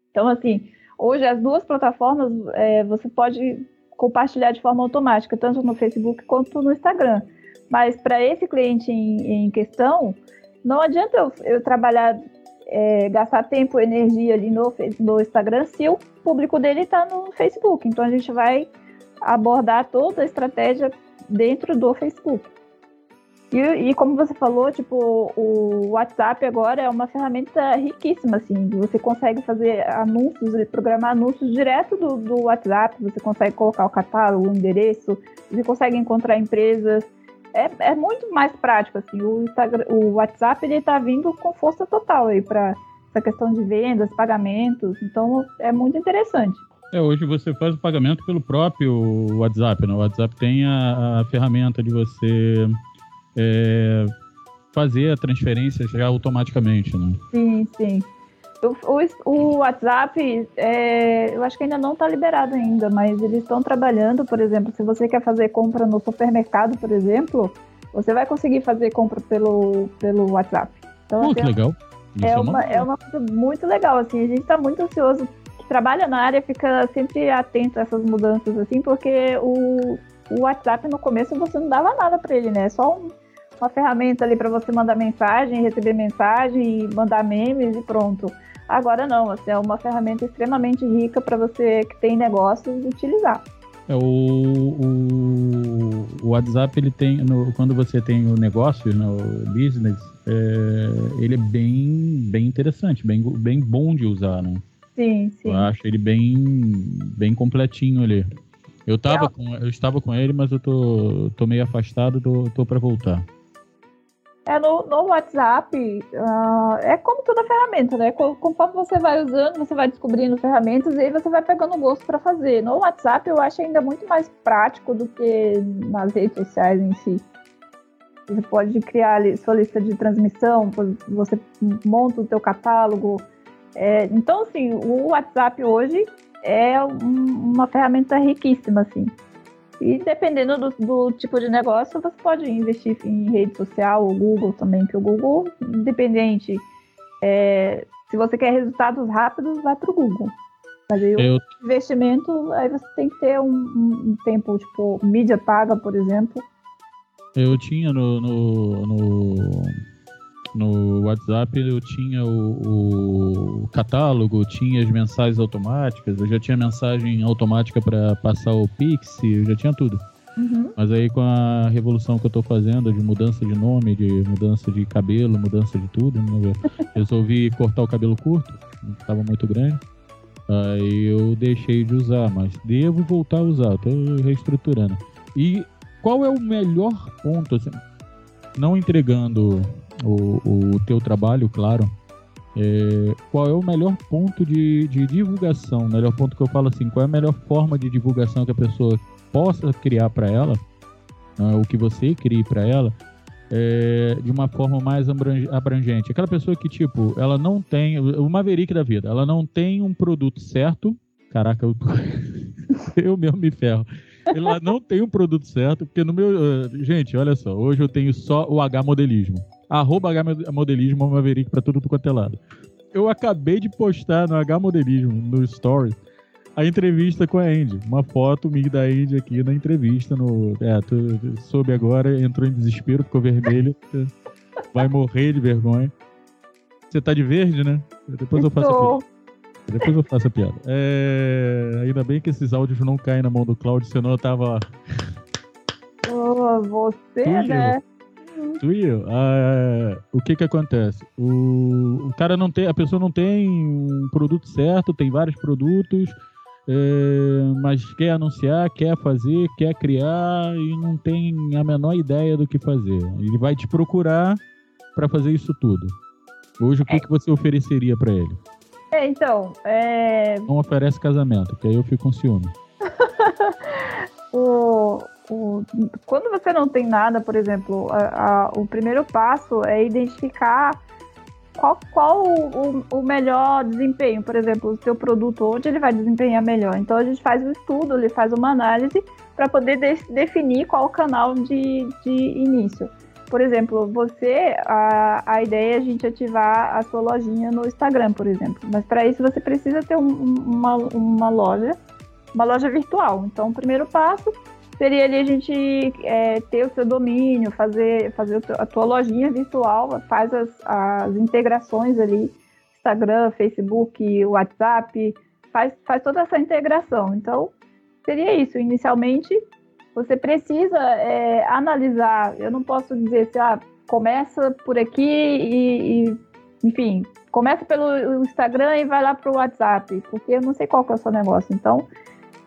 Então, 0.09 0.27
assim, 0.27 0.71
hoje 0.97 1.23
as 1.23 1.39
duas 1.39 1.63
plataformas 1.63 2.33
é, 2.55 2.83
você 2.83 3.07
pode 3.07 3.63
compartilhar 3.95 4.53
de 4.53 4.61
forma 4.61 4.81
automática, 4.81 5.37
tanto 5.37 5.61
no 5.61 5.75
Facebook 5.75 6.25
quanto 6.25 6.63
no 6.63 6.71
Instagram. 6.71 7.21
Mas 7.69 7.95
para 8.01 8.19
esse 8.23 8.47
cliente 8.47 8.91
em, 8.91 9.45
em, 9.45 9.51
questão, 9.51 10.15
não 10.65 10.81
adianta 10.81 11.15
eu, 11.15 11.31
eu 11.43 11.63
trabalhar 11.63 12.19
é, 12.73 13.07
gastar 13.07 13.43
tempo 13.43 13.79
e 13.79 13.83
energia 13.83 14.33
ali 14.33 14.49
no, 14.49 14.73
no 14.99 15.21
Instagram 15.21 15.63
se 15.65 15.87
o 15.87 15.97
público 16.23 16.59
dele 16.59 16.81
está 16.81 17.05
no 17.05 17.31
Facebook. 17.31 17.87
Então 17.87 18.03
a 18.03 18.09
gente 18.09 18.31
vai 18.31 18.67
abordar 19.21 19.87
toda 19.91 20.23
a 20.23 20.25
estratégia 20.25 20.91
dentro 21.29 21.77
do 21.77 21.93
Facebook. 21.93 22.43
E, 23.51 23.59
e, 23.59 23.93
como 23.93 24.15
você 24.15 24.33
falou, 24.33 24.71
tipo, 24.71 25.31
o 25.37 25.89
WhatsApp 25.89 26.43
agora 26.43 26.81
é 26.81 26.89
uma 26.89 27.05
ferramenta 27.05 27.75
riquíssima, 27.75 28.37
assim. 28.37 28.67
Você 28.69 28.97
consegue 28.97 29.43
fazer 29.43 29.87
anúncios, 29.91 30.67
programar 30.71 31.11
anúncios 31.11 31.51
direto 31.51 31.95
do, 31.95 32.17
do 32.17 32.41
WhatsApp, 32.45 32.95
você 32.99 33.19
consegue 33.19 33.55
colocar 33.55 33.85
o 33.85 33.89
catálogo, 33.91 34.49
o 34.49 34.55
endereço, 34.57 35.15
você 35.51 35.63
consegue 35.63 35.95
encontrar 35.95 36.39
empresas, 36.39 37.05
é, 37.53 37.71
é 37.79 37.95
muito 37.95 38.31
mais 38.31 38.51
prático, 38.55 38.97
assim. 38.97 39.21
O, 39.21 39.43
Instagram, 39.43 39.85
o 39.89 40.13
WhatsApp, 40.13 40.65
ele 40.65 40.81
tá 40.81 40.99
vindo 40.99 41.33
com 41.33 41.53
força 41.53 41.85
total 41.85 42.27
aí 42.27 42.41
para 42.41 42.73
essa 43.09 43.21
questão 43.21 43.53
de 43.53 43.63
vendas, 43.63 44.09
pagamentos. 44.15 45.01
Então, 45.01 45.45
é 45.59 45.71
muito 45.71 45.97
interessante. 45.97 46.57
É, 46.91 47.01
hoje 47.01 47.25
você 47.25 47.53
faz 47.55 47.73
o 47.73 47.77
pagamento 47.79 48.23
pelo 48.25 48.39
próprio 48.39 49.37
WhatsApp, 49.37 49.87
né? 49.87 49.93
O 49.93 49.97
WhatsApp 49.97 50.35
tem 50.35 50.65
a, 50.65 51.21
a 51.21 51.25
ferramenta 51.25 51.81
de 51.81 51.89
você 51.89 52.67
é, 53.37 54.05
fazer 54.73 55.11
a 55.11 55.17
transferência 55.17 55.87
já 55.87 56.05
automaticamente, 56.05 56.95
né? 56.95 57.13
Sim, 57.31 57.67
sim. 57.77 58.03
O, 58.63 59.29
o, 59.29 59.57
WhatsApp, 59.57 60.47
é, 60.55 61.35
eu 61.35 61.43
acho 61.43 61.57
que 61.57 61.63
ainda 61.63 61.77
não 61.77 61.93
está 61.93 62.07
liberado 62.07 62.55
ainda, 62.55 62.89
mas 62.89 63.21
eles 63.21 63.43
estão 63.43 63.61
trabalhando, 63.61 64.23
por 64.23 64.39
exemplo, 64.39 64.71
se 64.73 64.83
você 64.83 65.07
quer 65.07 65.21
fazer 65.21 65.49
compra 65.49 65.85
no 65.85 65.99
supermercado, 65.99 66.77
por 66.77 66.91
exemplo, 66.91 67.51
você 67.93 68.13
vai 68.13 68.25
conseguir 68.25 68.61
fazer 68.61 68.91
compra 68.91 69.19
pelo, 69.21 69.89
pelo 69.99 70.31
WhatsApp. 70.31 70.71
Então, 71.05 71.29
oh, 71.29 71.35
que 71.35 71.41
legal. 71.41 71.75
é, 72.21 72.29
é, 72.29 72.39
uma, 72.39 72.61
é 72.61 72.81
uma 72.81 72.97
coisa 72.97 73.19
muito 73.31 73.67
legal, 73.67 73.97
assim, 73.97 74.23
a 74.23 74.27
gente 74.27 74.41
está 74.41 74.57
muito 74.57 74.81
ansioso, 74.81 75.27
que 75.57 75.67
trabalha 75.67 76.07
na 76.07 76.21
área 76.21 76.41
fica 76.41 76.87
sempre 76.93 77.29
atento 77.29 77.79
a 77.79 77.81
essas 77.81 78.03
mudanças, 78.03 78.57
assim, 78.57 78.81
porque 78.81 79.37
o, 79.41 79.97
o 80.31 80.41
WhatsApp 80.41 80.87
no 80.87 80.97
começo 80.97 81.35
você 81.35 81.59
não 81.59 81.69
dava 81.69 81.93
nada 81.95 82.17
para 82.17 82.35
ele, 82.35 82.49
né? 82.49 82.69
Só 82.69 82.97
um, 82.97 83.09
uma 83.59 83.69
ferramenta 83.69 84.25
ali 84.25 84.35
para 84.35 84.49
você 84.49 84.71
mandar 84.71 84.95
mensagem, 84.95 85.61
receber 85.61 85.93
mensagem, 85.93 86.89
mandar 86.93 87.23
memes 87.23 87.75
e 87.75 87.81
pronto. 87.81 88.31
Agora 88.73 89.05
não, 89.05 89.29
assim, 89.29 89.51
é 89.51 89.57
uma 89.57 89.77
ferramenta 89.77 90.25
extremamente 90.25 90.83
rica 90.83 91.21
para 91.21 91.37
você 91.37 91.85
que 91.85 91.95
tem 91.97 92.17
negócios 92.17 92.83
utilizar. 92.83 93.43
É, 93.87 93.95
o, 93.95 93.99
o, 93.99 96.07
o, 96.23 96.29
WhatsApp, 96.29 96.79
ele 96.79 96.89
tem, 96.89 97.17
no, 97.17 97.53
quando 97.53 97.75
você 97.75 98.01
tem 98.01 98.25
o 98.25 98.33
negócio, 98.33 98.91
no 98.91 99.17
né, 99.17 99.51
business, 99.53 99.97
é, 100.25 101.23
ele 101.23 101.35
é 101.35 101.37
bem, 101.37 102.27
bem 102.31 102.47
interessante, 102.47 103.05
bem, 103.05 103.21
bem 103.21 103.59
bom 103.59 103.93
de 103.93 104.07
usar, 104.07 104.41
né? 104.41 104.55
Sim, 104.95 105.29
sim. 105.29 105.49
Eu 105.49 105.55
acho 105.55 105.85
ele 105.85 105.99
bem, 105.99 106.33
bem 107.15 107.35
completinho 107.35 108.01
ali. 108.01 108.25
Eu, 108.87 108.97
tava 108.97 109.25
é. 109.25 109.29
com, 109.29 109.55
eu 109.55 109.69
estava 109.69 110.01
com 110.01 110.15
ele, 110.15 110.33
mas 110.33 110.51
eu 110.51 110.59
tô, 110.59 111.29
tô 111.37 111.45
meio 111.45 111.63
afastado, 111.63 112.19
tô, 112.19 112.45
tô 112.55 112.65
para 112.65 112.79
voltar. 112.79 113.23
É 114.45 114.59
no, 114.59 114.85
no 114.87 115.05
WhatsApp, 115.05 115.77
uh, 115.77 116.75
é 116.81 116.97
como 116.97 117.23
toda 117.23 117.45
ferramenta, 117.45 117.97
né? 117.97 118.11
Conforme 118.11 118.73
você 118.73 118.99
vai 118.99 119.23
usando, 119.23 119.57
você 119.57 119.73
vai 119.73 119.87
descobrindo 119.87 120.35
ferramentas 120.35 120.95
e 120.95 120.99
aí 120.99 121.11
você 121.11 121.29
vai 121.29 121.41
pegando 121.41 121.77
gosto 121.77 122.05
para 122.05 122.19
fazer. 122.19 122.61
No 122.61 122.79
WhatsApp 122.79 123.29
eu 123.29 123.39
acho 123.39 123.61
ainda 123.61 123.79
muito 123.79 124.05
mais 124.05 124.27
prático 124.43 124.93
do 124.93 125.07
que 125.07 125.53
nas 125.89 126.11
redes 126.11 126.35
sociais 126.35 126.81
em 126.81 126.93
si. 126.95 127.17
Você 128.27 128.41
pode 128.41 128.77
criar 128.81 129.21
sua 129.37 129.53
lista 129.53 129.79
de 129.79 129.95
transmissão, 129.95 130.69
você 131.07 131.39
monta 131.85 132.21
o 132.21 132.27
seu 132.27 132.39
catálogo. 132.39 133.21
É, 133.75 134.05
então, 134.05 134.43
assim, 134.43 134.73
o 134.73 135.07
WhatsApp 135.07 135.63
hoje 135.63 136.05
é 136.43 136.83
um, 136.83 137.53
uma 137.53 137.67
ferramenta 137.67 138.17
riquíssima, 138.17 138.81
assim. 138.81 139.05
E 139.83 139.99
dependendo 139.99 140.57
do, 140.57 140.69
do, 140.79 141.11
tipo 141.11 141.37
de 141.41 141.49
negócio, 141.49 142.01
você 142.01 142.15
pode 142.21 142.49
investir 142.49 142.97
em 143.03 143.29
rede 143.29 143.57
social, 143.57 144.07
o 144.07 144.13
Google 144.17 144.53
também, 144.53 144.85
que 144.87 144.95
o 144.95 145.01
Google, 145.01 145.51
independente, 145.61 146.55
é, 147.21 147.85
se 148.09 148.15
você 148.15 148.37
quer 148.37 148.53
resultados 148.53 149.09
rápidos, 149.09 149.61
vai 149.61 149.75
para 149.75 149.91
o 149.91 149.93
Google. 149.93 150.29
Fazer 150.89 151.19
Eu... 151.19 151.35
o 151.35 151.65
investimento, 151.65 152.53
aí 152.53 152.69
você 152.69 152.85
tem 152.95 153.09
que 153.09 153.19
ter 153.19 153.41
um, 153.41 153.49
um, 153.49 154.17
tempo, 154.23 154.57
tipo, 154.57 155.01
mídia 155.03 155.37
paga, 155.37 155.75
por 155.75 155.93
exemplo. 155.95 156.41
Eu 157.35 157.57
tinha 157.57 157.91
no, 157.91 158.21
no, 158.21 158.85
no 158.85 159.61
no 160.55 161.01
WhatsApp 161.01 161.59
eu 161.59 161.79
tinha 161.79 162.23
o, 162.23 163.63
o, 163.63 163.67
catálogo, 163.69 164.45
tinha 164.45 164.83
as 164.83 164.89
mensagens 164.89 165.39
automáticas, 165.39 166.19
eu 166.19 166.27
já 166.27 166.39
tinha 166.39 166.57
mensagem 166.57 167.23
automática 167.23 167.81
para 167.81 168.15
passar 168.17 168.51
o 168.51 168.67
Pix, 168.67 169.17
eu 169.23 169.45
já 169.45 169.55
tinha 169.55 169.73
tudo. 169.73 169.97
Uhum. 170.37 170.71
Mas 170.75 170.91
aí 170.91 171.09
com 171.09 171.21
a 171.21 171.69
revolução 171.69 172.17
que 172.17 172.25
eu 172.25 172.29
estou 172.29 172.41
fazendo 172.41 172.91
de 172.91 173.03
mudança 173.03 173.45
de 173.45 173.53
nome, 173.53 173.95
de 173.95 174.07
mudança 174.27 174.71
de 174.71 174.85
cabelo, 174.85 175.37
mudança 175.37 175.77
de 175.77 175.87
tudo, 175.89 176.19
né? 176.19 176.53
resolvi 176.95 177.51
cortar 177.51 177.83
o 177.83 177.87
cabelo 177.87 178.15
curto, 178.15 178.53
estava 178.99 179.23
muito 179.23 179.45
grande. 179.47 179.77
Aí 180.49 181.05
eu 181.05 181.35
deixei 181.35 181.83
de 181.83 181.95
usar, 181.95 182.29
mas 182.29 182.51
devo 182.65 183.03
voltar 183.03 183.37
a 183.37 183.43
usar, 183.43 183.75
estou 183.75 183.93
reestruturando. 184.23 184.97
E 185.35 185.63
qual 186.01 186.25
é 186.25 186.29
o 186.29 186.39
melhor 186.39 187.09
ponto, 187.21 187.55
assim, 187.55 187.71
não 188.57 188.75
entregando 188.75 189.61
o, 190.03 190.41
o 190.45 190.79
teu 190.85 190.99
trabalho, 190.99 191.49
claro, 191.49 191.89
é, 192.55 193.15
qual 193.31 193.47
é 193.47 193.53
o 193.53 193.63
melhor 193.63 193.95
ponto 194.09 194.45
de, 194.45 194.87
de 194.87 195.07
divulgação? 195.07 195.79
O 195.79 195.89
melhor 195.91 196.15
ponto 196.15 196.35
que 196.35 196.43
eu 196.43 196.47
falo 196.47 196.69
assim, 196.69 196.89
qual 196.89 197.03
é 197.03 197.05
a 197.05 197.11
melhor 197.11 197.33
forma 197.47 197.77
de 197.77 197.89
divulgação 197.89 198.45
que 198.45 198.51
a 198.51 198.55
pessoa 198.55 198.99
possa 199.31 199.73
criar 199.73 200.09
para 200.09 200.27
ela, 200.27 200.53
né, 201.37 201.55
o 201.55 201.61
que 201.61 201.75
você 201.75 202.13
crie 202.13 202.43
para 202.43 202.67
ela, 202.67 202.93
é, 203.51 204.15
de 204.23 204.31
uma 204.31 204.47
forma 204.47 204.79
mais 204.79 205.07
abrangente. 205.09 206.11
Aquela 206.11 206.27
pessoa 206.27 206.55
que, 206.55 206.69
tipo, 206.69 207.15
ela 207.17 207.37
não 207.37 207.61
tem, 207.61 207.99
o 207.99 208.29
Maverick 208.29 208.73
da 208.73 208.83
vida, 208.83 209.09
ela 209.09 209.25
não 209.25 209.45
tem 209.45 209.81
um 209.81 209.93
produto 209.93 210.39
certo. 210.39 210.95
Caraca, 211.31 211.65
eu, 211.65 211.75
eu 212.95 213.17
mesmo 213.17 213.37
me 213.37 213.49
ferro. 213.49 213.85
Ela 214.25 214.59
não 214.61 214.79
tem 214.79 215.01
um 215.01 215.09
produto 215.09 215.45
certo, 215.45 215.85
porque 215.85 216.03
no 216.03 216.13
meu. 216.13 216.29
Uh, 216.29 216.83
gente, 216.83 217.17
olha 217.17 217.35
só, 217.35 217.53
hoje 217.53 217.81
eu 217.81 217.89
tenho 217.89 218.13
só 218.13 218.47
o 218.49 218.61
H 218.61 218.81
modelismo 218.81 219.35
arroba 219.79 220.11
H-modelismo 220.11 221.09
Maverick 221.09 221.49
pra 221.49 221.61
tudo 221.61 221.81
quanto 221.89 222.07
é 222.07 222.11
lado. 222.11 222.39
Eu 222.93 223.09
acabei 223.09 223.59
de 223.59 223.69
postar 223.69 224.27
no 224.27 224.35
H-modelismo, 224.35 225.11
no 225.11 225.43
Story, 225.43 225.95
a 226.55 226.63
entrevista 226.63 227.25
com 227.25 227.39
a 227.39 227.45
Andy. 227.45 227.79
Uma 227.87 228.03
foto 228.03 228.51
minha 228.51 228.69
da 228.69 228.81
Andy 228.81 229.17
aqui 229.17 229.41
na 229.41 229.51
entrevista. 229.51 230.15
No, 230.15 230.53
é, 230.61 230.79
tu 230.81 231.19
soube 231.41 231.73
agora, 231.73 232.21
entrou 232.21 232.47
em 232.47 232.53
desespero, 232.53 233.03
ficou 233.03 233.19
vermelho. 233.19 233.75
vai 234.75 234.87
morrer 234.87 235.33
de 235.33 235.39
vergonha. 235.39 235.91
Você 236.87 237.01
tá 237.01 237.11
de 237.11 237.23
verde, 237.23 237.63
né? 237.63 237.81
Depois 238.07 238.43
eu 238.43 238.51
faço 238.51 238.69
aqui. 238.69 239.05
Depois 239.71 239.95
eu 239.95 240.03
faço 240.03 240.27
a 240.27 240.29
piada. 240.29 240.53
É... 240.67 241.81
Ainda 241.81 242.03
bem 242.03 242.21
que 242.21 242.29
esses 242.29 242.53
áudios 242.53 242.79
não 242.81 242.95
caem 242.95 243.23
na 243.23 243.29
mão 243.31 243.43
do 243.43 243.55
Claudio, 243.55 243.89
senão 243.89 244.11
eu 244.11 244.17
tava. 244.19 244.59
Oh, 246.11 246.61
você, 246.61 247.23
Tu, 247.23 247.47
né? 247.47 247.81
Tu. 248.59 249.05
Ah, 249.07 249.97
o 250.11 250.21
que 250.21 250.35
que 250.35 250.43
acontece? 250.43 251.05
O, 251.17 252.07
o 252.07 252.13
cara 252.17 252.37
não 252.37 252.49
tem, 252.49 252.67
a 252.67 252.73
pessoa 252.73 252.99
não 252.99 253.11
tem 253.11 253.49
um 253.49 254.07
produto 254.11 254.47
certo, 254.47 254.93
tem 254.93 255.11
vários 255.11 255.35
produtos, 255.35 256.09
é, 256.67 257.53
mas 257.61 257.83
quer 257.95 258.11
anunciar, 258.11 258.69
quer 258.69 258.95
fazer, 258.97 259.47
quer 259.57 259.73
criar 259.75 260.55
e 260.55 260.77
não 260.77 260.97
tem 260.97 261.35
a 261.57 261.63
menor 261.63 261.93
ideia 261.93 262.37
do 262.37 262.47
que 262.47 262.57
fazer. 262.59 262.99
Ele 263.19 263.37
vai 263.37 263.55
te 263.55 263.67
procurar 263.67 264.35
para 264.95 265.09
fazer 265.09 265.31
isso 265.31 265.53
tudo. 265.59 265.85
Hoje, 266.61 266.83
o 266.83 266.85
que, 266.85 266.99
que 266.99 267.09
você 267.09 267.31
ofereceria 267.31 267.97
para 267.97 268.13
ele? 268.13 268.37
É, 268.91 269.07
então, 269.07 269.53
é, 269.65 270.39
Não 270.39 270.57
oferece 270.59 270.99
casamento, 270.99 271.55
que 271.57 271.67
aí 271.67 271.73
eu 271.75 271.83
fico 271.83 272.03
com 272.03 272.13
ciúme. 272.13 272.45
o, 274.31 274.99
o- 275.29 275.63
quando 276.05 276.29
você 276.29 276.51
não 276.53 276.67
tem 276.67 276.85
nada, 276.85 277.21
por 277.21 277.35
exemplo, 277.35 277.87
a- 277.91 277.97
a- 278.47 278.51
o 278.57 278.65
primeiro 278.67 279.03
passo 279.05 279.61
é 279.65 279.83
identificar 279.85 280.71
qual, 281.57 281.79
qual 281.93 282.23
o, 282.23 282.83
o 282.91 283.01
melhor 283.03 283.63
desempenho, 283.63 284.23
por 284.23 284.35
exemplo, 284.35 284.71
o 284.71 284.77
seu 284.83 284.95
produto, 284.95 285.45
onde 285.45 285.69
ele 285.69 285.79
vai 285.79 285.93
desempenhar 285.93 286.43
melhor. 286.43 286.75
Então 286.77 286.97
a 286.97 287.03
gente 287.03 287.21
faz 287.21 287.43
um 287.45 287.51
estudo, 287.51 287.97
ele 287.97 288.09
faz 288.09 288.33
uma 288.33 288.49
análise 288.51 289.03
para 289.35 289.47
poder 289.47 289.77
de- 289.77 290.03
definir 290.11 290.65
qual 290.65 290.85
o 290.85 290.89
canal 290.89 291.33
de, 291.35 291.87
de 292.03 292.11
início. 292.11 292.89
Por 293.29 293.41
exemplo, 293.41 293.87
você, 293.87 294.55
a, 294.65 295.23
a 295.25 295.41
ideia 295.43 295.75
é 295.75 295.77
a 295.77 295.81
gente 295.81 296.05
ativar 296.05 296.75
a 296.75 296.81
sua 296.83 297.01
lojinha 297.01 297.49
no 297.51 297.65
Instagram, 297.65 298.13
por 298.13 298.27
exemplo. 298.27 298.59
Mas 298.71 298.85
para 298.85 299.05
isso 299.05 299.23
você 299.23 299.39
precisa 299.39 299.79
ter 299.79 299.95
um- 299.97 300.01
um- 300.07 300.43
uma, 300.45 300.75
uma 300.75 301.29
loja, 301.29 301.71
uma 302.33 302.43
loja 302.43 302.69
virtual. 302.69 303.25
Então 303.25 303.49
o 303.49 303.53
primeiro 303.53 303.85
passo 303.87 304.31
seria 304.83 305.05
ali 305.05 305.15
a 305.15 305.23
gente 305.23 305.93
é, 306.03 306.41
ter 306.41 306.65
o 306.65 306.73
seu 306.73 306.83
domínio, 306.83 307.49
fazer, 307.51 308.11
fazer 308.11 308.41
a 308.59 308.65
tua 308.65 308.83
lojinha 308.83 309.31
virtual, 309.31 310.01
faz 310.09 310.33
as, 310.33 310.49
as 310.65 311.15
integrações 311.15 311.97
ali, 311.97 312.29
Instagram, 312.75 313.31
Facebook, 313.31 314.25
WhatsApp, 314.25 315.13
faz, 315.53 315.71
faz 315.85 316.03
toda 316.03 316.23
essa 316.23 316.37
integração. 316.37 317.15
Então, 317.15 317.49
seria 318.03 318.33
isso. 318.33 318.59
Inicialmente, 318.59 319.33
você 319.95 320.17
precisa 320.17 320.77
é, 320.77 321.45
analisar. 321.47 322.35
Eu 322.37 322.51
não 322.51 322.61
posso 322.61 322.93
dizer 322.93 323.29
assim, 323.29 323.39
ah, 323.39 323.59
começa 323.87 324.51
por 324.65 324.77
aqui 324.77 325.01
e, 325.01 326.09
e, 326.09 326.17
enfim, 326.61 327.03
começa 327.31 327.63
pelo 327.63 328.21
Instagram 328.25 328.75
e 328.79 328.83
vai 328.83 329.01
lá 329.01 329.15
para 329.15 329.31
o 329.31 329.37
WhatsApp, 329.37 330.03
porque 330.11 330.33
eu 330.33 330.41
não 330.41 330.53
sei 330.53 330.67
qual 330.67 330.83
que 330.83 330.91
é 330.91 330.95
o 330.95 330.97
seu 330.97 331.11
negócio. 331.11 331.55
Então, 331.55 331.87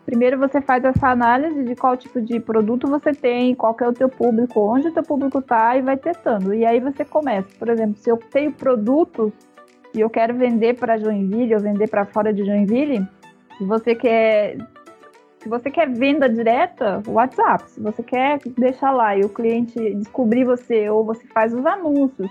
Primeiro 0.07 0.38
você 0.38 0.61
faz 0.61 0.85
essa 0.85 1.09
análise 1.09 1.64
de 1.64 1.75
qual 1.75 1.97
tipo 1.97 2.21
de 2.21 2.38
produto 2.38 2.87
você 2.87 3.12
tem, 3.12 3.57
qual 3.57 3.77
é 3.81 3.88
o 3.88 3.92
teu 3.92 4.09
público, 4.09 4.61
onde 4.61 4.87
o 4.87 4.92
teu 4.92 5.03
público 5.03 5.40
está 5.40 5.77
e 5.77 5.83
vai 5.83 5.97
testando. 5.97 6.55
E 6.55 6.64
aí 6.64 6.79
você 6.79 7.05
começa, 7.05 7.49
por 7.59 7.69
exemplo, 7.69 7.97
se 7.97 8.09
eu 8.09 8.16
tenho 8.16 8.53
produtos 8.53 9.33
e 9.92 10.01
eu 10.01 10.09
quero 10.09 10.33
vender 10.37 10.79
para 10.79 10.97
Joinville 10.97 11.57
ou 11.57 11.61
vender 11.61 11.90
para 11.90 12.05
fora 12.05 12.33
de 12.33 12.45
Joinville, 12.45 13.05
se 13.59 13.64
você 13.64 13.97
quer 13.97 14.57
se 15.40 15.49
você 15.49 15.71
quer 15.71 15.88
venda 15.88 16.29
direta, 16.29 17.03
WhatsApp. 17.07 17.69
Se 17.71 17.81
você 17.81 18.03
quer 18.03 18.38
deixar 18.57 18.92
lá 18.92 19.16
e 19.16 19.23
o 19.23 19.29
cliente 19.29 19.95
descobrir 19.95 20.45
você 20.45 20.88
ou 20.88 21.05
você 21.05 21.27
faz 21.29 21.53
os 21.53 21.66
anúncios, 21.66 22.31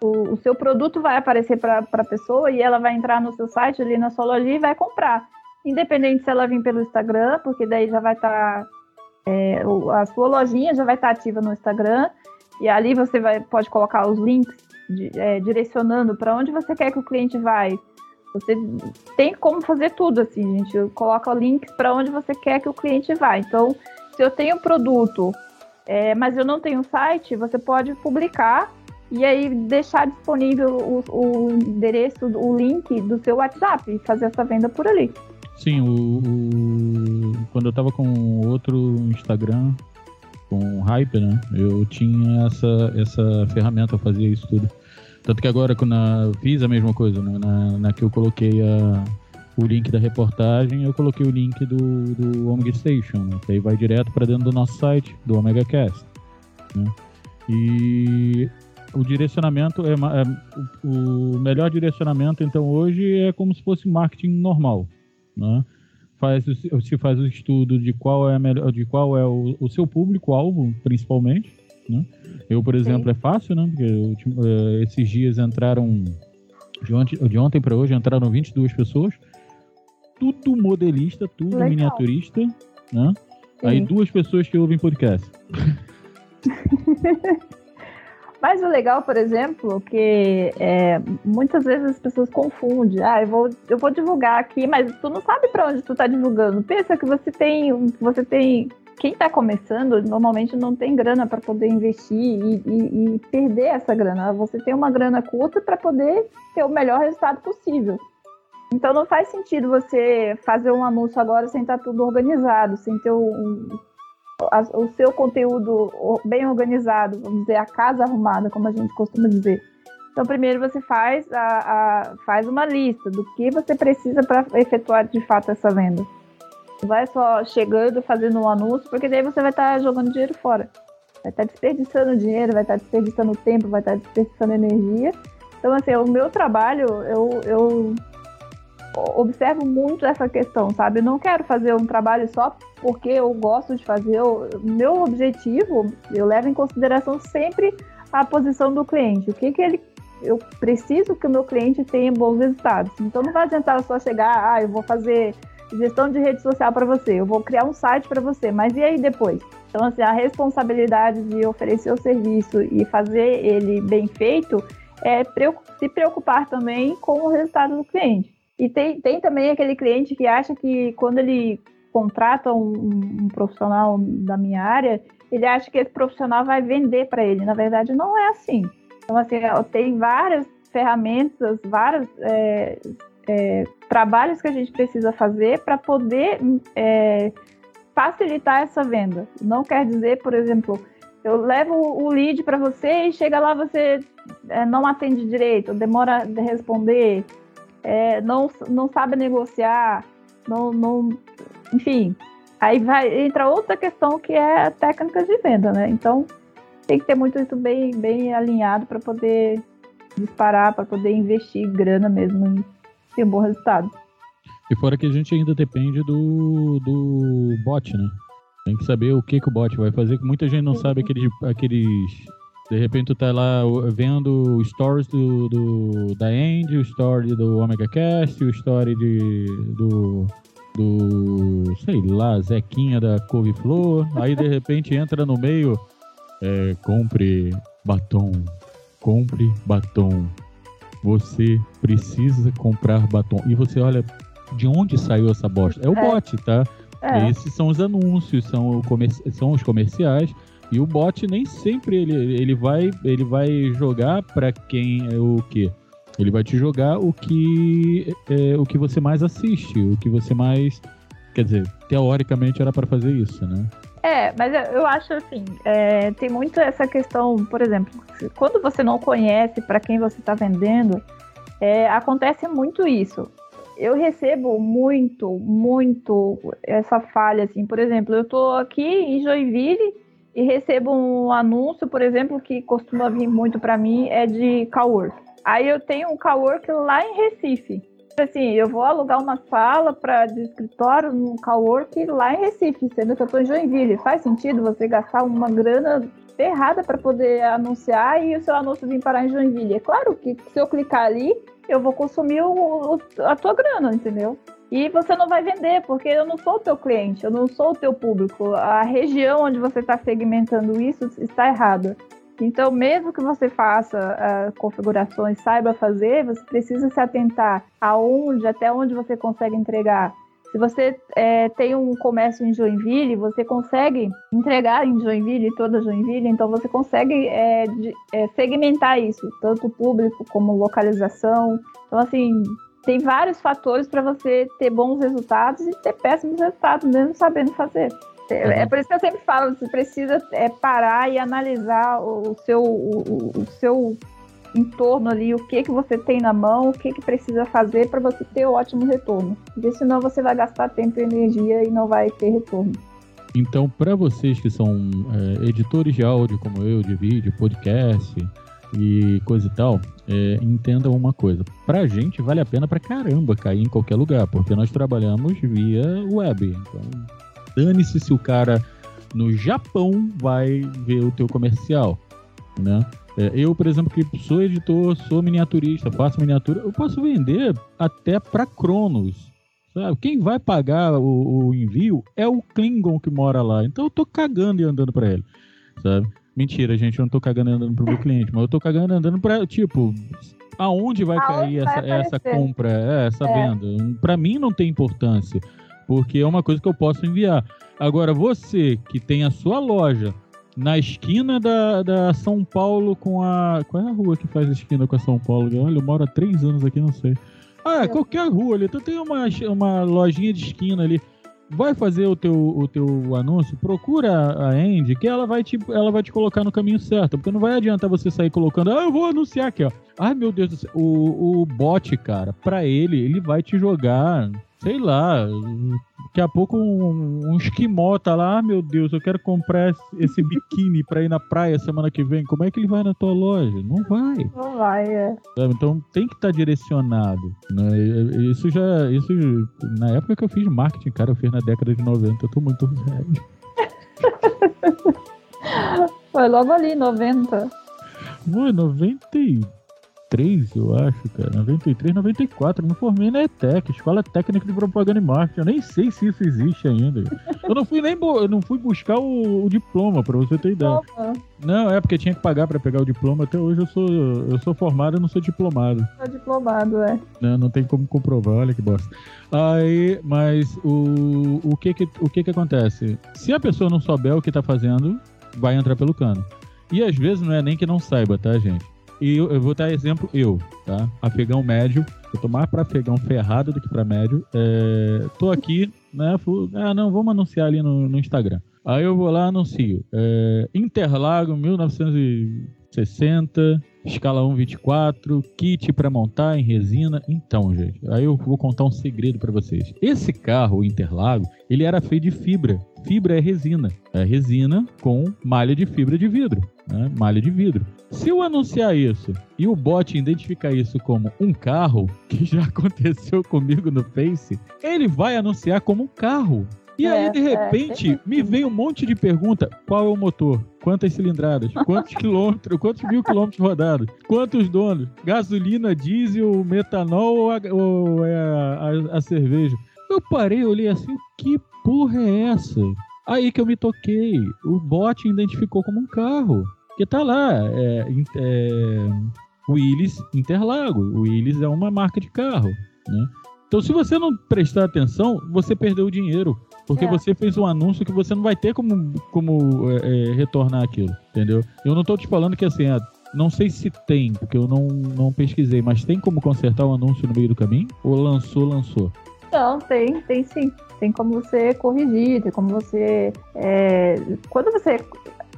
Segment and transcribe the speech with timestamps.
[0.00, 3.48] o, o seu produto vai aparecer para a pessoa e ela vai entrar no seu
[3.48, 5.28] site ali na sua loja e vai comprar
[5.66, 8.66] independente se ela vir pelo Instagram, porque daí já vai estar
[9.92, 12.08] a sua lojinha já vai estar ativa no Instagram
[12.60, 14.54] e ali você vai, pode colocar os links
[14.88, 17.76] de, é, direcionando para onde você quer que o cliente vai.
[18.32, 18.56] Você
[19.16, 20.90] tem como fazer tudo assim, gente.
[20.94, 23.38] Coloca links para onde você quer que o cliente vá.
[23.38, 23.74] Então,
[24.14, 25.32] se eu tenho produto,
[25.86, 28.70] é, mas eu não tenho site, você pode publicar
[29.10, 34.44] e aí deixar disponível o, o endereço, o link do seu WhatsApp e fazer essa
[34.44, 35.12] venda por ali.
[35.56, 39.72] Sim, o, o- quando eu tava com outro Instagram,
[40.48, 41.40] com Hype, né?
[41.52, 44.68] Eu tinha essa, essa ferramenta, eu fazia isso tudo.
[45.22, 47.38] Tanto que agora quando eu fiz a mesma coisa, né?
[47.38, 49.04] na, na que eu coloquei a,
[49.56, 53.36] o link da reportagem, eu coloquei o link do, do Omega Station, né?
[53.44, 56.04] que aí vai direto para dentro do nosso site, do Omega Cast.
[56.76, 56.84] Né?
[57.48, 58.48] E
[58.94, 64.86] o direcionamento é, é o melhor direcionamento, então hoje é como se fosse marketing normal
[65.36, 65.64] né?
[66.18, 69.54] Faz, o- se faz o estudo de qual é, a melhor, de qual é o,
[69.60, 71.52] o seu público-alvo, principalmente.
[71.88, 72.04] Né?
[72.48, 73.66] Eu, por exemplo, é fácil, né?
[73.66, 76.04] Porque eu eh, esses dias entraram,
[76.82, 79.14] de ontem, de ontem para hoje, entraram 22 pessoas,
[80.18, 81.68] tudo modelista, tudo Legal.
[81.68, 82.40] miniaturista,
[82.92, 83.12] né?
[83.62, 83.84] Aí Sim.
[83.84, 85.30] duas pessoas que ouvem podcast.
[88.48, 93.02] Mas o legal, por exemplo, que é, muitas vezes as pessoas confundem.
[93.02, 96.06] Ah, eu vou, eu vou divulgar aqui, mas tu não sabe para onde tu tá
[96.06, 96.62] divulgando.
[96.62, 98.68] Pensa que você tem, você tem.
[99.00, 103.92] Quem está começando normalmente não tem grana para poder investir e, e- e perder essa
[103.96, 104.32] grana.
[104.34, 107.98] Você tem uma grana curta para poder ter o melhor resultado possível.
[108.72, 113.10] Então não faz sentido você fazer um anúncio agora sem estar tudo organizado, sem ter
[113.10, 113.68] um,
[114.74, 115.90] o seu conteúdo
[116.24, 119.62] bem organizado, vamos dizer, a casa arrumada, como a gente costuma dizer.
[120.12, 125.06] Então, primeiro você faz, a, a- faz uma lista do que você precisa para efetuar
[125.06, 126.02] de fato essa venda.
[126.82, 130.68] Não vai só chegando, fazendo um anúncio, porque daí você vai estar jogando dinheiro fora.
[131.22, 135.12] Vai estar desperdiçando dinheiro, vai estar desperdiçando tempo, vai estar desperdiçando energia.
[135.58, 137.94] Então, assim, o meu trabalho, eu, eu
[138.96, 141.00] observo muito essa questão, sabe?
[141.00, 144.20] Eu não quero fazer um trabalho só porque eu gosto de fazer.
[144.22, 147.74] O meu objetivo, eu levo em consideração sempre
[148.12, 149.30] a posição do cliente.
[149.30, 149.80] O que, que ele.
[150.22, 152.92] Eu preciso que o meu cliente tenha bons resultados.
[153.00, 155.34] Então não vai adiantar só chegar, ah, eu vou fazer
[155.74, 158.82] gestão de rede social para você, eu vou criar um site para você, mas e
[158.82, 159.40] aí depois?
[159.68, 164.62] Então, assim, a responsabilidade de oferecer o serviço e fazer ele bem feito
[165.02, 165.22] é
[165.78, 168.35] se preocupar também com o resultado do cliente.
[168.58, 171.60] E tem, tem também aquele cliente que acha que quando ele
[171.92, 172.72] contrata um,
[173.24, 177.44] um- profissional da minha área, ele acha que esse profissional vai vender para ele.
[177.44, 178.62] Na verdade, não é assim.
[179.04, 179.36] Então, assim,
[179.70, 182.78] tem várias ferramentas, várias é,
[183.28, 186.38] é, trabalhos que a gente precisa fazer para poder
[186.74, 187.32] é,
[187.94, 189.26] facilitar essa venda.
[189.40, 190.78] Não quer dizer, por exemplo,
[191.24, 194.00] eu levo o lead para você e chega lá você
[194.48, 197.24] é, não atende direito, demora de responder,
[197.86, 200.04] é, não, não sabe negociar,
[200.48, 201.10] não, não,
[201.72, 202.16] enfim.
[202.60, 205.88] Aí vai entra outra questão que é técnicas de venda, né?
[205.88, 206.26] Então
[206.86, 209.62] tem que ter muito isso bem, bem alinhado para poder
[210.18, 212.64] disparar, para poder investir grana mesmo em
[213.14, 213.88] ter um bom resultado.
[214.68, 218.08] E fora que a gente ainda depende do, do bot, né?
[218.64, 221.02] Tem que saber o que, que o bot vai fazer, que muita gente não sabe
[221.02, 221.86] aqueles, aqueles.
[222.70, 223.62] De repente tu tá lá
[223.94, 230.26] vendo stories do, do da End, o story do Omega Cast, o story de, do,
[230.76, 231.76] do.
[231.84, 234.06] sei lá, Zequinha da Couve-Flor.
[234.16, 235.78] Aí de repente entra no meio.
[236.42, 237.50] É, compre
[237.84, 238.32] batom.
[239.00, 240.26] Compre batom.
[241.04, 243.40] Você precisa comprar batom.
[243.46, 244.04] E você olha,
[244.56, 245.80] de onde saiu essa bosta?
[245.84, 246.10] É o é.
[246.10, 246.64] bot, tá?
[247.00, 247.30] É.
[247.30, 248.82] Esses são os anúncios, são,
[249.30, 250.34] são os comerciais.
[250.72, 255.42] E o bot nem sempre ele, ele vai ele vai jogar para quem é o
[255.50, 255.72] que
[256.18, 260.34] ele vai te jogar o que é, o que você mais assiste, o que você
[260.34, 260.80] mais
[261.34, 263.64] quer dizer teoricamente era para fazer isso, né?
[264.02, 267.92] É, mas eu acho assim, é, tem muito essa questão, por exemplo,
[268.36, 271.02] quando você não conhece para quem você está vendendo,
[271.60, 273.28] é, acontece muito isso
[273.76, 277.66] eu recebo muito, muito essa falha, assim.
[277.66, 279.94] Por exemplo, eu estou aqui em Joinville
[280.36, 285.16] e recebo um anúncio, por exemplo, que costuma vir muito para mim, é de cowork.
[285.42, 287.82] Aí eu tenho um cowork lá em Recife.
[288.20, 293.16] Assim, eu vou alugar uma sala para de escritório no cowork lá em Recife, sendo
[293.16, 293.96] que eu estou em Joinville.
[293.98, 299.02] Faz sentido você gastar uma grana ferrada para poder anunciar e o seu anúncio vir
[299.02, 299.74] parar em Joinville?
[299.74, 301.34] É claro que se eu clicar ali,
[301.66, 304.38] eu vou consumir o, a tua grana, entendeu?
[304.76, 307.70] E você não vai vender, porque eu não sou o teu cliente, eu não sou
[307.70, 308.52] o teu público.
[308.52, 311.96] A região onde você está segmentando isso está errada.
[312.38, 318.70] Então, mesmo que você faça uh, configurações, saiba fazer, você precisa se atentar aonde, até
[318.70, 320.12] onde você consegue entregar.
[320.52, 326.28] Se você é, tem um comércio em Joinville, você consegue entregar em Joinville, toda Joinville,
[326.28, 331.58] então você consegue é, de, é, segmentar isso, tanto público como localização.
[331.86, 332.42] Então, assim,
[332.86, 337.92] tem vários fatores para você ter bons resultados e ter péssimos resultados, mesmo sabendo fazer.
[338.30, 338.52] É, uhum.
[338.52, 342.62] é por isso que eu sempre falo, você precisa é, parar e analisar o, seu,
[342.62, 343.96] o, o seu
[344.54, 347.90] em torno ali o que que você tem na mão, o que que precisa fazer
[347.90, 349.36] para você ter o ótimo retorno.
[349.52, 352.72] Porque senão você vai gastar tempo e energia e não vai ter retorno.
[353.34, 358.14] Então, para vocês que são é, editores de áudio, como eu, de vídeo, podcast
[358.72, 361.44] e coisa e tal, é, entendam uma coisa.
[361.64, 366.04] Pra gente vale a pena pra caramba cair em qualquer lugar, porque nós trabalhamos via
[366.10, 366.46] web.
[366.46, 366.80] Então,
[367.56, 368.64] dane-se se o cara
[369.14, 371.98] no Japão vai ver o teu comercial,
[372.58, 372.84] né?
[373.18, 378.20] É, eu, por exemplo, que sou editor, sou miniaturista, faço miniatura, eu posso vender até
[378.20, 379.32] para Cronos.
[379.72, 379.96] Sabe?
[380.00, 383.64] Quem vai pagar o, o, envio é o Klingon que mora lá.
[383.64, 385.24] Então eu tô cagando e andando para ele.
[385.82, 386.08] Sabe?
[386.36, 389.18] Mentira, gente, eu não tô cagando andando pro meu cliente, mas eu tô cagando andando
[389.18, 389.94] para tipo,
[390.58, 393.32] aonde vai aonde cair vai essa, essa compra, é, essa é.
[393.32, 393.98] venda?
[394.02, 395.40] Para mim não tem importância,
[395.86, 397.42] porque é uma coisa que eu posso enviar.
[397.80, 400.14] Agora, você que tem a sua loja
[400.56, 403.62] na esquina da, da São Paulo com a.
[403.68, 405.50] Qual é a rua que faz esquina com a São Paulo?
[405.62, 407.14] Olha, eu moro há três anos aqui, não sei.
[407.64, 408.64] Ah, é qualquer rua ali.
[408.66, 411.00] Então tem uma, uma lojinha de esquina ali.
[411.48, 415.92] Vai fazer o teu, o teu anúncio, procura a Andy, que ela vai, te, ela
[415.92, 417.16] vai te colocar no caminho certo.
[417.16, 419.70] Porque não vai adiantar você sair colocando, ah, eu vou anunciar aqui, ó.
[419.98, 420.70] Ai, meu Deus do céu.
[420.74, 424.30] O, o bot, cara, pra ele, ele vai te jogar
[424.66, 425.24] sei lá,
[426.06, 430.20] daqui a pouco um, um esquimó tá lá, ah, meu Deus, eu quero comprar esse
[430.24, 432.24] biquíni pra ir na praia semana que vem.
[432.24, 433.62] Como é que ele vai na tua loja?
[433.62, 434.28] Não vai.
[434.34, 435.16] Não vai, é.
[435.38, 437.32] Então tem que estar tá direcionado.
[437.52, 437.78] Né?
[438.28, 438.90] Isso já.
[438.90, 439.12] Isso,
[439.78, 442.40] na época que eu fiz marketing, cara, eu fiz na década de 90, eu tô
[442.40, 443.06] muito velho.
[446.10, 447.48] Foi logo ali, 90.
[448.32, 449.18] Foi, 90
[450.16, 451.30] 93, eu acho, cara.
[451.36, 452.64] 93, 94.
[452.64, 455.40] Eu me formei na ETEC, Escola Técnica de Propaganda e Marketing.
[455.40, 457.04] Eu nem sei se isso existe ainda.
[457.42, 460.80] Eu não fui nem eu não fui buscar o, o diploma, pra você ter ideia.
[461.44, 463.24] Não, é porque tinha que pagar pra pegar o diploma.
[463.24, 465.86] Até hoje eu sou, eu sou formado e não sou diplomado.
[465.96, 466.98] Sou diplomado, é.
[467.20, 468.88] Não, não tem como comprovar, olha que bosta.
[469.30, 472.98] Aí, mas o, o, que, que, o que que acontece?
[473.14, 474.98] Se a pessoa não souber o que tá fazendo,
[475.36, 476.24] vai entrar pelo cano.
[476.72, 478.64] E às vezes não é nem que não saiba, tá, gente?
[479.00, 480.90] E eu, eu vou dar exemplo, eu, tá?
[481.02, 481.84] Afegão médio.
[482.12, 484.24] Eu tô mais pra afegão ferrado do que pra médio.
[484.34, 486.16] É, tô aqui, né?
[486.54, 488.40] Ah, não, vamos anunciar ali no, no Instagram.
[488.64, 489.84] Aí eu vou lá anuncio.
[489.92, 497.00] É, Interlago 1960, escala 1,24, kit para montar em resina.
[497.08, 499.72] Então, gente, aí eu vou contar um segredo para vocês.
[499.80, 502.58] Esse carro, o Interlago, ele era feito de fibra.
[502.84, 503.68] Fibra é resina.
[503.92, 506.40] É resina com malha de fibra de vidro.
[506.68, 506.90] Né?
[506.98, 507.64] Malha de vidro.
[507.90, 513.22] Se eu anunciar isso e o bot identificar isso como um carro, que já aconteceu
[513.22, 516.46] comigo no Face, ele vai anunciar como um carro.
[516.78, 519.96] E É, aí, de é, repente, me vem um monte de pergunta: qual é o
[519.96, 520.44] motor?
[520.62, 521.50] Quantas cilindradas?
[521.64, 522.58] Quantos quilômetros?
[522.58, 523.86] Quantos mil quilômetros rodados?
[524.06, 524.86] Quantos donos?
[525.02, 528.58] Gasolina, diesel, metanol ou, a, ou é a,
[528.92, 529.56] a- a cerveja?
[529.90, 532.60] Eu parei, olhei assim: que porra é essa?
[533.08, 534.18] Aí que eu me toquei.
[534.44, 536.42] O bot identificou como um carro.
[536.76, 537.32] Que tá lá.
[537.52, 537.86] É,
[538.16, 538.88] é,
[539.48, 540.80] Willys Interlago.
[540.80, 542.48] O Willys é uma marca de carro.
[542.88, 543.06] Né?
[543.48, 546.36] Então, se você não prestar atenção, você perdeu o dinheiro.
[546.66, 546.88] Porque É.
[546.90, 549.76] você fez um anúncio que você não vai ter como, como é,
[550.10, 551.40] é, retornar aquilo, entendeu?
[551.64, 552.64] Eu não tô te falando que assim,
[553.14, 557.06] não sei se tem, porque eu não, não pesquisei, mas tem como consertar o anúncio
[557.06, 557.68] no meio do caminho?
[557.84, 558.92] Ou lançou, lançou?
[559.32, 560.50] Não, tem, tem sim.
[560.80, 563.12] Tem como você corrigir, tem como você.
[563.36, 563.94] é,
[564.28, 564.76] Quando você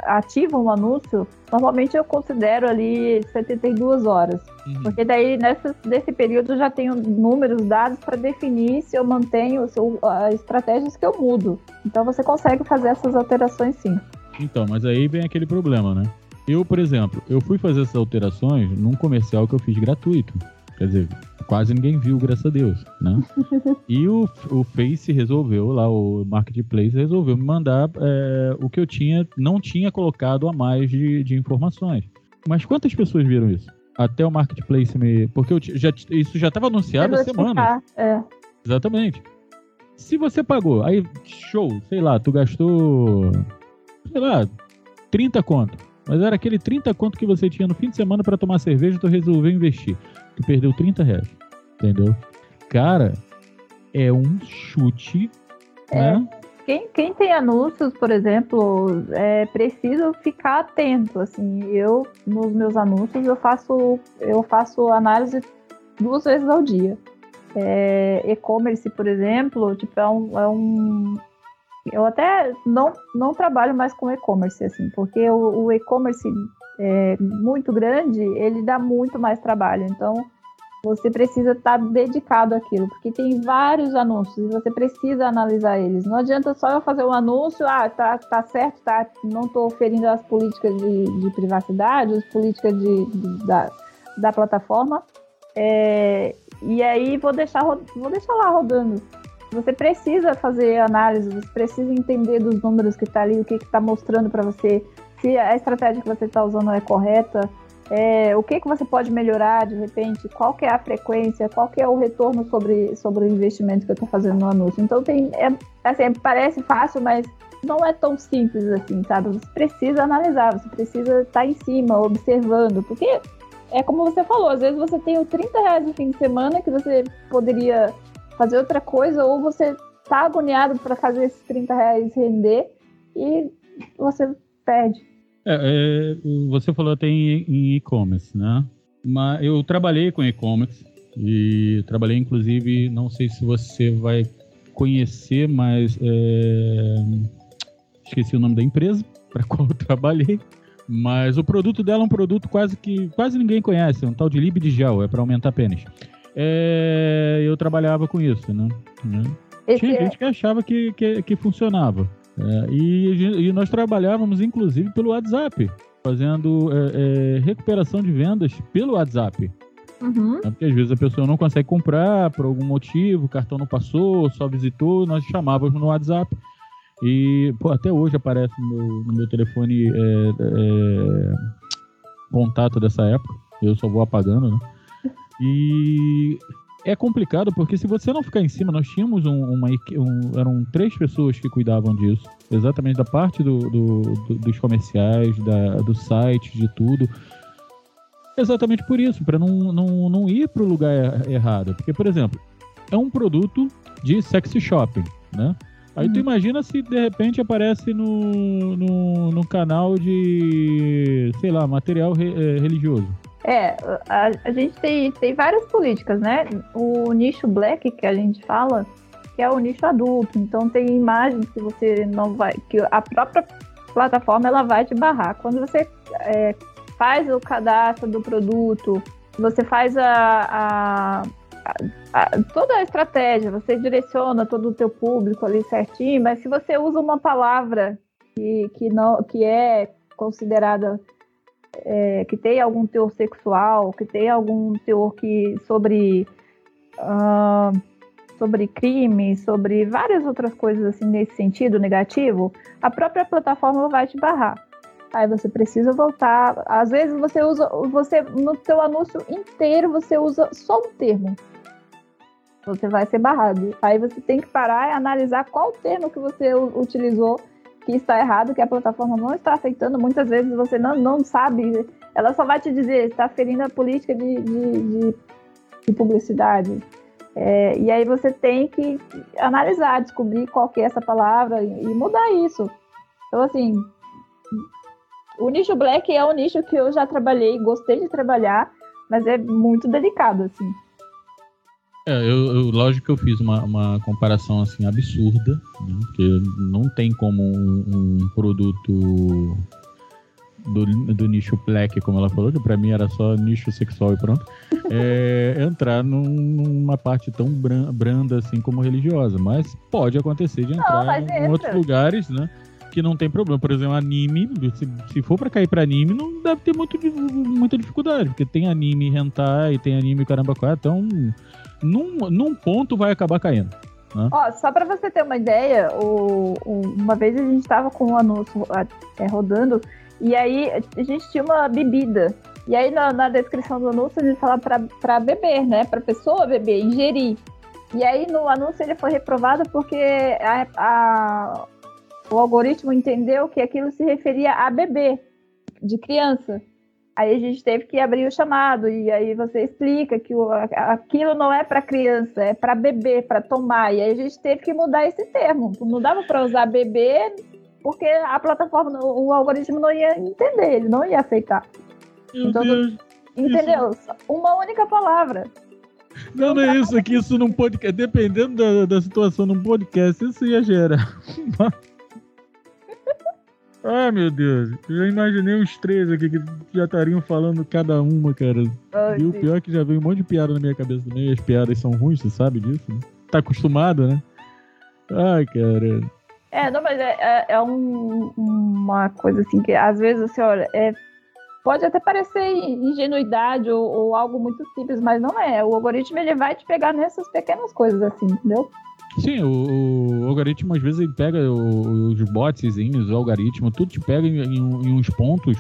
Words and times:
ativa 0.03 0.59
um 0.59 0.71
anúncio, 0.71 1.27
normalmente 1.51 1.97
eu 1.97 2.05
considero 2.05 2.69
ali 2.69 3.23
72 3.33 4.05
horas. 4.07 4.41
Porque 4.83 5.05
daí, 5.05 5.37
nessa, 5.39 5.75
nesse 5.87 6.13
período, 6.13 6.53
eu 6.53 6.59
já 6.59 6.71
tenho 6.71 6.95
números, 6.95 7.63
dados 7.65 7.99
para 8.01 8.17
definir 8.17 8.83
se 8.83 8.97
eu 8.97 9.05
mantenho 9.05 9.67
se 9.69 9.79
eu- 9.79 9.99
as 10.03 10.35
estratégias 10.35 10.97
que 10.97 11.05
eu 11.07 11.19
mudo. 11.19 11.59
Então 11.87 12.05
você 12.05 12.23
consegue 12.23 12.65
fazer 12.65 12.89
essas 12.89 13.15
alterações 13.15 13.77
sim. 13.77 13.99
Então, 14.39 14.67
mas 14.69 14.85
aí 14.85 15.09
vem 15.09 15.25
aquele 15.25 15.47
problema, 15.47 15.95
né? 15.95 16.05
Eu, 16.47 16.65
por 16.65 16.79
exemplo, 16.79 17.23
eu 17.29 17.41
fui 17.41 17.59
fazer 17.59 17.83
essas 17.83 17.97
alterações 17.97 18.71
num 18.79 18.93
comercial 18.93 19.47
que 19.47 19.55
eu 19.55 19.59
fiz 19.59 19.77
gratuito. 19.79 20.33
Quer 20.79 20.87
dizer, 20.87 21.09
quase 21.49 21.75
ninguém 21.75 21.99
viu, 21.99 22.17
graças 22.19 22.47
a 22.47 22.51
Deus, 22.51 22.85
né? 23.01 23.21
e 23.89 24.07
o, 24.07 24.29
o 24.49 24.63
Face 24.63 25.11
resolveu, 25.11 25.73
lá 25.73 25.91
o 25.91 26.25
Marketplace 26.25 26.97
resolveu 26.97 27.37
me 27.37 27.45
mandar 27.45 27.91
é, 27.97 28.57
o 28.61 28.71
que 28.71 28.79
eu 28.79 28.87
tinha, 28.87 29.27
não 29.37 29.61
tinha 29.61 29.91
colocado 29.91 30.49
a 30.49 30.53
mais 30.53 30.89
de, 30.89 31.25
de 31.25 31.37
informações. 31.37 32.05
Mas 32.49 32.65
quantas 32.65 32.95
pessoas 32.95 33.27
viram 33.27 33.51
isso? 33.51 33.69
Até 33.97 34.25
o 34.25 34.31
Marketplace 34.31 34.97
me... 34.97 35.27
Porque 35.27 35.53
eu 35.53 35.59
já, 35.61 35.93
isso 36.11 36.39
já 36.39 36.47
estava 36.47 36.69
anunciado 36.69 37.17
há 37.17 37.25
semanas. 37.25 37.83
É, 37.97 38.23
Exatamente. 38.65 39.21
Se 39.97 40.17
você 40.17 40.45
pagou, 40.45 40.85
aí 40.85 41.05
show, 41.25 41.69
sei 41.89 42.01
lá, 42.01 42.21
tu 42.21 42.31
gastou, 42.31 43.33
sei 44.13 44.21
lá, 44.21 44.49
30 45.11 45.43
conto. 45.43 45.88
Mas 46.09 46.21
era 46.23 46.35
aquele 46.37 46.59
30 46.59 46.93
conto 46.95 47.19
que 47.19 47.27
você 47.27 47.51
tinha 47.51 47.69
no 47.69 47.75
fim 47.75 47.91
de 47.91 47.97
semana 47.97 48.23
pra 48.23 48.39
tomar 48.39 48.59
cerveja, 48.59 48.99
tu 48.99 49.07
resolveu 49.07 49.51
investir. 49.51 49.97
Tu 50.37 50.43
perdeu 50.47 50.73
30 50.73 51.03
reais. 51.05 51.29
Entendeu? 51.75 52.17
Cara, 52.71 53.13
é 53.93 54.11
um 54.13 54.41
chute, 54.41 55.31
É. 55.91 56.13
né? 56.13 56.29
Quem, 56.65 56.87
quem 56.93 57.15
tem 57.15 57.33
anúncios, 57.33 57.95
por 57.95 58.11
exemplo, 58.11 59.05
é 59.13 59.47
preciso 59.47 60.13
ficar 60.23 60.61
atento. 60.61 61.19
Assim, 61.19 61.65
eu 61.71 62.07
nos 62.27 62.53
meus 62.53 62.77
anúncios 62.77 63.27
eu 63.27 63.37
faço 63.37 63.99
eu 64.21 64.43
faço 64.43 64.89
análise 64.89 65.41
duas 65.99 66.25
vezes 66.25 66.47
ao 66.47 66.63
dia. 66.63 66.99
É, 67.57 68.23
E-commerce, 68.31 68.89
por 68.91 69.07
exemplo, 69.07 69.75
tipo 69.77 69.99
é 69.99 70.07
um, 70.07 70.39
é 70.39 70.47
um 70.47 71.17
eu 71.93 72.05
até 72.07 72.53
não, 72.67 72.93
não 73.15 73.33
trabalho 73.35 73.75
mais 73.75 73.93
com 73.95 74.11
e-commerce 74.11 74.65
assim, 74.65 74.91
porque 74.95 75.29
o, 75.31 75.65
o 75.65 75.73
e-commerce 75.73 76.29
é 76.81 77.17
muito 77.19 77.73
grande, 77.73 78.21
ele 78.23 78.63
dá 78.63 78.79
muito 78.79 79.19
mais 79.19 79.39
trabalho. 79.41 79.87
Então 79.91 80.15
você 80.85 81.11
precisa 81.11 81.53
estar 81.53 81.77
dedicado 81.79 82.55
àquilo, 82.55 82.89
porque 82.89 83.11
tem 83.11 83.41
vários 83.41 83.95
anúncios 83.97 84.39
e 84.39 84.47
você 84.53 84.71
precisa 84.71 85.27
analisar 85.27 85.77
eles. 85.79 86.05
Não 86.07 86.17
adianta 86.19 86.55
só 86.55 86.71
eu 86.71 86.81
fazer 86.81 87.05
um 87.05 87.13
anúncio, 87.13 87.67
ah, 87.67 87.89
tá, 87.91 88.17
tá 88.17 88.43
certo, 88.45 88.81
tá, 88.85 89.07
não 89.25 89.43
estou 89.43 89.69
ferindo 89.71 90.07
as 90.09 90.23
políticas 90.23 90.77
de, 90.77 91.05
de 91.21 91.31
privacidade, 91.35 92.15
as 92.15 92.25
políticas 92.27 92.79
de, 92.79 93.05
de- 93.07 93.45
da, 93.47 93.69
da 94.19 94.33
plataforma, 94.33 95.03
é, 95.57 96.33
e 96.63 96.81
aí 96.83 97.17
vou 97.17 97.33
deixar, 97.33 97.65
vou 97.65 98.11
deixar 98.11 98.35
lá 98.35 98.51
rodando. 98.51 99.03
Você 99.51 99.73
precisa 99.73 100.35
fazer 100.35 100.79
análise, 100.79 101.31
você 101.31 101.49
precisa 101.49 101.93
entender 101.93 102.39
dos 102.39 102.61
números 102.63 102.97
que 102.97 103.05
está 103.05 103.23
ali, 103.23 103.41
o 103.41 103.45
que 103.45 103.55
está 103.55 103.81
mostrando 103.81 104.29
para 104.29 104.43
você, 104.43 104.85
se 105.21 105.37
a 105.39 105.57
estratégia 105.57 106.03
que 106.03 106.09
você 106.09 106.27
está 106.27 106.45
usando 106.45 106.71
é 106.71 106.81
correta, 106.81 107.49
é, 107.91 108.37
o 108.37 108.43
que, 108.43 108.61
que 108.61 108.69
você 108.69 108.85
pode 108.85 109.11
melhorar 109.11 109.67
de 109.67 109.75
repente, 109.75 110.29
qual 110.29 110.53
que 110.53 110.67
é 110.67 110.71
a 110.71 110.79
frequência, 110.79 111.49
qual 111.49 111.69
que 111.69 111.81
é 111.81 111.89
o 111.89 111.97
retorno 111.97 112.45
sobre, 112.49 112.95
sobre 112.97 113.25
o 113.25 113.29
investimento 113.29 113.87
que 113.87 113.93
eu 113.93 113.95
estou 113.95 114.09
fazendo 114.09 114.41
no 114.41 114.51
anúncio. 114.51 114.83
Então 114.83 115.03
tem, 115.03 115.31
é, 115.35 115.49
assim, 115.83 116.13
parece 116.13 116.63
fácil, 116.63 117.01
mas 117.01 117.27
não 117.65 117.79
é 117.85 117.93
tão 117.93 118.17
simples 118.19 118.65
assim, 118.67 119.03
sabe? 119.05 119.31
Você 119.31 119.47
precisa 119.55 120.03
analisar, 120.03 120.59
você 120.59 120.69
precisa 120.69 121.23
estar 121.23 121.47
em 121.47 121.55
cima, 121.55 121.99
observando, 121.99 122.83
porque 122.83 123.21
é 123.71 123.83
como 123.83 124.05
você 124.05 124.23
falou, 124.25 124.51
às 124.51 124.61
vezes 124.61 124.79
você 124.79 124.99
tem 124.99 125.19
o 125.19 125.25
30 125.25 125.59
reais 125.61 125.87
no 125.87 125.93
fim 125.95 126.11
de 126.11 126.19
semana 126.19 126.61
que 126.61 126.71
você 126.71 127.05
poderia 127.31 127.93
fazer 128.39 128.59
outra 128.59 128.81
coisa, 128.81 129.25
ou 129.25 129.43
você 129.43 129.77
tá 130.09 130.25
agoniado 130.25 130.79
para 130.79 130.97
fazer 130.97 131.25
esses 131.25 131.43
30 131.43 131.75
reais 131.75 132.15
render 132.15 132.67
e 133.15 133.51
você 133.99 134.35
perde. 134.65 135.01
É, 135.45 136.15
é, 136.15 136.17
você 136.49 136.73
falou 136.73 136.93
até 136.93 137.07
em 137.07 137.77
e-commerce, 137.77 138.37
né? 138.37 138.65
Mas 139.05 139.45
eu 139.45 139.63
trabalhei 139.65 140.13
com 140.13 140.23
e-commerce 140.23 140.85
e 141.17 141.83
trabalhei, 141.87 142.17
inclusive, 142.17 142.89
não 142.89 143.11
sei 143.11 143.29
se 143.29 143.45
você 143.45 143.91
vai 143.91 144.25
conhecer, 144.73 145.49
mas 145.49 145.99
é, 146.01 146.95
esqueci 148.07 148.37
o 148.37 148.41
nome 148.41 148.55
da 148.55 148.63
empresa 148.63 149.05
para 149.31 149.43
qual 149.45 149.69
eu 149.69 149.75
trabalhei. 149.75 150.39
Mas 150.87 151.37
o 151.37 151.45
produto 151.45 151.83
dela 151.83 152.03
é 152.03 152.07
um 152.07 152.09
produto 152.09 152.49
quase 152.49 152.75
que 152.77 153.09
quase 153.11 153.37
ninguém 153.37 153.61
conhece, 153.61 154.05
é 154.05 154.09
um 154.09 154.15
tal 154.15 154.31
de 154.31 154.41
Lib 154.41 154.59
de 154.59 154.71
gel, 154.71 155.03
é 155.03 155.09
para 155.09 155.21
aumentar 155.21 155.53
pênis. 155.53 155.85
É, 156.41 157.43
eu 157.45 157.57
trabalhava 157.57 158.07
com 158.07 158.21
isso, 158.21 158.55
né? 158.55 158.69
Né? 159.05 159.25
Esse 159.67 159.81
Tinha 159.81 159.97
é- 159.99 160.05
gente 160.05 160.17
que 160.17 160.25
achava 160.25 160.63
que, 160.63 160.93
que, 160.93 161.21
que 161.23 161.35
funcionava. 161.35 162.09
É, 162.39 162.71
e, 162.71 163.49
e 163.49 163.53
nós 163.53 163.69
trabalhávamos, 163.69 164.41
inclusive, 164.41 164.89
pelo 164.95 165.11
WhatsApp, 165.11 165.69
fazendo 166.05 166.71
é, 166.73 166.93
é, 166.95 167.39
recuperação 167.41 168.01
de 168.01 168.13
vendas 168.13 168.53
pelo 168.73 168.93
WhatsApp. 168.93 169.51
Uhum. 170.01 170.35
né? 170.35 170.43
Porque 170.43 170.65
às 170.67 170.73
vezes 170.73 170.93
a 170.93 170.97
pessoa 170.97 171.27
não 171.27 171.37
consegue 171.37 171.69
comprar 171.69 172.31
por 172.31 172.45
algum 172.45 172.65
motivo, 172.65 173.25
o 173.27 173.29
cartão 173.29 173.59
não 173.59 173.67
passou, 173.67 174.31
só 174.31 174.47
visitou, 174.47 175.05
nós 175.07 175.25
chamávamos 175.25 175.75
no 175.75 175.87
WhatsApp. 175.87 176.37
E 177.03 177.53
pô, 177.59 177.73
até 177.73 177.91
hoje 177.93 178.15
aparece 178.15 178.55
no 178.61 178.69
meu, 178.69 178.87
no 178.87 179.13
meu 179.13 179.29
telefone 179.29 179.89
é, 179.89 180.31
é, 180.41 181.33
contato 182.31 182.79
dessa 182.79 183.03
época. 183.03 183.35
Eu 183.61 183.75
só 183.75 183.89
vou 183.89 184.03
apagando, 184.03 184.53
né? 184.53 184.59
E 185.41 186.39
é 186.87 186.95
complicado 186.97 187.53
porque 187.55 187.77
se 187.77 187.87
você 187.87 188.13
não 188.13 188.23
ficar 188.23 188.41
em 188.41 188.49
cima, 188.49 188.73
nós 188.73 188.87
tínhamos 188.89 189.27
um- 189.27 189.53
uma 189.53 189.69
um- 189.69 190.39
eram 190.39 190.65
três 190.73 190.97
pessoas 190.97 191.39
que 191.39 191.49
cuidavam 191.49 191.95
disso, 191.95 192.25
exatamente 192.51 192.97
da 192.97 193.05
parte 193.05 193.43
do, 193.43 193.59
do- 193.59 194.03
do- 194.29 194.35
dos 194.37 194.59
comerciais, 194.59 195.37
da, 195.39 195.77
do 195.77 195.95
site, 195.95 196.57
de 196.57 196.69
tudo. 196.75 197.09
Exatamente 198.37 198.87
por 198.87 199.01
isso, 199.01 199.25
para 199.25 199.39
não, 199.39 199.73
não, 199.73 200.09
não 200.09 200.29
ir 200.29 200.49
para 200.49 200.63
o 200.63 200.67
lugar 200.67 200.93
er- 200.95 201.31
errado. 201.31 201.75
Porque, 201.75 201.93
por 201.93 202.07
exemplo, 202.07 202.41
é 202.91 202.97
um 202.97 203.11
produto 203.11 203.67
de 204.05 204.23
sexy 204.23 204.61
shopping, 204.61 205.03
né? 205.37 205.55
Aí 205.97 206.09
tu 206.09 206.15
Uhum. 206.15 206.21
imagina 206.21 206.63
se 206.63 206.81
de 206.81 207.01
repente 207.01 207.41
aparece 207.41 207.93
no, 207.93 208.77
no, 208.77 209.33
no 209.33 209.45
canal 209.47 209.97
de, 209.99 211.33
sei 211.41 211.51
lá, 211.51 211.67
material 211.67 212.13
re- 212.13 212.33
eh, 212.33 212.61
religioso. 212.61 213.09
É, 213.49 213.75
a, 214.11 214.31
a, 214.45 214.53
gente 214.53 214.79
tem, 214.79 215.11
tem 215.11 215.33
várias 215.33 215.65
políticas, 215.69 216.21
né? 216.21 216.45
O 216.75 217.15
nicho 217.15 217.49
black 217.49 217.91
que 217.93 218.07
a 218.07 218.13
gente 218.13 218.45
fala, 218.45 218.85
que 219.35 219.41
é 219.41 219.49
o 219.49 219.59
nicho 219.59 219.87
adulto. 219.87 220.39
Então 220.39 220.69
tem 220.69 220.87
imagens 220.89 221.49
que 221.49 221.61
você 221.61 222.05
não 222.05 222.35
vai. 222.35 222.53
que 222.69 222.79
a 222.91 223.01
própria 223.01 223.43
plataforma 223.95 224.49
ela 224.49 224.65
vai 224.65 224.85
te 224.85 224.95
barrar. 224.95 225.35
Quando 225.37 225.61
você 225.61 225.89
é, 226.21 226.55
faz 226.99 227.27
o 227.31 227.41
cadastro 227.41 228.07
do 228.07 228.21
produto, 228.21 229.03
você 229.39 229.65
faz 229.65 229.97
a, 229.97 230.03
a, 230.51 231.23
a, 232.13 232.43
toda 232.53 232.75
a 232.75 232.83
estratégia, 232.83 233.51
você 233.51 233.77
direciona 233.77 234.45
todo 234.45 234.69
o 234.69 234.75
teu 234.75 234.91
público 234.91 235.47
ali 235.47 235.65
certinho, 235.71 236.23
mas 236.23 236.41
se 236.41 236.51
você 236.51 236.77
usa 236.77 237.01
uma 237.01 237.19
palavra 237.19 237.99
que, 238.35 238.69
que, 238.75 238.91
não, 238.91 239.23
que 239.23 239.43
é 239.43 239.91
considerada 240.19 241.01
é, 241.85 242.25
que 242.25 242.37
tem 242.37 242.61
algum 242.61 242.87
teor 242.87 243.11
sexual, 243.13 243.93
que 243.93 244.05
tem 244.05 244.29
algum 244.29 244.73
teor 244.75 245.15
que 245.15 245.57
sobre 245.67 246.27
uh, 246.99 247.79
sobre 248.39 248.69
crime, 248.69 249.37
sobre 249.37 249.85
várias 249.85 250.25
outras 250.25 250.55
coisas 250.55 250.85
assim 250.85 251.05
nesse 251.05 251.35
sentido 251.35 251.79
negativo, 251.79 252.53
a 252.81 252.91
própria 252.91 253.25
plataforma 253.25 253.89
vai 253.89 254.07
te 254.07 254.17
barrar. 254.17 254.55
Aí 255.13 255.27
você 255.27 255.49
precisa 255.49 255.93
voltar. 255.93 256.63
Às 256.67 256.91
vezes 256.91 257.19
você 257.19 257.43
usa, 257.43 257.69
você 257.91 258.23
no 258.23 258.57
seu 258.65 258.81
anúncio 258.81 259.21
inteiro 259.29 259.91
você 259.91 260.19
usa 260.19 260.49
só 260.53 260.79
um 260.79 260.93
termo. 260.97 261.35
Você 262.67 262.89
vai 262.89 263.07
ser 263.07 263.19
barrado. 263.19 263.75
Aí 263.81 263.99
você 263.99 264.21
tem 264.21 264.41
que 264.41 264.47
parar 264.47 264.91
e 264.91 264.93
analisar 264.93 265.47
qual 265.47 265.73
termo 265.73 266.11
que 266.11 266.19
você 266.19 266.55
utilizou 266.55 267.41
que 267.89 267.97
está 267.97 268.19
errado, 268.19 268.55
que 268.55 268.61
a 268.61 268.67
plataforma 268.67 269.17
não 269.17 269.35
está 269.35 269.55
aceitando. 269.55 269.99
Muitas 269.99 270.29
vezes 270.29 270.55
você 270.55 270.79
não, 270.79 270.95
não 270.95 271.25
sabe. 271.25 271.87
Ela 272.15 272.35
só 272.35 272.45
vai 272.45 272.61
te 272.61 272.71
dizer 272.71 273.09
está 273.09 273.31
ferindo 273.31 273.63
a 273.63 273.71
política 273.71 274.15
de, 274.15 274.43
de, 274.43 274.73
de, 274.83 275.15
de 275.87 275.93
publicidade. 275.95 276.83
É, 277.35 277.79
e 277.79 277.91
aí 277.91 278.05
você 278.05 278.31
tem 278.31 278.69
que 278.69 279.01
analisar, 279.39 280.03
descobrir 280.03 280.47
qual 280.49 280.69
que 280.69 280.83
é 280.83 280.85
essa 280.85 281.01
palavra 281.01 281.63
e, 281.63 281.83
e 281.83 281.95
mudar 281.95 282.31
isso. 282.33 282.71
Então, 283.29 283.41
assim, 283.41 283.75
o 285.39 285.49
nicho 285.49 285.75
black 285.75 286.15
é 286.15 286.23
um 286.23 286.33
nicho 286.33 286.63
que 286.65 286.77
eu 286.77 286.93
já 286.93 287.07
trabalhei, 287.07 287.59
gostei 287.59 288.01
de 288.01 288.09
trabalhar, 288.11 288.71
mas 289.09 289.27
é 289.27 289.39
muito 289.39 289.89
delicado, 289.89 290.43
assim. 290.43 290.71
É, 292.09 292.23
eu, 292.23 292.55
eu, 292.55 292.71
lógico 292.71 293.05
que 293.05 293.13
eu 293.13 293.17
fiz 293.19 293.39
uma, 293.39 293.63
uma 293.63 294.01
comparação 294.01 294.63
assim 294.63 294.87
absurda, 294.87 295.61
né? 295.87 295.99
porque 296.01 296.27
não 296.57 296.81
tem 296.97 297.13
como 297.13 297.43
um, 297.43 297.85
um 297.87 298.29
produto 298.35 299.59
do, 300.69 300.87
do, 301.15 301.29
nicho 301.29 301.55
black, 301.67 302.01
como 302.01 302.19
ela 302.19 302.31
falou, 302.31 302.51
que 302.51 302.63
para 302.63 302.79
mim 302.79 302.93
era 302.93 303.11
só 303.11 303.35
nicho 303.35 303.71
sexual 303.71 304.15
e 304.15 304.17
pronto, 304.17 304.43
é, 304.91 305.57
entrar 305.61 306.03
num, 306.03 306.23
numa 306.23 306.97
parte 306.97 307.31
tão 307.31 307.47
branda 307.93 308.39
assim 308.39 308.59
como 308.59 308.81
religiosa. 308.81 309.37
Mas 309.37 309.77
pode 309.91 310.17
acontecer 310.17 310.65
de 310.65 310.73
entrar 310.73 311.05
não, 311.05 311.29
em 311.29 311.51
outros 311.51 311.75
lugares, 311.75 312.31
né? 312.31 312.49
que 312.91 313.03
não 313.03 313.15
tem 313.15 313.29
problema. 313.29 313.59
Por 313.59 313.71
exemplo, 313.71 313.93
anime, 313.93 314.49
se, 314.75 314.89
se 315.13 315.21
for 315.21 315.39
para 315.39 315.51
cair 315.51 315.69
para 315.69 315.83
anime, 315.83 316.15
não 316.15 316.43
deve 316.43 316.63
ter 316.63 316.75
muito, 316.75 316.99
muita 317.31 317.77
dificuldade, 317.77 318.31
porque 318.31 318.47
tem 318.47 318.67
anime 318.67 319.15
hentai, 319.15 319.77
tem 319.77 319.95
anime 319.95 320.25
caramba 320.25 320.55
então 320.73 321.07
num, 321.83 322.17
num 322.31 322.55
ponto 322.55 322.97
vai 322.97 323.13
acabar 323.13 323.39
caindo. 323.41 323.75
Né? 324.15 324.29
Ó, 324.33 324.53
só 324.53 324.73
para 324.73 324.85
você 324.85 325.11
ter 325.11 325.23
uma 325.23 325.37
ideia, 325.37 325.89
o, 325.93 326.55
o, 326.65 326.81
uma 326.81 327.15
vez 327.15 327.37
a 327.37 327.43
gente 327.43 327.61
estava 327.61 327.91
com 327.91 328.13
um 328.13 328.17
anúncio 328.17 328.67
é, 329.19 329.27
rodando 329.27 329.81
e 330.21 330.35
aí 330.35 330.71
a 330.97 331.03
gente 331.03 331.31
tinha 331.31 331.45
uma 331.45 331.69
bebida. 331.69 332.35
E 332.67 332.77
aí 332.77 332.91
na, 332.91 333.13
na 333.13 333.29
descrição 333.29 333.81
do 333.81 333.89
anúncio 333.89 334.25
gente 334.25 334.39
fala 334.39 334.59
para 334.59 335.21
beber, 335.21 335.67
né? 335.67 335.85
Para 335.85 336.01
pessoa 336.01 336.47
beber, 336.47 336.81
ingerir. 336.81 337.37
E 337.95 338.05
aí 338.05 338.27
no 338.31 338.49
anúncio 338.49 338.83
ele 338.83 338.95
foi 338.95 339.11
reprovado 339.11 339.69
porque 339.71 339.97
a, 340.41 340.67
a, 340.77 341.67
o 342.31 342.39
algoritmo 342.39 342.93
entendeu 342.93 343.49
que 343.49 343.61
aquilo 343.61 343.91
se 343.93 344.05
referia 344.05 344.53
a 344.53 344.71
bebê, 344.71 345.19
de 345.83 345.97
criança. 345.99 346.61
Aí 347.19 347.35
a 347.35 347.39
gente 347.41 347.65
teve 347.65 347.85
que 347.85 347.99
abrir 347.99 348.29
o 348.29 348.31
chamado 348.31 348.89
e 348.89 349.11
aí 349.11 349.35
você 349.35 349.65
explica 349.65 350.21
que 350.21 350.33
o, 350.33 350.53
aquilo 350.53 351.35
não 351.35 351.53
é 351.53 351.65
para 351.65 351.83
criança, 351.83 352.41
é 352.41 352.55
para 352.55 352.77
bebê, 352.77 353.23
para 353.23 353.43
tomar. 353.43 353.93
E 353.93 354.01
aí 354.01 354.13
a 354.13 354.15
gente 354.15 354.39
teve 354.41 354.61
que 354.63 354.73
mudar 354.73 355.05
esse 355.05 355.27
termo. 355.27 355.73
Não 355.81 356.01
dava 356.01 356.23
para 356.23 356.45
usar 356.45 356.67
bebê 356.67 357.35
porque 357.83 358.05
a 358.05 358.39
plataforma, 358.39 359.01
o 359.03 359.33
algoritmo 359.33 359.81
não 359.81 359.91
ia 359.91 360.17
entender, 360.17 360.75
ele 360.75 360.89
não 360.89 361.05
ia 361.05 361.19
aceitar. 361.19 361.67
Meu 362.33 362.51
então, 362.51 362.63
Deus, 362.63 362.97
entendeu? 363.37 363.91
Isso... 363.91 364.11
Uma 364.29 364.57
única 364.57 364.87
palavra. 364.87 365.43
Não, 366.37 366.55
não 366.55 366.63
é 366.63 366.77
isso 366.77 366.97
aqui, 366.97 367.17
isso 367.17 367.37
num 367.37 367.51
podcast, 367.51 367.97
dependendo 367.97 368.55
da, 368.55 368.87
da 368.87 369.03
situação 369.03 369.45
num 369.45 369.61
podcast, 369.61 370.25
isso 370.25 370.47
ia 370.47 370.63
gerar 370.63 371.19
Ai, 373.85 374.11
meu 374.11 374.31
Deus. 374.31 374.71
Eu 374.89 374.97
já 374.97 375.07
imaginei 375.07 375.61
uns 375.61 375.77
três 375.79 376.11
aqui 376.11 376.29
que 376.29 376.39
já 376.73 376.85
estariam 376.85 377.21
falando 377.21 377.65
cada 377.65 378.03
uma, 378.03 378.35
cara. 378.35 378.65
Ai, 378.93 379.19
e 379.19 379.27
o 379.27 379.33
pior 379.33 379.57
é 379.57 379.61
que 379.61 379.73
já 379.73 379.85
veio 379.85 380.01
um 380.01 380.03
monte 380.03 380.19
de 380.19 380.25
piada 380.25 380.53
na 380.53 380.61
minha 380.61 380.75
cabeça 380.75 381.09
também. 381.09 381.33
As 381.33 381.41
piadas 381.41 381.79
são 381.79 381.93
ruins, 381.93 382.21
você 382.21 382.31
sabe 382.31 382.61
disso, 382.61 382.85
né? 382.89 382.99
Tá 383.31 383.39
acostumado, 383.39 384.09
né? 384.09 384.23
Ai, 385.11 385.47
cara. 385.47 386.01
É, 386.51 386.71
não, 386.71 386.83
mas 386.83 386.99
é, 386.99 387.17
é, 387.21 387.47
é 387.51 387.61
um, 387.61 388.33
uma 388.37 389.11
coisa 389.11 389.41
assim 389.41 389.63
que 389.63 389.73
às 389.73 389.99
vezes 389.99 390.31
você 390.31 390.41
olha, 390.41 390.67
é, 390.75 390.93
pode 391.63 391.85
até 391.85 392.01
parecer 392.01 392.41
ingenuidade 392.41 393.71
ou, 393.71 393.85
ou, 393.85 394.17
algo 394.17 394.39
muito 394.39 394.65
simples, 394.75 395.01
mas 395.01 395.21
não 395.21 395.39
é. 395.39 395.63
O 395.63 395.75
algoritmo 395.75 396.19
ele 396.19 396.35
vai 396.35 396.55
te 396.55 396.65
pegar 396.65 396.95
nessas 396.95 397.31
pequenas 397.31 397.73
coisas 397.73 398.01
assim, 398.03 398.27
entendeu? 398.27 398.71
Sim, 399.17 399.43
o, 399.43 400.23
o, 400.23 400.29
algoritmo 400.29 400.75
às 400.75 400.83
ves 400.83 400.99
ele 400.99 401.13
pega 401.13 401.51
os 401.51 402.21
botzinhos, 402.31 403.11
o 403.11 403.17
algoritmo, 403.17 403.71
tudo 403.71 403.91
te 403.91 404.01
pega 404.01 404.27
em, 404.27 404.41
em, 404.43 404.57
em, 404.57 404.93
uns 404.93 405.09
pontos. 405.11 405.57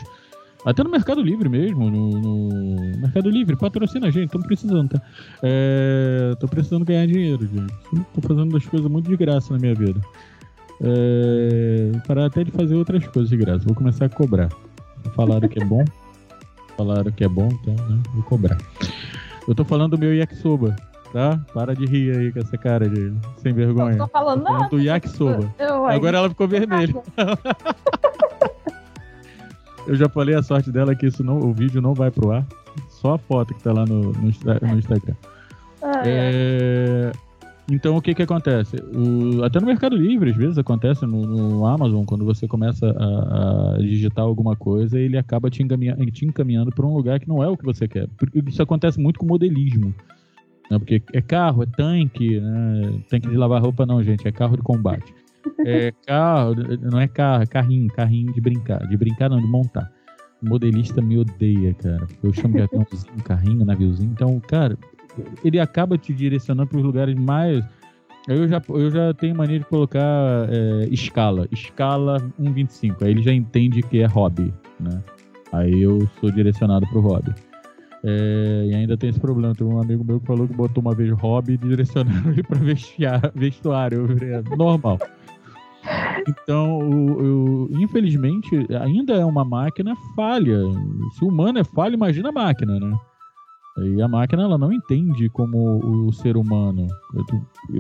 Até 0.65 0.83
no 0.85 0.91
Mercado 0.91 1.23
Livre 1.23 1.49
mesmo, 1.49 1.91
no, 1.91 2.11
no 2.11 3.01
Mercado 3.01 3.31
Livre, 3.31 3.57
patrocina 3.57 4.09
a 4.09 4.11
gente, 4.11 4.27
estamos 4.27 4.47
precisando, 4.47 4.91
tá? 4.91 5.03
É, 5.43 6.35
tô 6.39 6.47
precisando 6.47 6.85
ganhar 6.85 7.07
dinheiro, 7.07 7.47
gente. 7.47 7.73
Tô 8.15 8.21
fazendo 8.21 8.53
das 8.53 8.67
coisas 8.67 8.91
muito 8.91 9.09
de 9.09 9.17
graça 9.17 9.53
na 9.53 9.59
minha 9.59 9.75
vida. 9.75 10.01
É, 10.81 11.93
parar 12.07 12.27
até 12.27 12.45
de 12.45 12.51
fazer 12.51 12.75
outras 12.75 13.07
coisas 13.07 13.31
de 13.31 13.37
graça. 13.37 13.65
Vou 13.65 13.75
começar 13.75 14.05
a 14.05 14.09
cobrar. 14.09 14.49
Falaram 15.15 15.49
que 15.49 15.61
é 15.61 15.65
bom. 15.65 15.85
Falaram 16.77 17.11
que 17.11 17.25
é 17.25 17.29
bom, 17.29 17.49
então 17.49 17.75
né? 17.89 18.01
vou 18.15 18.23
cobrar. 18.25 18.59
Eu 19.49 19.55
tô 19.55 19.65
falando 19.65 19.93
do 19.93 19.99
meu 19.99 20.15
yakisoba 20.15 20.77
tá? 21.13 21.41
Para 21.53 21.75
de 21.75 21.87
rir 21.87 22.17
aí 22.17 22.33
com 22.33 22.39
essa 22.39 22.57
cara 22.57 22.89
de 22.89 23.13
sem 23.37 23.53
vergonha. 23.53 23.97
Não 23.97 24.07
tô 24.07 24.13
falando 24.13 24.45
tô 24.45 24.53
nada. 24.53 24.69
do 24.69 24.81
yakisoba. 24.81 25.53
Eu, 25.59 25.87
Agora 25.87 26.19
ela 26.19 26.29
ficou 26.29 26.49
vermelha. 26.49 26.95
eu 29.87 29.95
já 29.95 30.09
falei 30.09 30.35
a 30.35 30.43
sorte 30.43 30.71
dela 30.71 30.95
que 30.95 31.07
isso 31.07 31.25
não, 31.25 31.39
o 31.39 31.53
vídeo 31.53 31.81
não 31.81 31.95
vai 31.95 32.11
pro 32.11 32.31
ar. 32.31 32.47
Só 32.89 33.15
a 33.15 33.19
foto 33.19 33.55
que 33.55 33.63
tá 33.63 33.73
lá 33.73 33.85
no, 33.85 34.13
no, 34.13 34.23
no 34.23 34.79
Instagram. 34.79 35.15
Ah, 35.83 36.03
é... 36.05 37.13
é. 37.15 37.29
Então 37.71 37.97
o 37.97 38.01
que 38.01 38.15
que 38.15 38.23
acontece? 38.23 38.77
O, 38.77 39.45
até 39.45 39.61
no 39.61 39.67
Mercado 39.67 39.95
Livre, 39.95 40.31
às 40.31 40.37
vezes 40.37 40.57
acontece 40.57 41.05
no, 41.05 41.27
no 41.27 41.67
Amazon, 41.67 42.03
quando 42.05 42.25
você 42.25 42.49
começa 42.49 42.87
a, 42.87 43.75
a, 43.75 43.79
digitar 43.79 44.25
alguma 44.25 44.57
coisa, 44.57 44.99
ele 44.99 45.19
acaba 45.19 45.51
te, 45.51 45.63
encaminhando, 45.63 46.11
te 46.11 46.25
encaminhando 46.25 46.73
para 46.73 46.87
um 46.87 46.95
lugar 46.95 47.21
que 47.21 47.29
não 47.29 47.43
é 47.43 47.49
o 47.49 47.59
que 47.59 47.65
você 47.65 47.87
quer. 47.87 48.09
Isso 48.47 48.63
acontece 48.63 48.99
muito 48.99 49.19
com 49.19 49.27
modelismo. 49.27 49.95
Né? 50.71 50.79
Porque 50.79 51.03
é 51.13 51.21
carro, 51.21 51.63
é 51.63 51.67
tanque, 51.67 52.41
né? 52.41 53.01
tanque 53.09 53.29
de 53.29 53.37
lavar 53.37 53.63
roupa 53.63 53.87
não, 53.87 54.03
gente, 54.03 54.27
é 54.27 54.33
carro 54.33 54.57
de 54.57 54.63
combate. 54.63 55.15
É 55.65 55.93
carro, 56.07 56.55
não 56.83 57.01
é 57.01 57.09
carro, 57.09 57.43
é 57.43 57.47
carrinho, 57.47 57.89
carrinho 57.89 58.33
de 58.33 58.41
brincar. 58.41 58.87
De 58.87 58.97
brincar 58.97 59.31
não, 59.31 59.41
de 59.41 59.47
montar. 59.47 59.91
O 60.43 60.49
modelista 60.49 61.01
me 61.01 61.19
odeia, 61.19 61.75
cara. 61.75 62.07
Eu 62.23 62.33
chamo 62.33 62.55
de 62.55 62.63
aviãozinho, 62.63 63.23
carrinho, 63.25 63.65
naviozinho. 63.65 64.11
Então, 64.13 64.39
cara, 64.41 64.79
ele 65.45 65.59
acaba 65.59 65.99
te 65.99 66.13
direcionando 66.13 66.69
para 66.69 66.79
os 66.79 66.85
lugares 66.85 67.15
mais. 67.19 67.65
Eu 68.27 68.47
já, 68.47 68.63
eu 68.69 68.91
já 68.91 69.15
tenho 69.15 69.35
mania 69.35 69.59
de 69.59 69.65
colocar 69.65 70.49
é, 70.51 70.89
escala. 70.91 71.49
Escala 71.51 72.19
1,25. 72.39 73.03
Aí 73.03 73.11
ele 73.11 73.23
já 73.23 73.33
entende 73.33 73.83
que 73.83 74.01
é 74.01 74.07
hobby, 74.07 74.53
né? 74.79 75.03
Aí 75.53 75.81
eu 75.83 76.07
sou 76.21 76.31
direcionado 76.31 76.87
para 76.87 76.99
o 76.99 77.01
hobby. 77.01 77.35
É, 78.05 78.69
e 78.71 78.75
ainda 78.75 78.97
tem 78.97 79.11
esse 79.11 79.21
problema. 79.21 79.55
Tem 79.55 79.67
um 79.67 79.81
amigo 79.81 80.05
meu 80.05 80.21
que 80.21 80.27
falou 80.27 80.47
que 80.47 80.55
botou 80.55 80.81
uma 80.81 80.95
vez 80.95 81.11
hobby 81.13 81.57
direcionando 81.57 82.31
ele 82.31 82.43
para 82.43 82.59
vestuário. 83.35 84.07
É 84.23 84.57
normal. 84.57 84.99
Então, 86.29 86.79
o, 86.79 87.69
o, 87.69 87.81
infelizmente, 87.81 88.67
ainda 88.81 89.15
é 89.15 89.25
uma 89.25 89.45
máquina 89.45 89.95
falha. 90.15 90.61
Se 91.17 91.25
o 91.25 91.29
humano 91.29 91.59
é 91.59 91.65
falho, 91.65 91.95
imagina 91.95 92.29
a 92.29 92.33
máquina, 92.33 92.79
né? 92.79 92.97
E 93.81 94.03
a 94.03 94.09
máquina 94.09 94.43
ela 94.43 94.59
não 94.59 94.73
entende 94.73 95.29
como 95.29 96.09
o 96.09 96.13
ser 96.13 96.37
humano. 96.37 96.87
Eu, 97.15 97.25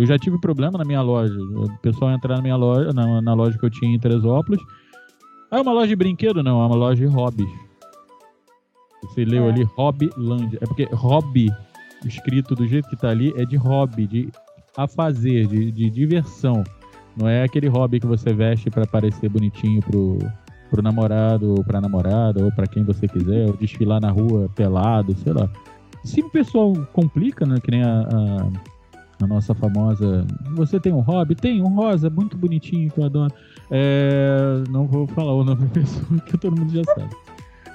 eu 0.00 0.06
já 0.06 0.16
tive 0.16 0.40
problema 0.40 0.78
na 0.78 0.84
minha 0.84 1.02
loja. 1.02 1.34
O 1.34 1.78
pessoal 1.80 2.12
entrar 2.12 2.36
na 2.36 2.42
minha 2.42 2.56
loja, 2.56 2.92
na, 2.92 3.20
na 3.20 3.34
loja 3.34 3.58
que 3.58 3.66
eu 3.66 3.70
tinha 3.70 3.94
em 3.94 3.98
Teresópolis. 3.98 4.60
Ah, 5.50 5.58
é 5.58 5.60
uma 5.60 5.72
loja 5.72 5.88
de 5.88 5.96
brinquedo? 5.96 6.42
Não, 6.42 6.62
é 6.62 6.66
uma 6.66 6.76
loja 6.76 7.04
de 7.04 7.12
hobbies. 7.12 7.48
Você 9.02 9.24
leu 9.24 9.46
É. 9.46 9.50
ali 9.50 9.62
Hobbyland. 9.76 10.56
É 10.60 10.66
porque 10.66 10.84
hobby, 10.92 11.50
escrito 12.04 12.54
do 12.54 12.66
jeito 12.66 12.88
que 12.88 12.96
tá 12.96 13.08
ali, 13.10 13.32
é 13.36 13.44
de 13.44 13.56
hobby, 13.56 14.06
de 14.06 14.28
a 14.76 14.86
fazer, 14.86 15.46
de, 15.46 15.70
de 15.72 15.90
diversão. 15.90 16.62
Não 17.16 17.28
é 17.28 17.42
aquele 17.42 17.68
hobby 17.68 17.98
que 17.98 18.06
você 18.06 18.32
veste 18.32 18.70
pra 18.70 18.86
parecer 18.86 19.28
bonitinho 19.28 19.80
pro, 19.82 20.18
pro 20.70 20.80
namorado, 20.82 21.50
ou 21.50 21.64
pra 21.64 21.80
namorada, 21.80 22.44
ou 22.44 22.52
pra 22.52 22.66
quem 22.66 22.84
você 22.84 23.08
quiser, 23.08 23.46
ou 23.48 23.56
desfilar 23.56 24.00
na 24.00 24.10
rua 24.10 24.48
pelado, 24.54 25.16
sei 25.16 25.32
lá. 25.32 25.48
Se 26.04 26.20
o 26.20 26.30
pessoal 26.30 26.72
complica, 26.92 27.44
né? 27.44 27.56
Que 27.60 27.72
nem 27.72 27.82
a, 27.82 28.02
a, 28.02 29.24
a 29.24 29.26
nossa 29.26 29.52
famosa. 29.52 30.24
Você 30.54 30.78
tem 30.78 30.92
um 30.92 31.00
hobby? 31.00 31.34
Tem 31.34 31.60
um 31.60 31.74
rosa, 31.74 32.08
muito 32.08 32.36
bonitinho, 32.36 32.88
que 32.88 33.00
eu 33.00 33.04
adoro. 33.04 33.32
É, 33.68 34.62
não 34.70 34.86
vou 34.86 35.06
falar 35.08 35.34
o 35.34 35.42
nome 35.42 35.62
da 35.62 35.70
pessoa, 35.70 36.20
que 36.24 36.38
todo 36.38 36.56
mundo 36.56 36.72
já 36.72 36.84
sabe. 36.94 37.10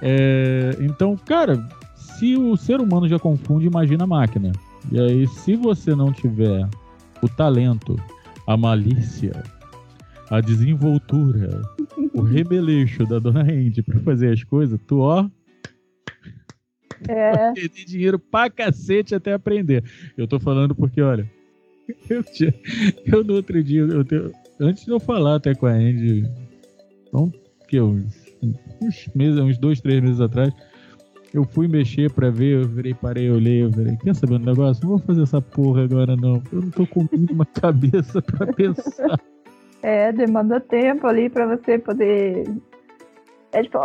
É, 0.05 0.77
então, 0.81 1.15
cara, 1.15 1.65
se 1.95 2.35
o 2.35 2.57
ser 2.57 2.81
humano 2.81 3.07
já 3.07 3.17
confunde, 3.17 3.65
imagina 3.65 4.03
a 4.03 4.07
máquina. 4.07 4.51
E 4.91 4.99
aí, 4.99 5.25
se 5.27 5.55
você 5.55 5.95
não 5.95 6.11
tiver 6.11 6.67
o 7.21 7.29
talento, 7.29 7.95
a 8.45 8.57
malícia, 8.57 9.31
a 10.29 10.41
desenvoltura, 10.41 11.61
o 12.13 12.21
rebeleixo 12.21 13.05
da 13.05 13.17
dona 13.17 13.43
Andy 13.43 13.81
pra 13.81 13.99
fazer 14.01 14.33
as 14.33 14.43
coisas, 14.43 14.77
tu, 14.85 14.99
ó, 14.99 15.25
É, 17.07 17.53
perder 17.55 17.85
dinheiro 17.85 18.19
pra 18.19 18.49
cacete 18.49 19.15
até 19.15 19.31
aprender. 19.31 19.85
Eu 20.17 20.27
tô 20.27 20.37
falando 20.37 20.75
porque, 20.75 21.01
olha, 21.01 21.31
eu, 22.09 22.21
tinha, 22.23 22.53
eu 23.05 23.23
no 23.23 23.35
outro 23.35 23.63
dia, 23.63 23.81
eu 23.81 24.31
antes 24.59 24.83
de 24.83 24.91
eu 24.91 24.99
falar 24.99 25.35
até 25.35 25.55
com 25.55 25.65
a 25.65 25.71
Andy, 25.71 26.29
então, 27.07 27.31
que 27.69 27.79
uns, 27.79 28.22
uns 28.81 29.09
meses, 29.15 29.39
uns 29.39 29.57
dois, 29.57 29.81
três 29.81 30.01
meses 30.01 30.21
atrás, 30.21 30.53
eu 31.33 31.43
fui 31.43 31.67
mexer 31.67 32.11
pra 32.13 32.29
ver, 32.29 32.61
eu 32.61 32.67
virei, 32.67 32.93
parei, 32.93 33.31
olhei, 33.31 33.63
eu 33.63 33.69
virei, 33.71 33.97
quer 33.97 34.13
saber 34.15 34.35
um 34.35 34.39
negócio? 34.39 34.83
Não 34.83 34.91
vou 34.91 34.99
fazer 34.99 35.23
essa 35.23 35.41
porra 35.41 35.83
agora 35.83 36.15
não, 36.15 36.41
eu 36.51 36.61
não 36.61 36.69
tô 36.69 36.85
com 36.85 37.07
uma 37.31 37.45
cabeça 37.59 38.21
pra 38.21 38.47
pensar. 38.53 39.19
é, 39.81 40.11
demanda 40.11 40.59
tempo 40.59 41.07
ali 41.07 41.29
pra 41.29 41.47
você 41.47 41.79
poder. 41.79 42.45
É 43.51 43.61
tipo, 43.61 43.77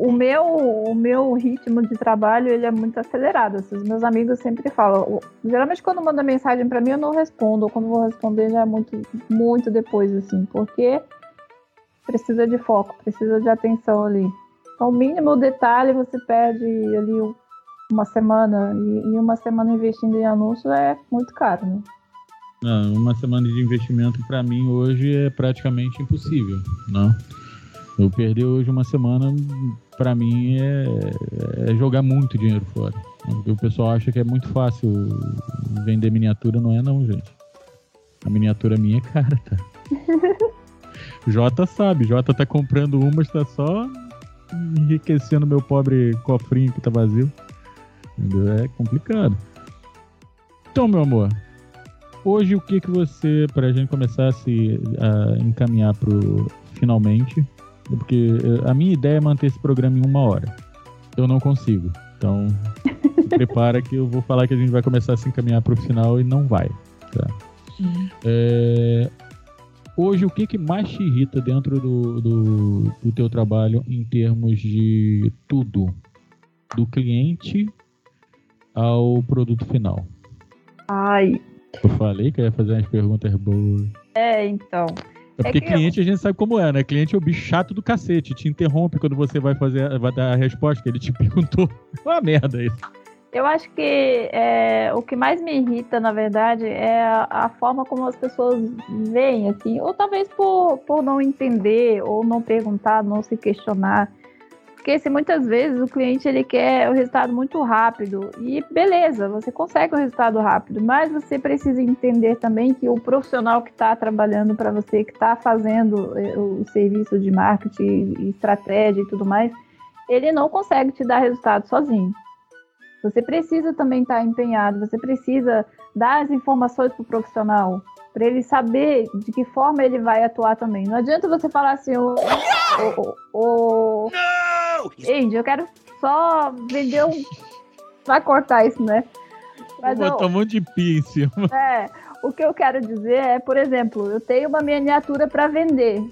o 0.00 0.10
meu, 0.10 0.44
o 0.44 0.92
meu 0.94 1.32
ritmo 1.34 1.82
de 1.82 1.96
trabalho 1.96 2.48
ele 2.48 2.66
é 2.66 2.70
muito 2.70 2.98
acelerado. 2.98 3.58
assim, 3.58 3.76
Os 3.76 3.84
meus 3.84 4.02
amigos 4.02 4.40
sempre 4.40 4.68
falam. 4.70 5.20
Geralmente 5.44 5.80
quando 5.80 6.02
manda 6.02 6.20
mensagem 6.20 6.68
pra 6.68 6.80
mim 6.80 6.90
eu 6.90 6.98
não 6.98 7.12
respondo. 7.12 7.66
Ou 7.66 7.70
quando 7.70 7.86
vou 7.86 8.04
responder 8.04 8.50
já 8.50 8.62
é 8.62 8.64
muito, 8.64 9.00
muito 9.30 9.70
depois, 9.70 10.12
assim, 10.12 10.44
porque 10.46 11.00
precisa 12.06 12.46
de 12.46 12.58
foco, 12.58 12.94
precisa 13.02 13.40
de 13.40 13.48
atenção 13.48 14.04
ali. 14.04 14.26
Então, 14.74 14.90
o 14.90 14.92
mínimo 14.92 15.36
detalhe 15.36 15.92
você 15.92 16.18
perde 16.26 16.64
ali 16.64 17.34
uma 17.90 18.04
semana 18.04 18.72
e, 18.74 19.18
uma 19.18 19.36
semana 19.36 19.72
investindo 19.72 20.16
em 20.18 20.26
anúncio 20.26 20.70
é 20.70 20.96
muito 21.10 21.32
caro, 21.34 21.66
né? 21.66 21.82
Não, 22.62 22.94
uma 22.94 23.14
semana 23.14 23.46
de 23.46 23.60
investimento 23.60 24.18
pra 24.26 24.42
mim 24.42 24.68
hoje 24.68 25.14
é 25.14 25.30
praticamente 25.30 26.02
impossível, 26.02 26.58
não? 26.88 27.14
Eu 27.98 28.10
perder 28.10 28.44
hoje 28.44 28.70
uma 28.70 28.84
semana, 28.84 29.34
pra 29.96 30.14
mim, 30.14 30.58
é, 30.60 30.84
é 31.70 31.74
jogar 31.76 32.02
muito 32.02 32.36
dinheiro 32.36 32.64
fora. 32.74 32.94
O 33.46 33.56
pessoal 33.56 33.90
acha 33.90 34.12
que 34.12 34.18
é 34.18 34.24
muito 34.24 34.48
fácil 34.48 34.90
vender 35.84 36.10
miniatura, 36.10 36.60
não 36.60 36.72
é 36.72 36.82
não, 36.82 37.06
gente. 37.06 37.34
A 38.24 38.30
miniatura 38.30 38.76
minha 38.76 38.98
é 38.98 39.00
cara, 39.00 39.40
tá? 39.44 39.56
Jota 41.26 41.66
sabe, 41.66 42.04
Jota 42.04 42.32
tá 42.32 42.46
comprando 42.46 43.00
umas, 43.00 43.28
tá 43.28 43.44
só 43.44 43.88
enriquecendo 44.78 45.46
meu 45.46 45.60
pobre 45.60 46.12
cofrinho 46.22 46.72
que 46.72 46.80
tá 46.80 46.90
vazio. 46.90 47.30
Entendeu? 48.18 48.52
É 48.52 48.68
complicado. 48.68 49.36
Então, 50.70 50.86
meu 50.86 51.02
amor, 51.02 51.28
hoje 52.24 52.54
o 52.54 52.60
que 52.60 52.80
que 52.80 52.90
você, 52.90 53.46
pra 53.52 53.72
gente 53.72 53.88
começar 53.88 54.28
a 54.28 54.32
se 54.32 54.80
a 54.98 55.38
encaminhar 55.38 55.94
pro 55.94 56.46
finalmente, 56.74 57.44
porque 57.84 58.28
a 58.66 58.74
minha 58.74 58.92
ideia 58.92 59.16
é 59.16 59.20
manter 59.20 59.46
esse 59.46 59.58
programa 59.58 59.98
em 59.98 60.06
uma 60.06 60.20
hora. 60.20 60.54
Eu 61.16 61.26
não 61.26 61.40
consigo. 61.40 61.90
Então, 62.18 62.46
se 63.20 63.28
prepara 63.28 63.80
que 63.80 63.96
eu 63.96 64.06
vou 64.06 64.22
falar 64.22 64.46
que 64.46 64.54
a 64.54 64.56
gente 64.56 64.70
vai 64.70 64.82
começar 64.82 65.14
a 65.14 65.16
se 65.16 65.28
encaminhar 65.28 65.62
pro 65.62 65.76
final 65.76 66.20
e 66.20 66.24
não 66.24 66.46
vai. 66.46 66.68
Tá? 67.12 67.26
É, 68.24 69.10
Hoje, 69.96 70.24
o 70.26 70.30
que, 70.30 70.46
que 70.46 70.58
mais 70.58 70.88
te 70.90 71.02
irrita 71.02 71.40
dentro 71.40 71.80
do, 71.80 72.20
do, 72.20 72.80
do 73.02 73.12
teu 73.12 73.30
trabalho 73.30 73.82
em 73.88 74.04
termos 74.04 74.58
de 74.60 75.32
tudo? 75.48 75.86
Do 76.76 76.86
cliente 76.86 77.66
ao 78.74 79.22
produto 79.22 79.64
final. 79.64 80.06
Ai, 80.88 81.40
Eu 81.82 81.88
falei 81.90 82.30
que 82.30 82.40
eu 82.40 82.44
ia 82.44 82.52
fazer 82.52 82.72
umas 82.74 82.88
perguntas 82.88 83.34
boas. 83.36 83.86
é, 84.14 84.46
então. 84.46 84.86
É 85.38 85.42
porque 85.42 85.60
que 85.60 85.66
eu- 85.68 85.76
cliente 85.76 86.00
a 86.00 86.02
gente 86.02 86.18
sabe 86.18 86.36
como 86.36 86.58
é, 86.58 86.72
né? 86.72 86.82
Cliente 86.82 87.14
é 87.14 87.18
o 87.18 87.20
bicho 87.20 87.40
chato 87.42 87.72
do 87.74 87.82
cacete, 87.82 88.34
te 88.34 88.48
interrompe 88.48 88.98
quando 88.98 89.14
você 89.14 89.38
vai 89.38 89.54
fazer, 89.54 89.98
vai 89.98 90.10
dar 90.12 90.32
a 90.32 90.36
resposta 90.36 90.82
que 90.82 90.88
ele 90.88 90.98
te 90.98 91.12
perguntou. 91.12 91.68
É 92.04 92.08
uma 92.08 92.20
merda 92.20 92.62
isso. 92.62 92.76
Eu 93.36 93.44
acho 93.44 93.68
que 93.72 94.30
é, 94.32 94.90
o 94.94 95.02
que 95.02 95.14
mais 95.14 95.42
me 95.42 95.58
irrita, 95.58 96.00
na 96.00 96.10
verdade, 96.10 96.64
é 96.66 97.02
a, 97.02 97.28
a 97.30 97.48
forma 97.50 97.84
como 97.84 98.06
as 98.06 98.16
pessoas 98.16 98.66
veem, 98.88 99.50
assim, 99.50 99.78
ou 99.78 99.92
talvez 99.92 100.26
por, 100.28 100.78
por 100.78 101.02
não 101.02 101.20
entender, 101.20 102.02
ou 102.02 102.24
não 102.24 102.40
perguntar, 102.40 103.04
não 103.04 103.22
se 103.22 103.36
questionar. 103.36 104.10
Porque 104.74 104.98
se 104.98 105.10
muitas 105.10 105.46
vezes 105.46 105.78
o 105.78 105.86
cliente 105.86 106.26
ele 106.26 106.44
quer 106.44 106.88
o 106.88 106.94
resultado 106.94 107.30
muito 107.30 107.60
rápido, 107.60 108.30
e 108.40 108.64
beleza, 108.70 109.28
você 109.28 109.52
consegue 109.52 109.94
o 109.94 109.98
resultado 109.98 110.38
rápido, 110.38 110.82
mas 110.82 111.12
você 111.12 111.38
precisa 111.38 111.82
entender 111.82 112.36
também 112.36 112.72
que 112.72 112.88
o 112.88 112.94
profissional 112.94 113.60
que 113.60 113.70
está 113.70 113.94
trabalhando 113.94 114.54
para 114.54 114.72
você, 114.72 115.04
que 115.04 115.12
está 115.12 115.36
fazendo 115.36 116.18
eh, 116.18 116.38
o 116.38 116.64
serviço 116.72 117.18
de 117.18 117.30
marketing, 117.30 118.14
estratégia 118.30 119.02
e 119.02 119.08
tudo 119.08 119.26
mais, 119.26 119.52
ele 120.08 120.32
não 120.32 120.48
consegue 120.48 120.90
te 120.90 121.04
dar 121.04 121.18
resultado 121.18 121.68
sozinho. 121.68 122.14
Você 123.02 123.22
precisa 123.22 123.72
também 123.72 124.02
estar 124.02 124.22
empenhado, 124.22 124.80
você 124.80 124.98
precisa 124.98 125.64
dar 125.94 126.24
as 126.24 126.30
informações 126.30 126.92
para 126.92 127.02
o 127.02 127.06
profissional, 127.06 127.80
para 128.12 128.26
ele 128.26 128.42
saber 128.42 129.04
de 129.14 129.30
que 129.32 129.44
forma 129.46 129.84
ele 129.84 129.98
vai 129.98 130.24
atuar 130.24 130.56
também. 130.56 130.84
Não 130.84 130.96
adianta 130.96 131.28
você 131.28 131.48
falar 131.48 131.72
assim, 131.72 131.96
o, 131.96 132.14
o, 133.32 134.08
o, 134.08 134.10
Andy, 135.08 135.36
eu 135.36 135.44
quero 135.44 135.66
só 136.00 136.52
vender 136.70 137.04
um. 137.04 137.22
Vai 138.06 138.20
cortar 138.20 138.66
isso, 138.66 138.82
né? 138.82 139.04
Mas 139.80 139.98
um 140.00 140.28
monte 140.28 140.60
de 140.60 140.60
pi 140.60 140.98
em 140.98 141.02
cima. 141.02 141.32
é, 141.52 141.90
o 142.22 142.32
que 142.32 142.44
eu 142.44 142.54
quero 142.54 142.80
dizer 142.80 143.14
é, 143.14 143.38
por 143.38 143.56
exemplo, 143.56 144.10
eu 144.10 144.20
tenho 144.20 144.48
uma 144.48 144.60
miniatura 144.60 145.28
para 145.28 145.46
vender. 145.46 146.02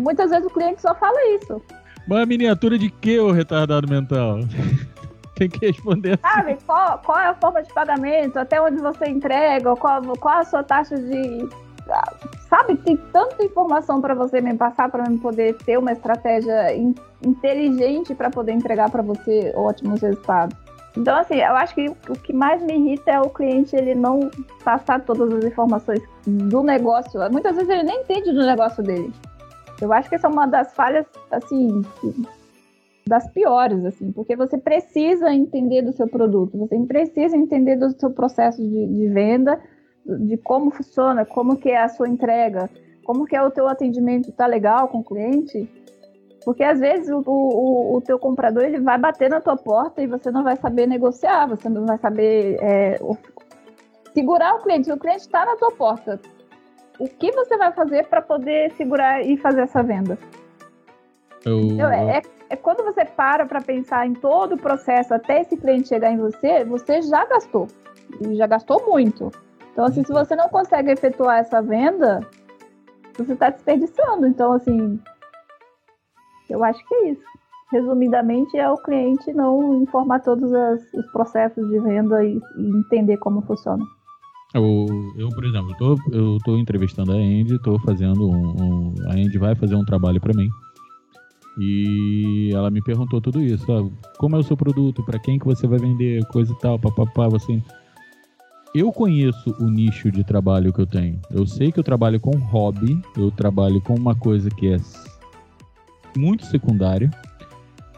Muitas 0.00 0.30
vezes 0.30 0.46
o 0.46 0.50
cliente 0.50 0.82
só 0.82 0.94
fala 0.94 1.18
isso. 1.36 1.62
Mas 2.06 2.20
a 2.20 2.26
miniatura 2.26 2.78
de 2.78 2.90
que, 2.90 3.18
ô 3.18 3.32
retardado 3.32 3.88
mental? 3.88 4.38
Tem 5.36 5.48
que 5.48 5.66
responder 5.66 6.18
assim. 6.22 6.34
Sabe, 6.34 6.58
qual, 6.66 6.98
qual 7.04 7.18
é 7.18 7.26
a 7.26 7.34
forma 7.34 7.62
de 7.62 7.72
pagamento, 7.72 8.38
até 8.38 8.60
onde 8.60 8.78
você 8.80 9.06
entrega, 9.06 9.76
qual, 9.76 10.02
qual 10.18 10.38
a 10.38 10.44
sua 10.44 10.62
taxa 10.64 10.96
de. 10.96 11.48
ah, 11.90 12.12
Sabe, 12.48 12.76
tem 12.76 12.96
tanta 12.96 13.44
informação 13.44 14.00
para 14.00 14.14
você 14.14 14.40
me 14.40 14.54
passar 14.54 14.88
para 14.88 15.04
eu 15.10 15.18
poder 15.18 15.54
ter 15.58 15.78
uma 15.78 15.92
estratégia 15.92 16.74
in- 16.74 16.94
inteligente 17.24 18.14
para 18.14 18.30
poder 18.30 18.52
entregar 18.52 18.90
para 18.90 19.02
você 19.02 19.52
ótimos 19.54 20.00
resultados. 20.00 20.56
Então, 20.96 21.14
assim, 21.18 21.34
eu 21.36 21.54
acho 21.54 21.74
que 21.74 21.88
o 22.08 22.12
que 22.14 22.32
mais 22.32 22.62
me 22.62 22.72
irrita 22.74 23.10
é 23.10 23.20
o 23.20 23.28
cliente 23.28 23.76
ele 23.76 23.94
não 23.94 24.30
passar 24.64 25.00
todas 25.02 25.30
as 25.34 25.44
informações 25.44 26.00
do 26.26 26.62
negócio. 26.62 27.20
Muitas 27.30 27.54
vezes 27.56 27.68
ele 27.68 27.82
nem 27.82 28.00
entende 28.00 28.32
do 28.32 28.46
negócio 28.46 28.82
dele. 28.82 29.12
Eu 29.78 29.92
acho 29.92 30.08
que 30.08 30.14
essa 30.14 30.26
é 30.26 30.30
uma 30.30 30.46
das 30.46 30.72
falhas, 30.72 31.04
assim, 31.30 31.82
das 33.08 33.28
piores, 33.28 33.84
assim, 33.84 34.10
porque 34.10 34.34
você 34.34 34.58
precisa 34.58 35.32
entender 35.32 35.82
do 35.82 35.92
seu 35.92 36.08
produto, 36.08 36.58
você 36.58 36.76
precisa 36.80 37.36
entender 37.36 37.76
do 37.76 37.90
seu 37.98 38.10
processo 38.10 38.60
de, 38.60 38.86
de 38.86 39.08
venda, 39.08 39.60
de 40.04 40.36
como 40.36 40.70
funciona, 40.70 41.24
como 41.24 41.56
que 41.56 41.70
é 41.70 41.82
a 41.82 41.88
sua 41.88 42.08
entrega, 42.08 42.68
como 43.04 43.24
que 43.24 43.36
é 43.36 43.42
o 43.42 43.50
teu 43.50 43.68
atendimento, 43.68 44.32
tá 44.32 44.46
legal 44.46 44.88
com 44.88 44.98
o 44.98 45.04
cliente, 45.04 45.70
porque 46.44 46.64
às 46.64 46.80
vezes 46.80 47.08
o, 47.08 47.22
o, 47.24 47.96
o 47.96 48.00
teu 48.00 48.18
comprador 48.18 48.64
ele 48.64 48.80
vai 48.80 48.98
bater 48.98 49.30
na 49.30 49.40
tua 49.40 49.56
porta 49.56 50.02
e 50.02 50.06
você 50.08 50.30
não 50.30 50.42
vai 50.42 50.56
saber 50.56 50.86
negociar, 50.86 51.46
você 51.46 51.68
não 51.68 51.86
vai 51.86 51.98
saber 51.98 52.58
é, 52.60 53.00
segurar 54.12 54.56
o 54.56 54.62
cliente, 54.62 54.90
o 54.90 54.98
cliente 54.98 55.22
está 55.22 55.46
na 55.46 55.56
tua 55.56 55.70
porta, 55.70 56.20
o 56.98 57.08
que 57.08 57.30
você 57.30 57.56
vai 57.56 57.72
fazer 57.72 58.06
para 58.08 58.20
poder 58.20 58.72
segurar 58.72 59.24
e 59.24 59.36
fazer 59.36 59.60
essa 59.60 59.82
venda? 59.82 60.18
Eu, 61.44 61.60
Então, 61.60 61.90
é, 61.90 62.18
é 62.18 62.35
quando 62.54 62.84
você 62.84 63.04
para 63.04 63.46
para 63.46 63.60
pensar 63.60 64.06
em 64.06 64.14
todo 64.14 64.54
o 64.54 64.58
processo 64.58 65.12
até 65.12 65.40
esse 65.40 65.56
cliente 65.56 65.88
chegar 65.88 66.12
em 66.12 66.18
você, 66.18 66.64
você 66.64 67.02
já 67.02 67.24
gastou. 67.24 67.66
Já 68.36 68.46
gastou 68.46 68.86
muito. 68.86 69.32
Então, 69.72 69.86
assim, 69.86 70.04
se 70.04 70.12
você 70.12 70.36
não 70.36 70.48
consegue 70.48 70.92
efetuar 70.92 71.38
essa 71.38 71.60
venda, 71.60 72.20
você 73.18 73.32
está 73.32 73.50
desperdiçando. 73.50 74.26
Então, 74.26 74.52
assim, 74.52 75.00
eu 76.48 76.62
acho 76.62 76.86
que 76.86 76.94
é 76.94 77.10
isso. 77.10 77.22
resumidamente, 77.72 78.56
é 78.56 78.70
o 78.70 78.76
cliente 78.76 79.32
não 79.32 79.82
informar 79.82 80.20
todos 80.20 80.52
as, 80.52 80.80
os 80.94 81.06
processos 81.10 81.68
de 81.68 81.80
venda 81.80 82.24
e, 82.24 82.40
e 82.56 82.78
entender 82.78 83.16
como 83.18 83.42
funciona. 83.42 83.84
Eu, 84.54 84.86
eu 85.18 85.28
por 85.30 85.44
exemplo, 85.44 85.74
tô, 85.76 85.96
eu 86.12 86.58
entrevistando 86.58 87.12
a 87.12 87.16
Andy, 87.16 87.56
estou 87.56 87.78
fazendo 87.80 88.28
um, 88.28 88.54
um, 88.62 88.94
A 89.10 89.14
Andy 89.14 89.36
vai 89.36 89.54
fazer 89.56 89.74
um 89.74 89.84
trabalho 89.84 90.20
para 90.20 90.32
mim. 90.32 90.48
E 91.58 92.50
ela 92.52 92.70
me 92.70 92.82
perguntou 92.82 93.20
tudo 93.20 93.40
isso. 93.40 93.64
Ó, 93.68 93.88
como 94.18 94.36
é 94.36 94.38
o 94.38 94.42
seu 94.42 94.56
produto? 94.56 95.02
Para 95.02 95.18
quem 95.18 95.38
que 95.38 95.44
você 95.44 95.66
vai 95.66 95.78
vender? 95.78 96.24
Coisa 96.26 96.52
e 96.52 96.58
tal, 96.58 96.78
papapá. 96.78 97.28
Você... 97.28 97.62
Eu 98.74 98.92
conheço 98.92 99.54
o 99.58 99.70
nicho 99.70 100.10
de 100.10 100.22
trabalho 100.22 100.72
que 100.72 100.80
eu 100.80 100.86
tenho. 100.86 101.18
Eu 101.30 101.46
sei 101.46 101.72
que 101.72 101.80
eu 101.80 101.84
trabalho 101.84 102.20
com 102.20 102.36
hobby. 102.36 103.00
Eu 103.16 103.30
trabalho 103.30 103.80
com 103.80 103.94
uma 103.94 104.14
coisa 104.14 104.50
que 104.50 104.74
é 104.74 104.76
muito 106.16 106.44
secundária. 106.44 107.10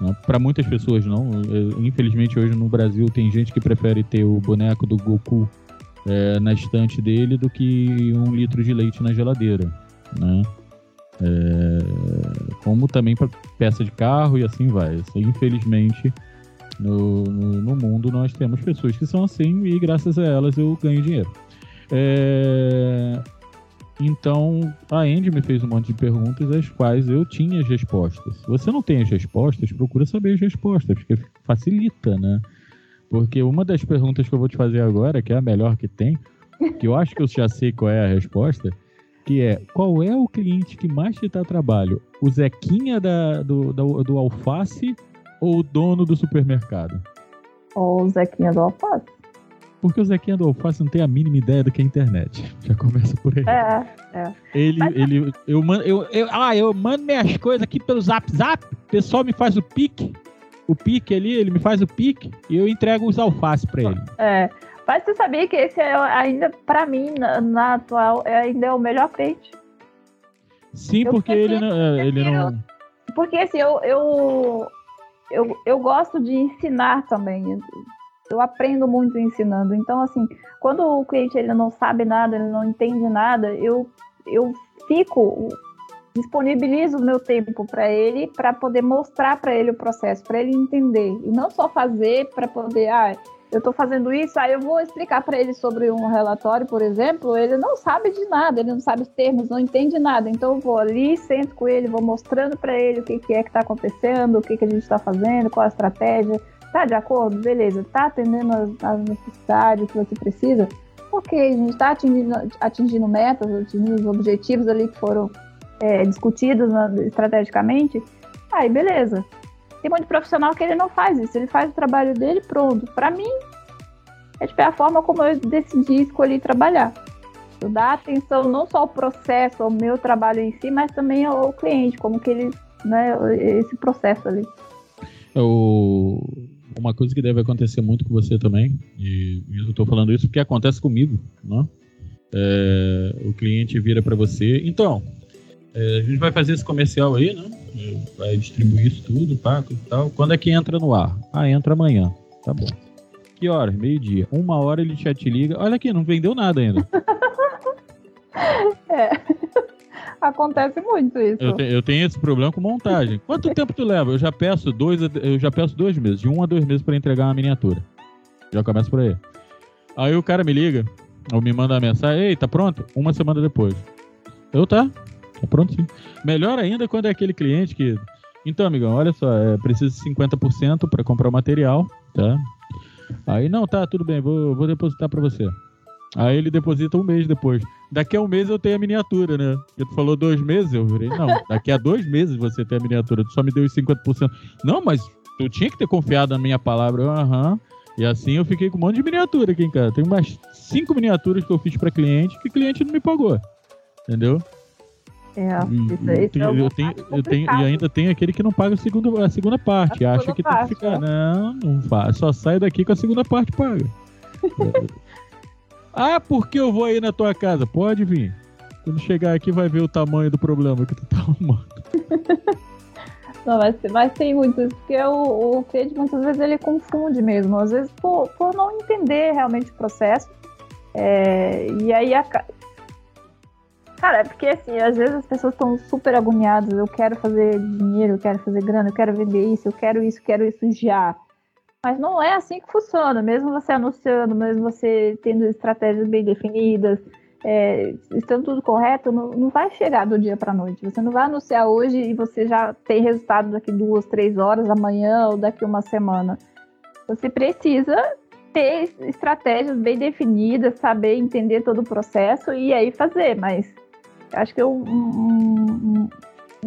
Né? 0.01 0.17
Para 0.25 0.39
muitas 0.39 0.67
pessoas 0.67 1.05
não. 1.05 1.43
Eu, 1.45 1.85
infelizmente 1.85 2.39
hoje 2.39 2.55
no 2.55 2.69
Brasil 2.69 3.07
tem 3.07 3.31
gente 3.31 3.53
que 3.53 3.61
prefere 3.61 4.05
ter 4.05 4.25
o 4.25 4.41
boneco 4.41 4.87
do 4.87 4.97
Goku 4.97 5.49
é, 6.07 6.39
na 6.41 6.53
estante 6.53 7.03
dele 7.03 7.37
do 7.37 7.51
que 7.51 8.13
um 8.15 8.35
litro 8.35 8.63
de 8.63 8.73
leite 8.73 9.03
na 9.03 9.13
geladeira, 9.13 9.67
né? 10.19 10.43
É, 11.21 11.48
como 12.69 12.87
também 12.87 13.17
para 13.17 13.29
peça 13.59 13.83
de 13.83 13.91
carro 13.91 14.37
e 14.37 14.45
assim 14.45 14.67
vai. 14.67 14.97
Isso, 14.97 15.19
infelizmente, 15.19 16.13
no, 16.79 17.25
no, 17.25 17.63
no, 17.63 17.77
mundo 17.77 18.13
nós 18.13 18.31
temos 18.35 18.61
pessoas 18.61 18.95
que 18.95 19.07
são 19.07 19.25
assim 19.25 19.65
e 19.65 19.79
graças 19.81 20.19
a 20.19 20.25
elas 20.25 20.59
eu 20.59 20.79
ganho 20.83 21.01
dinheiro. 21.01 21.33
É, 21.91 23.23
então, 23.99 24.61
a 24.91 24.99
Andy 24.99 25.31
me 25.31 25.41
fez 25.41 25.65
um 25.65 25.67
monte 25.67 25.87
de 25.87 25.95
perguntas 25.95 26.51
às 26.51 26.69
quais 26.69 27.09
eu 27.09 27.25
tinha 27.25 27.59
as 27.61 27.67
respostas. 27.67 28.37
Se 28.37 28.47
você 28.47 28.71
não 28.71 28.83
tem 28.83 29.01
as 29.01 29.09
respostas, 29.09 29.73
procura 29.73 30.05
saber 30.05 30.35
as 30.35 30.41
respostas, 30.41 30.95
porque 30.99 31.17
facilita, 31.45 32.19
né? 32.19 32.39
Porque 33.09 33.43
uma 33.43 33.65
das 33.65 33.83
perguntas 33.83 34.29
que 34.29 34.35
eu 34.35 34.39
vou 34.39 34.49
te 34.49 34.59
fazer 34.59 34.83
agora, 34.83 35.23
que 35.23 35.33
é 35.33 35.39
a 35.39 35.41
melhor 35.41 35.75
que 35.79 35.89
tem, 35.89 36.19
que 36.79 36.87
eu 36.87 36.95
acho 36.95 37.15
que 37.15 37.23
eu 37.23 37.27
já 37.27 37.49
sei 37.49 37.73
qual 37.73 37.91
é 37.91 38.05
a 38.05 38.09
resposta, 38.09 38.69
que 39.29 39.43
é 39.43 39.61
qual 39.75 40.03
é 40.03 40.17
o 40.17 40.27
cliente 40.27 40.75
que 40.75 40.89
mais 40.89 41.15
te 41.17 41.29
dá 41.29 41.45
trabalho? 41.45 42.01
O 42.23 42.31
Zequinha 42.31 42.99
da, 42.99 43.43
do, 43.43 43.75
do, 43.75 44.03
do 44.03 44.17
alface 44.17 44.97
ou 45.39 45.59
o 45.59 45.63
dono 45.63 46.07
do 46.07 46.17
supermercado? 46.17 46.99
Ou 47.75 48.05
o 48.05 48.09
Zequinha 48.09 48.53
do 48.53 48.61
alface. 48.61 49.05
Porque 49.83 50.01
o 50.01 50.05
Zequinha 50.05 50.37
do 50.37 50.49
Alface 50.49 50.83
não 50.83 50.91
tem 50.91 51.03
a 51.03 51.07
mínima 51.07 51.37
ideia 51.37 51.63
do 51.63 51.71
que 51.71 51.81
é 51.81 51.85
internet. 51.85 52.57
Já 52.67 52.75
começa 52.75 53.15
por 53.19 53.33
aí. 53.39 53.45
É, 53.47 54.19
é. 54.19 54.35
Ele, 54.53 54.79
Mas... 54.81 54.97
ele, 54.97 55.33
eu 55.47 55.63
mando, 55.63 55.85
eu, 55.85 56.03
eu, 56.11 56.27
ah, 56.33 56.57
eu 56.57 56.75
mando 56.75 57.05
minhas 57.05 57.37
coisas 57.37 57.63
aqui 57.63 57.79
pelo 57.79 58.01
Zap 58.01 58.35
Zap, 58.35 58.65
o 58.65 58.77
pessoal 58.91 59.23
me 59.23 59.33
faz 59.33 59.57
o 59.57 59.63
pique, 59.63 60.13
o 60.67 60.75
pique 60.75 61.15
ali, 61.15 61.33
ele 61.33 61.53
me 61.53 61.61
faz 61.61 61.81
o 61.81 61.87
pique 61.87 62.33
e 62.51 62.57
eu 62.57 62.67
entrego 62.67 63.07
os 63.07 63.21
alface 63.21 63.69
para 63.69 63.83
ele. 63.83 64.01
É. 64.19 64.51
Mas 64.89 65.05
você 65.05 65.15
sabia 65.15 65.47
que 65.47 65.55
esse 65.55 65.79
é 65.79 65.95
ainda, 65.95 66.51
para 66.65 66.87
mim, 66.87 67.11
na, 67.19 67.43
na, 67.43 67.75
atual, 67.75 68.23
é 68.25 68.35
ainda 68.35 68.69
é 68.69 68.73
o 68.73 68.79
melhor 68.79 69.11
cliente? 69.11 69.51
Sim, 70.73 71.05
eu 71.05 71.13
porque 71.13 71.31
ele 71.31 71.61
não, 71.61 71.77
é, 71.77 72.07
ele 72.07 72.25
não. 72.25 72.59
Porque 73.15 73.37
assim, 73.37 73.59
eu, 73.59 73.81
eu, 73.83 74.67
eu, 75.31 75.55
eu 75.67 75.79
gosto 75.79 76.19
de 76.19 76.35
ensinar 76.35 77.07
também. 77.07 77.61
Eu 78.31 78.41
aprendo 78.41 78.89
muito 78.89 79.19
ensinando. 79.19 79.75
Então, 79.75 80.01
assim, 80.01 80.27
quando 80.59 80.81
o 80.81 81.05
cliente 81.05 81.37
ele 81.37 81.53
não 81.53 81.71
sabe 81.71 82.07
nada, 82.07 82.37
ele 82.37 82.49
não 82.49 82.65
entende 82.65 83.11
nada, 83.11 83.53
eu, 83.53 83.91
eu 84.27 84.55
fico 84.87 85.49
disponibilizo 86.17 86.97
o 86.97 87.05
meu 87.05 87.21
tempo 87.21 87.67
para 87.67 87.91
ele 87.91 88.27
para 88.29 88.55
poder 88.55 88.83
mostrar 88.83 89.39
para 89.39 89.55
ele 89.55 89.71
o 89.71 89.77
processo, 89.77 90.25
para 90.25 90.41
ele 90.41 90.57
entender 90.57 91.11
e 91.23 91.31
não 91.31 91.51
só 91.51 91.69
fazer 91.69 92.31
para 92.31 92.49
poder, 92.49 92.89
ah, 92.89 93.15
eu 93.51 93.59
estou 93.59 93.73
fazendo 93.73 94.13
isso, 94.13 94.39
aí 94.39 94.53
eu 94.53 94.61
vou 94.61 94.79
explicar 94.79 95.23
para 95.23 95.39
ele 95.39 95.55
sobre 95.55 95.91
um 95.91 96.07
relatório, 96.07 96.67
por 96.67 96.83
exemplo, 96.83 97.37
ele 97.37 97.57
não 97.57 97.77
sabe 97.77 98.11
de 98.11 98.25
nada, 98.27 98.61
ele 98.61 98.71
não 98.71 98.81
sabe 98.81 99.03
os 99.03 99.09
termos, 99.09 99.49
não 99.49 99.59
entende 99.59 99.99
nada. 99.99 100.29
Então 100.29 100.57
eu 100.57 100.61
vou 100.61 100.79
ali, 100.79 101.17
sento 101.17 101.55
com 101.55 101.67
ele, 101.67 101.89
vou 101.89 102.03
mostrando 102.03 102.59
para 102.59 102.79
ele 102.79 103.01
o 103.01 103.03
que, 103.03 103.19
que 103.19 103.33
é 103.33 103.43
que 103.43 103.49
está 103.49 103.61
acontecendo, 103.61 104.39
o 104.39 104.43
que, 104.43 104.57
que 104.57 104.65
a 104.65 104.69
gente 104.69 104.83
está 104.83 104.99
fazendo, 104.99 105.49
qual 105.49 105.65
a 105.65 105.69
estratégia. 105.69 106.39
Tá 106.73 106.85
de 106.85 106.93
acordo? 106.93 107.41
Beleza. 107.41 107.85
Tá 107.91 108.07
atendendo 108.07 108.55
as, 108.55 108.85
as 108.85 109.01
necessidades 109.01 109.91
que 109.91 109.99
você 109.99 110.15
precisa? 110.15 110.69
Ok, 111.11 111.41
a 111.41 111.53
gente 111.53 111.71
está 111.71 111.91
atingindo, 111.93 112.35
atingindo 112.61 113.09
metas, 113.09 113.51
atingindo 113.51 113.95
os 113.95 114.07
objetivos 114.07 114.69
ali 114.69 114.89
que 114.89 114.99
foram 114.99 115.31
é, 115.81 116.03
discutidos 116.03 116.71
né, 116.71 117.07
estrategicamente. 117.07 118.03
Aí, 118.53 118.69
beleza. 118.69 119.25
Tem 119.81 119.91
muito 119.91 120.07
profissional 120.07 120.55
que 120.55 120.65
ele 120.65 120.75
não 120.75 120.89
faz 120.89 121.19
isso, 121.19 121.37
ele 121.37 121.47
faz 121.47 121.71
o 121.71 121.75
trabalho 121.75 122.15
dele 122.15 122.41
pronto. 122.41 122.87
Para 122.93 123.11
mim, 123.11 123.31
é 124.41 124.47
tipo, 124.47 124.61
é 124.61 124.65
a 124.65 124.73
forma 124.73 125.03
como 125.03 125.23
eu 125.23 125.39
decidi 125.39 126.03
escolher 126.03 126.41
trabalhar. 126.41 126.93
Eu 127.61 127.69
dar 127.69 127.95
atenção 127.95 128.45
não 128.45 128.67
só 128.67 128.79
ao 128.79 128.89
processo, 128.89 129.63
ao 129.63 129.71
meu 129.71 129.99
trabalho 129.99 130.41
em 130.41 130.53
si, 130.61 130.71
mas 130.71 130.93
também 130.93 131.25
ao 131.25 131.53
cliente, 131.53 131.97
como 131.97 132.21
que 132.21 132.31
ele, 132.31 132.51
né, 132.85 133.17
esse 133.59 133.77
processo 133.77 134.29
ali. 134.29 134.43
O, 135.35 136.21
uma 136.79 136.95
coisa 136.95 137.15
que 137.15 137.23
deve 137.23 137.41
acontecer 137.41 137.81
muito 137.81 138.05
com 138.05 138.15
você 138.15 138.39
também, 138.39 138.79
e 138.97 139.43
eu 139.53 139.71
estou 139.71 139.87
falando 139.87 140.13
isso 140.13 140.27
porque 140.27 140.41
acontece 140.41 140.81
comigo, 140.81 141.19
né? 141.43 141.67
É, 142.33 143.17
o 143.25 143.33
cliente 143.33 143.81
vira 143.81 144.03
para 144.03 144.15
você, 144.15 144.61
então, 144.65 145.03
é, 145.75 145.99
a 145.99 146.03
gente 146.03 146.19
vai 146.19 146.33
fazer 146.33 146.55
esse 146.55 146.65
comercial 146.65 147.15
aí, 147.15 147.35
né? 147.35 147.45
Vai 148.17 148.37
distribuir 148.37 148.87
isso 148.87 149.05
tudo, 149.05 149.37
pá, 149.37 149.63
e 149.71 149.77
tal. 149.89 150.11
Quando 150.11 150.35
é 150.35 150.39
que 150.39 150.51
entra 150.51 150.79
no 150.79 150.95
ar? 150.95 151.17
Ah, 151.33 151.49
entra 151.49 151.75
amanhã. 151.75 152.13
Tá 152.45 152.53
bom. 152.53 152.67
Que 153.37 153.49
horas? 153.49 153.75
Meio-dia. 153.75 154.27
Uma 154.33 154.59
hora 154.59 154.81
ele 154.81 154.97
já 154.97 155.15
te 155.15 155.31
liga. 155.31 155.57
Olha 155.59 155.77
aqui, 155.77 155.93
não 155.93 156.03
vendeu 156.03 156.35
nada 156.35 156.61
ainda. 156.61 156.89
é. 158.91 159.11
Acontece 160.21 160.81
muito 160.81 161.17
isso. 161.19 161.41
Eu, 161.41 161.53
te, 161.53 161.63
eu, 161.63 161.83
tenho 161.83 162.05
esse 162.05 162.19
problema 162.19 162.51
com 162.51 162.61
montagem. 162.61 163.21
Quanto 163.25 163.55
tempo 163.55 163.73
tu 163.73 163.85
leva? 163.85 164.11
Eu 164.11 164.19
já 164.19 164.33
peço 164.33 164.73
dois, 164.73 165.01
eu 165.01 165.39
já 165.39 165.51
peço 165.51 165.77
dois 165.77 165.97
meses, 165.97 166.21
de 166.21 166.29
um 166.29 166.43
a 166.43 166.47
dois 166.47 166.65
meses 166.65 166.83
para 166.83 166.97
entregar 166.97 167.27
uma 167.27 167.35
miniatura. 167.35 167.85
Já 168.53 168.65
começa 168.65 168.91
por 168.91 168.99
aí. 168.99 169.17
Aí 169.97 170.17
o 170.17 170.23
cara 170.23 170.43
me 170.43 170.53
liga, 170.53 170.85
ou 171.33 171.41
me 171.41 171.53
manda 171.53 171.75
uma 171.75 171.81
mensagem, 171.81 172.25
ei, 172.25 172.37
tá 172.37 172.49
pronto? 172.49 172.85
Uma 172.97 173.13
semana 173.13 173.41
depois. 173.41 173.75
Eu 174.53 174.67
tá, 174.67 174.91
Tá 175.41 175.67
sim. 175.69 175.87
Melhor 176.25 176.59
ainda 176.59 176.89
quando 176.89 177.07
é 177.07 177.11
aquele 177.11 177.33
cliente 177.33 177.75
que. 177.75 177.99
Então, 178.47 178.67
amigão, 178.67 178.93
olha 178.93 179.13
só, 179.13 179.31
é, 179.33 179.59
preciso 179.59 179.95
de 180.03 180.11
50% 180.11 180.89
para 180.89 181.05
comprar 181.05 181.29
o 181.29 181.33
material, 181.33 181.87
tá? 182.15 182.37
Aí, 183.27 183.49
não, 183.49 183.67
tá, 183.67 183.87
tudo 183.87 184.05
bem, 184.05 184.21
vou, 184.21 184.55
vou 184.55 184.67
depositar 184.67 185.09
para 185.09 185.21
você. 185.21 185.47
Aí 186.17 186.39
ele 186.39 186.51
deposita 186.51 186.97
um 186.97 187.03
mês 187.03 187.27
depois. 187.27 187.63
Daqui 187.93 188.17
a 188.17 188.21
um 188.21 188.29
mês 188.29 188.49
eu 188.49 188.59
tenho 188.59 188.77
a 188.77 188.79
miniatura, 188.79 189.37
né? 189.37 189.57
Porque 189.67 189.85
tu 189.85 189.95
falou 189.95 190.17
dois 190.17 190.41
meses, 190.41 190.73
eu 190.73 190.87
virei, 190.87 191.09
não, 191.09 191.27
daqui 191.49 191.71
a 191.71 191.77
dois 191.77 192.09
meses 192.11 192.37
você 192.37 192.65
tem 192.65 192.79
a 192.79 192.81
miniatura, 192.81 193.25
tu 193.25 193.33
só 193.33 193.43
me 193.43 193.51
deu 193.51 193.65
os 193.65 193.75
50%. 193.75 194.31
Não, 194.65 194.81
mas 194.83 195.01
tu 195.39 195.49
tinha 195.49 195.71
que 195.71 195.77
ter 195.77 195.87
confiado 195.87 196.31
na 196.31 196.39
minha 196.39 196.59
palavra, 196.59 197.05
aham. 197.05 197.61
E 197.99 198.05
assim 198.05 198.33
eu 198.33 198.45
fiquei 198.45 198.71
com 198.71 198.79
um 198.79 198.81
monte 198.81 198.97
de 198.97 199.03
miniatura 199.03 199.53
aqui 199.53 199.65
em 199.65 199.71
casa. 199.71 199.93
Tem 199.93 200.05
umas 200.05 200.39
cinco 200.53 200.95
miniaturas 200.95 201.45
que 201.45 201.53
eu 201.53 201.59
fiz 201.59 201.77
para 201.77 201.91
cliente 201.91 202.39
que 202.41 202.49
o 202.49 202.53
cliente 202.53 202.85
não 202.85 202.93
me 202.93 203.01
pagou. 203.01 203.39
Entendeu? 204.09 204.41
É, 205.39 205.57
isso, 205.95 206.11
aí 206.11 206.31
eu, 206.35 206.57
eu, 206.57 206.69
tenho, 206.69 206.95
eu 207.13 207.23
tenho, 207.23 207.45
e 207.45 207.65
ainda 207.65 207.89
tem 207.89 208.09
aquele 208.09 208.33
que 208.33 208.43
não 208.43 208.51
paga 208.51 208.75
a 208.75 208.77
segunda, 208.77 209.25
a 209.25 209.31
segunda 209.31 209.57
parte. 209.57 210.05
A 210.05 210.15
acha 210.15 210.33
que 210.33 210.43
parte, 210.43 210.59
tem 210.59 210.69
que 210.69 210.75
ficar. 210.75 210.97
É. 210.97 210.99
Não, 210.99 211.55
não 211.55 211.83
faz. 211.83 212.17
Só 212.17 212.33
sai 212.33 212.59
daqui 212.59 212.85
com 212.85 212.91
a 212.91 212.97
segunda 212.97 213.25
parte 213.25 213.53
paga. 213.53 213.87
ah, 215.95 216.19
porque 216.19 216.59
eu 216.59 216.73
vou 216.73 216.87
aí 216.87 217.01
na 217.01 217.13
tua 217.13 217.33
casa? 217.33 217.65
Pode 217.65 218.05
vir. 218.05 218.35
Quando 218.83 218.99
chegar 218.99 219.33
aqui 219.33 219.53
vai 219.53 219.69
ver 219.69 219.81
o 219.81 219.87
tamanho 219.87 220.29
do 220.29 220.39
problema 220.39 220.85
que 220.85 220.97
tu 220.97 221.07
tá 221.07 221.19
arrumando. 221.19 221.69
Não, 223.47 223.59
mas, 223.59 223.77
mas 223.93 224.13
tem 224.15 224.35
muitos, 224.35 224.73
porque 224.75 225.01
o, 225.01 225.61
o 225.61 225.65
Fed 225.71 225.95
muitas 225.95 226.23
vezes 226.25 226.41
ele 226.41 226.59
confunde 226.59 227.23
mesmo, 227.23 227.57
às 227.59 227.71
vezes 227.71 227.91
por, 227.93 228.29
por 228.31 228.55
não 228.55 228.73
entender 228.73 229.33
realmente 229.33 229.71
o 229.71 229.75
processo. 229.75 230.29
É, 230.93 231.69
e 231.81 231.93
aí 231.93 232.13
a, 232.13 232.25
Cara, 234.01 234.19
é 234.19 234.25
porque 234.25 234.47
assim, 234.47 234.79
às 234.79 234.97
vezes 234.97 235.17
as 235.17 235.27
pessoas 235.27 235.55
estão 235.55 235.77
super 235.77 236.15
agoniadas. 236.15 236.73
Eu 236.73 236.87
quero 236.87 237.17
fazer 237.17 237.59
dinheiro, 237.59 238.15
eu 238.15 238.19
quero 238.19 238.39
fazer 238.39 238.63
grana, 238.63 238.89
eu 238.91 238.95
quero 238.95 239.13
vender 239.13 239.53
isso, 239.53 239.69
eu 239.69 239.73
quero 239.73 240.03
isso, 240.03 240.19
eu 240.19 240.25
quero 240.25 240.45
isso 240.45 240.71
já. 240.73 241.17
Mas 241.85 241.99
não 241.99 242.23
é 242.23 242.35
assim 242.35 242.61
que 242.61 242.71
funciona. 242.71 243.21
Mesmo 243.23 243.51
você 243.51 243.73
anunciando, 243.73 244.35
mesmo 244.35 244.63
você 244.63 245.19
tendo 245.23 245.45
estratégias 245.47 246.09
bem 246.09 246.25
definidas, 246.25 247.01
é, 247.45 247.95
estando 248.15 248.45
tudo 248.45 248.63
correto, 248.63 249.11
não, 249.11 249.31
não 249.31 249.49
vai 249.49 249.71
chegar 249.71 250.07
do 250.07 250.19
dia 250.19 250.37
para 250.37 250.55
noite. 250.55 250.85
Você 250.85 251.01
não 251.01 251.11
vai 251.11 251.25
anunciar 251.25 251.67
hoje 251.69 251.99
e 251.99 252.15
você 252.15 252.47
já 252.47 252.75
tem 252.75 253.03
resultado 253.03 253.51
daqui 253.51 253.73
duas, 253.73 254.07
três 254.07 254.39
horas, 254.39 254.71
amanhã 254.71 255.29
ou 255.29 255.37
daqui 255.37 255.65
uma 255.65 255.83
semana. 255.83 256.39
Você 257.09 257.29
precisa 257.29 257.97
ter 258.53 258.91
estratégias 259.01 259.77
bem 259.77 259.99
definidas, 259.99 260.79
saber 260.79 261.15
entender 261.15 261.63
todo 261.63 261.81
o 261.81 261.85
processo 261.85 262.53
e 262.53 262.73
aí 262.73 262.91
fazer. 262.91 263.37
Mas 263.37 263.73
Acho 264.33 264.55
que 264.55 264.63
eu, 264.63 264.71
um, 264.71 264.83
um, 264.83 266.09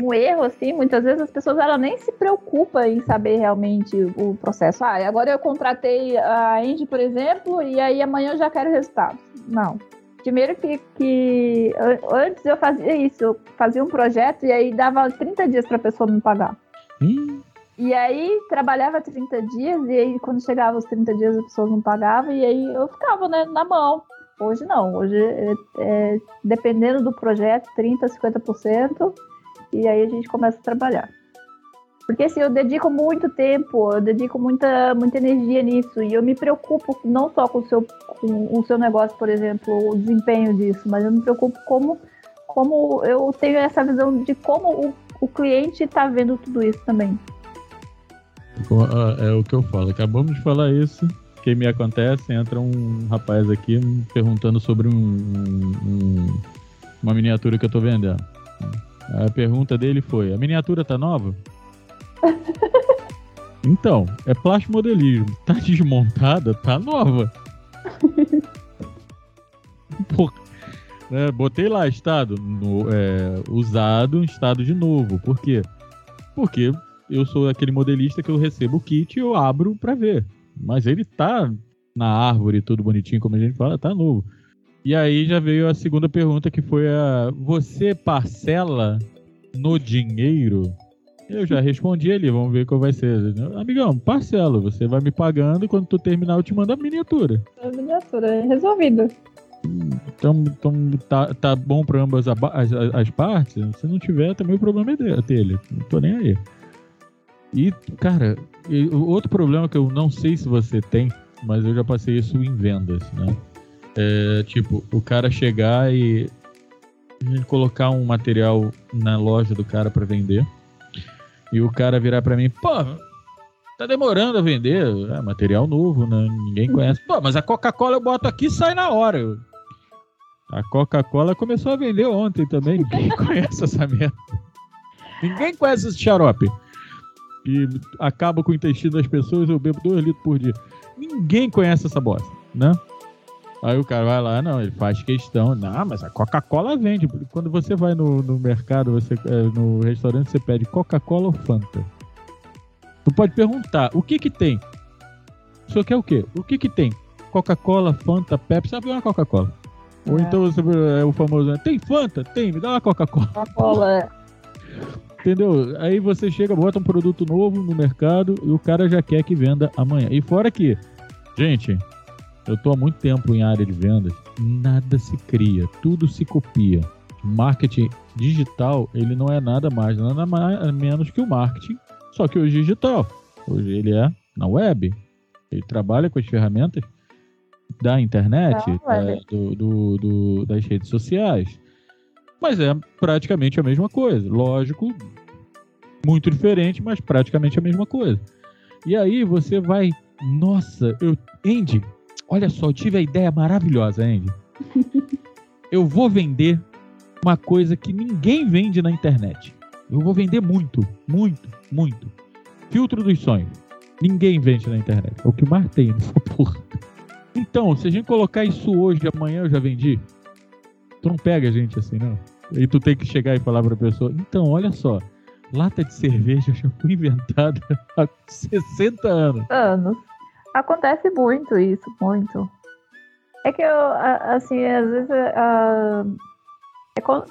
um 0.01 0.14
erro, 0.14 0.43
assim, 0.43 0.74
muitas 0.74 1.03
vezes 1.03 1.22
as 1.22 1.32
pessoas 1.32 1.57
ela 1.57 1.78
nem 1.78 1.97
se 1.97 2.12
preocupam 2.12 2.88
em 2.88 3.01
saber 3.01 3.38
realmente 3.38 3.95
o 4.16 4.36
processo. 4.36 4.84
Ah, 4.84 5.05
agora 5.07 5.32
eu 5.32 5.39
contratei 5.39 6.18
a 6.18 6.59
Andy, 6.59 6.86
por 6.86 6.99
exemplo, 6.99 7.62
e 7.62 7.80
aí 7.80 8.01
amanhã 8.01 8.34
eu 8.34 8.38
já 8.38 8.49
quero 8.49 8.72
resultado. 8.72 9.18
Não. 9.47 9.78
Primeiro 10.24 10.55
que, 10.55 10.78
que 10.95 11.74
antes 12.12 12.45
eu 12.45 12.55
fazia 12.55 12.95
isso, 12.95 13.24
eu 13.24 13.39
fazia 13.57 13.84
um 13.84 13.88
projeto 13.88 14.45
e 14.45 14.51
aí 14.51 14.72
dava 14.72 15.09
30 15.09 15.47
dias 15.47 15.66
para 15.66 15.78
a 15.78 15.80
pessoa 15.80 16.09
me 16.09 16.22
pagar. 16.22 16.55
Hum. 17.01 17.41
E 17.78 17.93
aí 17.95 18.39
trabalhava 18.47 19.01
30 19.01 19.41
dias, 19.41 19.89
e 19.89 19.91
aí 19.91 20.20
quando 20.20 20.45
chegava 20.45 20.78
os 20.78 20.86
30 20.86 21.16
dias 21.16 21.38
a 21.38 21.41
pessoa 21.41 21.68
não 21.68 21.82
pagava, 21.82 22.32
e 22.32 22.45
aí 22.45 22.76
eu 22.76 22.88
ficava 22.88 23.28
né, 23.28 23.45
na 23.45 23.66
mão. 23.66 24.03
Hoje 24.42 24.66
não, 24.66 24.96
hoje 24.96 25.16
é, 25.16 25.54
é, 25.78 26.18
dependendo 26.44 27.04
do 27.04 27.12
projeto, 27.12 27.70
30%, 27.78 28.10
50%, 28.20 29.14
e 29.72 29.88
aí 29.88 30.02
a 30.02 30.10
gente 30.10 30.28
começa 30.28 30.58
a 30.58 30.64
trabalhar. 30.64 31.08
Porque 32.08 32.24
assim, 32.24 32.42
eu 32.42 32.50
dedico 32.50 32.89
muito 32.89 33.30
tempo, 33.30 33.94
eu 33.94 34.02
dedico 34.02 34.39
muita, 34.39 34.96
muita 34.96 35.20
energia 35.20 35.62
nisso, 35.62 36.02
e 36.02 36.16
eu 36.16 36.24
me 36.24 36.34
preocupo 36.34 37.00
não 37.06 37.30
só 37.30 37.48
com 37.48 37.60
o 37.60 37.68
seu, 37.68 37.84
com 37.84 38.60
o 38.60 38.66
seu 38.66 38.80
negócio, 38.80 39.16
por 39.16 39.30
exemplo, 39.30 39.92
o 39.92 39.96
desempenho 39.96 40.58
disso, 40.58 40.82
mas 40.88 41.06
eu 41.06 41.12
me 41.12 41.22
preocupo 41.22 41.60
como, 41.68 42.00
como 42.48 43.06
eu 43.06 43.32
tenho 43.39 43.60
essa 43.60 43.84
visão 43.84 44.24
de 44.24 44.34
como 44.34 44.88
o, 44.88 44.94
o 45.22 45.28
cliente 45.28 45.84
está 45.84 46.08
vendo 46.08 46.36
tudo 46.38 46.64
isso 46.64 46.84
também. 46.84 47.18
É 49.20 49.32
o 49.34 49.44
que 49.44 49.54
eu 49.54 49.62
falo, 49.62 49.92
acabamos 49.92 50.34
de 50.34 50.42
falar 50.42 50.72
isso, 50.72 51.08
que 51.42 51.56
me 51.56 51.68
acontece, 51.68 52.32
entra 52.34 52.60
um 52.60 53.08
rapaz 53.10 53.50
aqui 53.50 53.80
perguntando 54.14 54.60
sobre 54.60 54.88
um, 54.88 54.94
um, 54.94 56.42
uma 57.02 57.14
miniatura 57.14 57.58
que 57.58 57.66
eu 57.66 57.70
tô 57.70 57.80
vendendo. 57.80 58.24
A 59.14 59.30
pergunta 59.32 59.78
dele 59.78 60.02
foi: 60.02 60.34
a 60.34 60.38
miniatura 60.38 60.86
tá 60.86 60.98
nova? 60.98 61.36
então, 63.66 64.06
é 64.26 64.34
plástico 64.34 64.74
modelismo. 64.74 65.26
Tá 65.46 65.54
desmontada, 65.54 66.54
tá 66.54 66.80
nova. 66.80 67.32
Pô, 70.16 70.32
é, 71.12 71.32
botei 71.32 71.68
lá 71.68 71.88
estado 71.88 72.36
no, 72.36 72.88
é, 72.89 73.42
usado, 73.50 74.24
estado 74.24 74.64
de 74.64 74.74
novo. 74.74 75.20
Por 75.20 75.39
quê? 75.42 75.62
Porque 76.36 76.72
eu 77.10 77.26
sou 77.26 77.50
aquele 77.50 77.72
modelista 77.72 78.24
que 78.24 78.30
eu 78.30 78.38
recebo 78.38 78.78
o 78.78 78.82
kit 78.82 79.18
e 79.18 79.20
eu 79.20 79.36
abro 79.36 79.76
para 79.76 79.94
ver. 79.94 80.26
Mas 80.56 80.86
ele 80.86 81.04
tá 81.06 81.52
na 81.95 82.08
árvore, 82.08 82.62
tudo 82.62 82.84
bonitinho, 82.84 83.22
como 83.22 83.36
a 83.36 83.39
gente 83.39 83.56
fala, 83.56 83.78
tá 83.78 83.93
novo. 83.93 84.24
E 84.84 84.95
aí 84.95 85.26
já 85.26 85.39
veio 85.39 85.68
a 85.68 85.74
segunda 85.74 86.10
pergunta, 86.10 86.49
que 86.49 86.62
foi 86.62 86.88
a 86.88 87.32
você 87.36 87.93
parcela 87.93 88.97
no 89.56 89.78
dinheiro? 89.78 90.64
Eu 91.30 91.45
já 91.45 91.62
respondi 91.62 92.12
ali, 92.12 92.30
vamos 92.30 92.52
ver 92.52 92.66
qual 92.66 92.80
vai 92.80 92.91
ser. 92.91 93.34
Amigão, 93.56 93.97
parcela, 93.97 94.60
você 94.60 94.88
vai 94.88 94.99
me 94.99 95.12
pagando 95.12 95.64
e 95.64 95.68
quando 95.68 95.86
tu 95.86 95.97
terminar 95.97 96.36
eu 96.36 96.43
te 96.43 96.54
mando 96.54 96.74
a 96.74 96.76
miniatura. 96.76 97.41
A 97.64 97.70
miniatura, 97.70 98.28
é 98.28 98.41
resolvido. 98.41 99.08
Então, 100.08 100.43
então 100.47 100.74
tá, 101.08 101.34
tá 101.34 101.56
bom 101.56 101.86
para 101.86 102.02
ambas 102.02 102.28
as, 102.28 102.38
as, 102.41 102.74
as, 102.74 103.10
partes. 103.12 103.64
Se 103.78 103.88
não 103.88 103.99
tiver, 103.99 104.36
também 104.36 104.56
o 104.56 104.60
problema 104.60 104.91
é 104.91 105.22
dele. 105.22 105.60
Não 105.72 105.88
tô 105.88 105.99
nem 105.99 106.16
aí. 106.16 106.38
E, 107.54 107.72
cara, 107.97 108.38
outro 108.91 109.30
problema 109.30 109.68
que 109.68 109.78
eu 109.78 109.89
não 109.89 110.10
sei 110.10 110.38
se 110.38 110.47
você 110.47 110.82
tem, 110.82 111.12
mas 111.43 111.66
eu 111.66 111.74
já 111.74 111.84
passei 111.84 112.18
isso 112.18 112.38
em 112.38 112.56
vendas, 112.56 113.12
né? 113.14 113.36
É, 113.97 114.43
tipo, 114.43 114.84
o 114.91 115.02
cara 115.02 115.30
chegar 115.30 115.93
e 115.93 116.30
colocar 117.47 117.89
um 117.89 118.06
material 118.06 118.72
na 118.93 119.18
loja 119.18 119.54
do 119.54 119.64
cara 119.66 119.91
para 119.91 120.06
vender 120.06 120.45
e 121.52 121.62
o 121.62 121.70
cara 121.70 121.99
virar 121.99 122.22
para 122.22 122.38
mim, 122.38 122.49
pô, 122.49 122.70
tá 123.78 123.86
demorando 123.86 124.38
a 124.38 124.41
vender, 124.41 124.86
é 125.10 125.22
material 125.22 125.68
novo, 125.68 126.08
né? 126.08 126.28
Ninguém 126.45 126.70
uhum. 126.70 126.76
conhece. 126.76 127.02
Pô, 127.06 127.20
mas 127.20 127.36
a 127.36 127.41
Coca-Cola 127.41 127.97
eu 127.97 128.02
boto 128.02 128.28
aqui 128.28 128.45
e 128.45 128.52
sai 128.52 128.74
na 128.74 128.89
hora. 128.89 129.38
A 130.52 130.64
Coca-Cola 130.70 131.36
começou 131.36 131.74
a 131.74 131.78
vender 131.78 132.06
ontem 132.06 132.47
também, 132.47 132.78
ninguém 132.80 133.10
conhece 133.18 133.64
essa 133.64 133.86
merda. 133.86 134.16
Ninguém 135.22 135.56
conhece 135.56 135.89
esse 135.89 135.99
xarope 135.99 136.47
e 137.46 137.68
acaba 138.00 138.44
com 138.44 138.52
o 138.52 138.56
intestino 138.56 138.94
das 138.94 139.08
pessoas, 139.08 139.50
eu 139.50 139.60
bebo 139.60 139.80
dois 139.84 140.04
litros 140.04 140.24
por 140.24 140.38
dia. 140.38 140.54
Ninguém 140.98 141.50
conhece 141.50 141.88
essa 141.88 142.00
bosta, 142.00 142.28
né? 142.54 142.72
Aí 143.64 143.78
o 143.78 143.86
cara 143.86 144.06
vai 144.06 144.22
lá, 144.22 144.42
não, 144.42 144.60
ele 144.60 144.72
faz 144.72 145.04
questão. 145.04 145.54
Não, 145.54 145.86
mas 145.86 146.04
a 146.04 146.10
Coca-Cola 146.10 146.76
vende. 146.76 147.08
Quando 147.32 147.50
você 147.50 147.76
vai 147.76 147.94
no, 147.94 148.22
no 148.22 148.39
mercado, 148.39 148.92
você, 148.92 149.14
é, 149.14 149.44
no 149.56 149.82
restaurante, 149.82 150.32
você 150.32 150.39
pede 150.39 150.66
Coca-Cola 150.66 151.28
ou 151.28 151.34
Fanta. 151.34 151.86
Tu 153.04 153.14
pode 153.14 153.36
perguntar, 153.36 153.92
o 153.94 154.02
que 154.02 154.18
que 154.18 154.30
tem? 154.30 154.60
O 155.68 155.72
senhor 155.72 155.86
quer 155.86 155.96
o 155.96 156.04
quê? 156.04 156.26
O 156.36 156.44
que 156.44 156.58
que 156.58 156.70
tem? 156.70 156.92
Coca-Cola, 157.32 157.94
Fanta, 157.94 158.38
Pepsi, 158.38 158.72
sabe 158.72 158.89
uma 158.89 159.02
Coca-Cola. 159.02 159.54
É. 160.08 160.12
Ou 160.12 160.20
então 160.20 160.42
você 160.42 160.62
é 161.00 161.06
o 161.06 161.12
famoso, 161.12 161.56
tem 161.60 161.78
Fanta? 161.78 162.24
Tem, 162.24 162.52
me 162.52 162.60
dá 162.60 162.70
uma 162.70 162.82
Coca-Cola. 162.82 163.28
Coca-Cola, 163.28 163.92
é. 164.00 164.10
Entendeu? 165.22 165.80
Aí 165.80 165.99
você 165.99 166.32
chega, 166.32 166.55
bota 166.55 166.80
um 166.80 166.84
produto 166.84 167.26
novo 167.26 167.61
no 167.61 167.76
mercado 167.76 168.36
e 168.43 168.49
o 168.49 168.57
cara 168.57 168.89
já 168.89 169.01
quer 169.03 169.24
que 169.24 169.36
venda 169.36 169.72
amanhã. 169.78 170.07
E 170.09 170.19
fora 170.19 170.49
que, 170.49 170.76
gente, 171.38 171.78
eu 172.47 172.55
estou 172.55 172.74
há 172.74 172.76
muito 172.76 172.97
tempo 172.97 173.34
em 173.34 173.43
área 173.43 173.63
de 173.63 173.72
vendas, 173.72 174.13
nada 174.39 174.97
se 174.97 175.15
cria, 175.28 175.67
tudo 175.82 176.07
se 176.07 176.26
copia. 176.26 176.82
Marketing 177.24 177.88
digital, 178.15 178.89
ele 178.95 179.15
não 179.15 179.28
é 179.28 179.39
nada 179.39 179.69
mais, 179.69 179.95
nada 179.95 180.26
mais, 180.26 180.59
menos 180.74 181.11
que 181.11 181.22
o 181.22 181.28
marketing, 181.28 181.78
só 182.11 182.28
que 182.28 182.39
hoje 182.39 182.59
digital. 182.59 183.07
Hoje 183.47 183.72
ele 183.72 183.93
é 183.93 184.11
na 184.36 184.47
web. 184.47 184.91
Ele 185.51 185.61
trabalha 185.67 186.09
com 186.09 186.17
as 186.17 186.26
ferramentas 186.26 186.84
da 187.80 188.01
internet, 188.01 188.63
é, 188.88 189.19
do, 189.30 189.55
do, 189.55 189.97
do, 189.97 190.45
das 190.47 190.65
redes 190.65 190.89
sociais. 190.89 191.61
Mas 192.42 192.60
é 192.60 192.74
praticamente 193.00 193.60
a 193.60 193.64
mesma 193.64 193.88
coisa. 193.88 194.28
Lógico, 194.28 194.94
muito 196.06 196.32
diferente, 196.32 196.82
mas 196.82 197.00
praticamente 197.00 197.60
a 197.60 197.62
mesma 197.62 197.86
coisa. 197.86 198.20
E 198.86 198.96
aí 198.96 199.24
você 199.24 199.60
vai, 199.60 199.92
nossa, 200.39 200.98
eu, 201.00 201.16
Andy, 201.46 201.82
olha 202.28 202.50
só, 202.50 202.68
eu 202.68 202.74
tive 202.74 202.98
a 202.98 203.02
ideia 203.02 203.32
maravilhosa, 203.32 204.04
Andy. 204.04 204.32
Eu 205.72 205.86
vou 205.86 206.10
vender 206.10 206.60
uma 207.24 207.38
coisa 207.38 207.78
que 207.78 207.94
ninguém 207.94 208.46
vende 208.46 208.82
na 208.82 208.92
internet. 208.92 209.56
Eu 209.89 210.02
vou 210.02 210.14
vender 210.14 210.42
muito, 210.42 210.86
muito, 211.08 211.50
muito. 211.72 212.12
Filtro 212.70 213.02
dos 213.02 213.18
sonhos. 213.20 213.48
Ninguém 214.02 214.38
vende 214.38 214.70
na 214.70 214.76
internet. 214.78 215.14
É 215.24 215.26
o 215.26 215.32
que 215.32 215.48
mais 215.48 215.70
tem, 215.70 215.94
porra. 216.36 216.62
Então, 217.34 217.74
se 217.78 217.88
a 217.88 217.89
gente 217.89 218.06
colocar 218.06 218.44
isso 218.44 218.78
hoje, 218.78 219.00
amanhã 219.14 219.44
eu 219.44 219.50
já 219.50 219.60
vendi. 219.60 219.98
Tu 221.02 221.08
não 221.08 221.16
pega 221.16 221.48
a 221.48 221.52
gente 221.52 221.80
assim, 221.80 221.98
não. 221.98 222.20
E 222.54 222.68
tu 222.68 222.80
tem 222.80 222.95
que 222.95 223.06
chegar 223.06 223.36
e 223.36 223.39
falar 223.39 223.64
pra 223.64 223.76
pessoa, 223.76 224.12
então, 224.12 224.49
olha 224.49 224.72
só, 224.72 224.99
lata 225.54 225.84
de 225.84 225.93
cerveja 225.93 226.54
já 226.54 226.70
foi 226.82 226.93
inventada 226.93 227.60
há 227.97 228.08
60 228.28 229.08
anos. 229.08 229.45
Anos. 229.49 229.97
Acontece 230.54 231.10
muito 231.12 231.58
isso, 231.58 231.86
muito. 232.02 232.49
É 233.45 233.52
que 233.52 233.62
eu, 233.62 233.91
assim, 234.36 234.66
às 234.66 234.89
vezes. 234.89 235.10
Uh, 235.10 236.18
é 236.97 237.02
quando, 237.02 237.26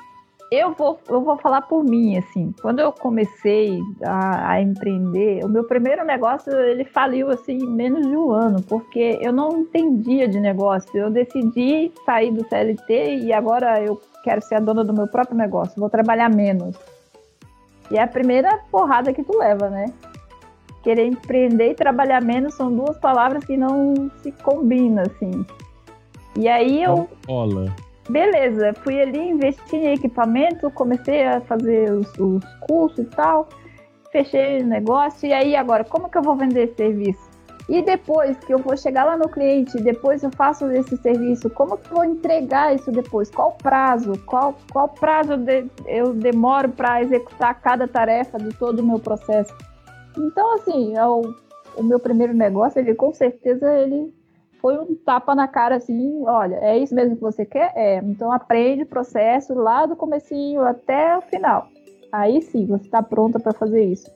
eu, 0.51 0.73
vou, 0.73 0.99
eu 1.09 1.23
vou 1.23 1.37
falar 1.39 1.63
por 1.63 1.85
mim, 1.85 2.19
assim. 2.19 2.53
Quando 2.61 2.81
eu 2.81 2.93
comecei 2.93 3.79
a, 4.05 4.53
a, 4.53 4.61
empreender, 4.61 5.45
o 5.45 5.49
meu 5.49 5.63
primeiro 5.65 6.05
negócio 6.05 6.53
ele 6.53 6.85
faliu 6.85 7.31
assim 7.31 7.59
em 7.59 7.69
menos 7.69 8.05
de 8.05 8.17
um 8.17 8.33
ano, 8.33 8.61
porque 8.63 9.19
eu 9.21 9.33
não 9.33 9.61
entendia 9.61 10.27
de 10.27 10.41
negócio. 10.41 10.91
Eu 10.97 11.11
decidi 11.11 11.93
sair 12.05 12.33
do 12.33 12.45
CLT 12.49 13.19
e 13.19 13.33
agora 13.33 13.81
eu 13.81 14.01
quero 14.23 14.41
ser 14.41 14.57
a 14.57 14.61
dona 14.61 14.85
do 14.85 14.93
meu 14.93 15.07
próprio 15.07 15.37
negócio, 15.37 15.79
vou 15.79 15.91
trabalhar 15.91 16.29
menos. 16.29 16.77
E 17.91 17.99
é 17.99 18.03
a 18.03 18.07
primeira 18.07 18.59
porrada 18.71 19.13
que 19.13 19.23
tu 19.23 19.37
leva, 19.39 19.69
né? 19.69 19.87
Querer 20.83 21.07
empreender 21.07 21.73
e 21.73 21.75
trabalhar 21.75 22.23
menos 22.23 22.55
são 22.55 22.75
duas 22.75 22.97
palavras 22.99 23.45
que 23.45 23.57
não 23.57 24.11
se 24.23 24.33
combinam, 24.33 25.03
assim. 25.03 25.45
E 26.37 26.49
aí 26.49 26.83
eu. 26.83 27.09
Olha. 27.29 27.75
Beleza, 28.09 28.73
fui 28.83 29.01
ali, 29.01 29.31
investi 29.31 29.77
em 29.77 29.93
equipamento, 29.93 30.71
comecei 30.73 31.25
a 31.25 31.41
fazer 31.43 31.93
os, 31.93 32.13
os 32.19 32.45
cursos 32.61 32.99
e 32.99 33.05
tal, 33.05 33.49
fechei 34.11 34.63
o 34.63 34.67
negócio, 34.67 35.29
e 35.29 35.33
aí 35.33 35.55
agora, 35.55 35.85
como 35.85 36.09
que 36.09 36.19
eu 36.19 36.23
vou 36.23 36.35
vender 36.35 36.65
esse 36.65 36.75
serviço? 36.75 37.30
E 37.71 37.83
depois 37.83 38.37
que 38.39 38.53
eu 38.53 38.59
vou 38.59 38.77
chegar 38.77 39.05
lá 39.05 39.17
no 39.17 39.29
cliente, 39.29 39.81
depois 39.81 40.25
eu 40.25 40.31
faço 40.33 40.69
esse 40.73 40.97
serviço, 40.97 41.49
como 41.49 41.79
que 41.79 41.89
eu 41.89 41.99
vou 41.99 42.05
entregar 42.05 42.75
isso 42.75 42.91
depois? 42.91 43.31
Qual 43.31 43.53
prazo? 43.53 44.13
Qual, 44.27 44.57
qual 44.73 44.89
prazo 44.89 45.37
de, 45.37 45.67
eu 45.87 46.13
demoro 46.13 46.71
para 46.71 47.01
executar 47.01 47.61
cada 47.61 47.87
tarefa 47.87 48.39
de 48.39 48.53
todo 48.57 48.81
o 48.81 48.83
meu 48.83 48.99
processo? 48.99 49.55
Então, 50.19 50.57
assim, 50.57 50.97
é 50.97 51.07
o, 51.07 51.33
o 51.77 51.83
meu 51.85 52.01
primeiro 52.01 52.35
negócio, 52.35 52.81
ele 52.81 52.93
com 52.93 53.15
certeza 53.15 53.73
ele 53.73 54.13
foi 54.61 54.77
um 54.77 54.97
tapa 54.97 55.33
na 55.33 55.47
cara 55.47 55.77
assim, 55.77 56.25
olha, 56.27 56.57
é 56.57 56.77
isso 56.77 56.93
mesmo 56.93 57.15
que 57.15 57.23
você 57.23 57.47
quer? 57.47 57.73
É, 57.77 57.99
então 57.99 58.33
aprende 58.33 58.83
o 58.83 58.87
processo 58.87 59.55
lá 59.55 59.87
do 59.87 59.95
comecinho 59.95 60.63
até 60.63 61.17
o 61.17 61.23
final. 61.23 61.69
Aí 62.11 62.43
sim, 62.43 62.67
você 62.67 62.87
está 62.87 63.01
pronta 63.01 63.39
para 63.39 63.53
fazer 63.53 63.85
isso. 63.85 64.11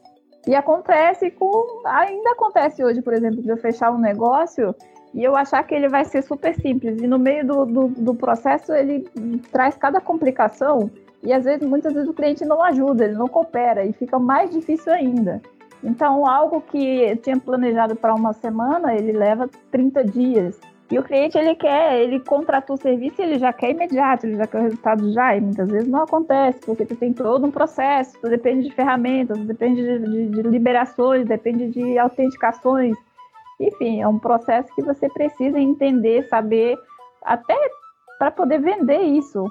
E 0.46 0.54
acontece 0.54 1.30
com. 1.30 1.82
Ainda 1.86 2.32
acontece 2.32 2.84
hoje, 2.84 3.00
por 3.00 3.14
exemplo, 3.14 3.42
de 3.42 3.48
eu 3.48 3.56
fechar 3.56 3.90
um 3.90 3.98
negócio 3.98 4.74
e 5.14 5.22
eu 5.22 5.36
achar 5.36 5.62
que 5.62 5.74
ele 5.74 5.88
vai 5.88 6.04
ser 6.04 6.22
super 6.22 6.54
simples. 6.54 7.00
E 7.00 7.06
no 7.06 7.18
meio 7.18 7.46
do, 7.46 7.64
do, 7.64 7.88
do 7.88 8.14
processo 8.14 8.72
ele 8.72 9.08
traz 9.52 9.76
cada 9.76 10.00
complicação. 10.00 10.90
E 11.22 11.32
às 11.32 11.44
vezes, 11.44 11.66
muitas 11.66 11.94
vezes, 11.94 12.08
o 12.08 12.12
cliente 12.12 12.44
não 12.44 12.62
ajuda, 12.62 13.04
ele 13.04 13.14
não 13.14 13.28
coopera 13.28 13.84
e 13.84 13.92
fica 13.94 14.18
mais 14.18 14.50
difícil 14.50 14.92
ainda. 14.92 15.40
Então, 15.82 16.26
algo 16.26 16.60
que 16.60 17.02
eu 17.02 17.16
tinha 17.16 17.38
planejado 17.38 17.96
para 17.96 18.14
uma 18.14 18.32
semana, 18.34 18.94
ele 18.94 19.12
leva 19.12 19.48
30 19.70 20.04
dias. 20.04 20.60
E 20.90 20.98
o 20.98 21.02
cliente, 21.02 21.38
ele 21.38 21.54
quer, 21.54 21.98
ele 22.00 22.20
contratou 22.20 22.76
o 22.76 22.80
serviço 22.80 23.20
ele 23.22 23.38
já 23.38 23.52
quer 23.52 23.70
imediato, 23.70 24.26
ele 24.26 24.36
já 24.36 24.46
quer 24.46 24.58
o 24.58 24.62
resultado 24.62 25.12
já. 25.12 25.34
E 25.34 25.40
muitas 25.40 25.70
vezes 25.70 25.88
não 25.88 26.02
acontece, 26.02 26.60
porque 26.60 26.84
tu 26.84 26.94
tem 26.94 27.12
todo 27.12 27.46
um 27.46 27.50
processo, 27.50 28.18
tu 28.20 28.28
depende 28.28 28.68
de 28.68 28.74
ferramentas, 28.74 29.38
depende 29.38 29.82
de, 29.82 29.98
de, 29.98 30.28
de 30.28 30.42
liberações, 30.42 31.26
depende 31.26 31.68
de 31.70 31.98
autenticações. 31.98 32.94
Enfim, 33.58 34.02
é 34.02 34.08
um 34.08 34.18
processo 34.18 34.74
que 34.74 34.82
você 34.82 35.08
precisa 35.08 35.58
entender, 35.58 36.28
saber, 36.28 36.76
até 37.22 37.56
para 38.18 38.30
poder 38.30 38.60
vender 38.60 39.00
isso. 39.00 39.46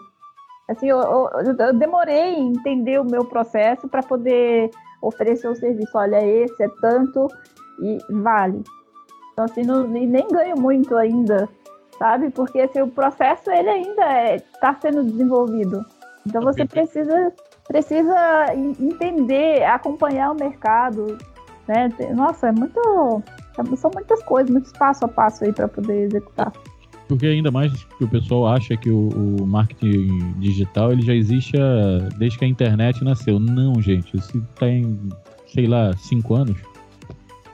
Assim, 0.70 0.88
eu, 0.88 1.00
eu, 1.00 1.56
eu 1.58 1.74
demorei 1.74 2.36
em 2.36 2.50
entender 2.52 3.00
o 3.00 3.06
meu 3.06 3.26
processo 3.26 3.88
para 3.88 4.04
poder 4.04 4.70
oferecer 5.02 5.48
o 5.48 5.56
serviço. 5.56 5.98
Olha, 5.98 6.24
esse 6.26 6.64
é 6.64 6.70
tanto 6.80 7.28
e 7.82 7.98
vale. 8.10 8.64
Então, 9.34 9.46
assim, 9.46 9.64
não, 9.64 9.88
nem 9.88 10.28
ganho 10.28 10.56
muito 10.58 10.96
ainda, 10.96 11.50
sabe? 11.98 12.30
Porque 12.30 12.62
assim, 12.62 12.82
o 12.82 12.88
processo 12.88 13.50
ele 13.50 13.70
ainda 13.70 14.36
está 14.36 14.70
é, 14.70 14.82
sendo 14.82 15.04
desenvolvido. 15.04 15.84
Então 16.26 16.42
você 16.42 16.66
precisa, 16.66 17.34
precisa 17.68 18.16
entender, 18.80 19.64
acompanhar 19.64 20.32
o 20.32 20.36
mercado. 20.36 21.18
Né? 21.68 21.90
Nossa, 22.16 22.48
é 22.48 22.52
muito. 22.52 22.80
São 23.76 23.92
muitas 23.94 24.24
coisas, 24.24 24.50
muitos 24.50 24.72
passo 24.74 25.06
a 25.06 25.08
passo 25.08 25.44
aí 25.44 25.52
para 25.52 25.68
poder 25.68 26.06
executar. 26.06 26.52
Porque 27.08 27.28
ainda 27.28 27.52
mais 27.52 27.72
que 27.84 28.04
o 28.04 28.08
pessoal 28.08 28.48
acha 28.48 28.76
que 28.78 28.90
o, 28.90 29.10
o, 29.10 29.46
marketing 29.46 30.34
digital 30.40 30.92
ele 30.92 31.02
já 31.02 31.14
existe 31.14 31.54
desde 32.18 32.40
que 32.40 32.46
a 32.46 32.48
internet 32.48 33.04
nasceu. 33.04 33.40
Não, 33.40 33.80
gente, 33.82 34.16
isso 34.18 34.42
tem, 34.56 34.98
sei 35.48 35.68
lá, 35.68 35.94
5 35.96 36.34
anos, 36.34 36.58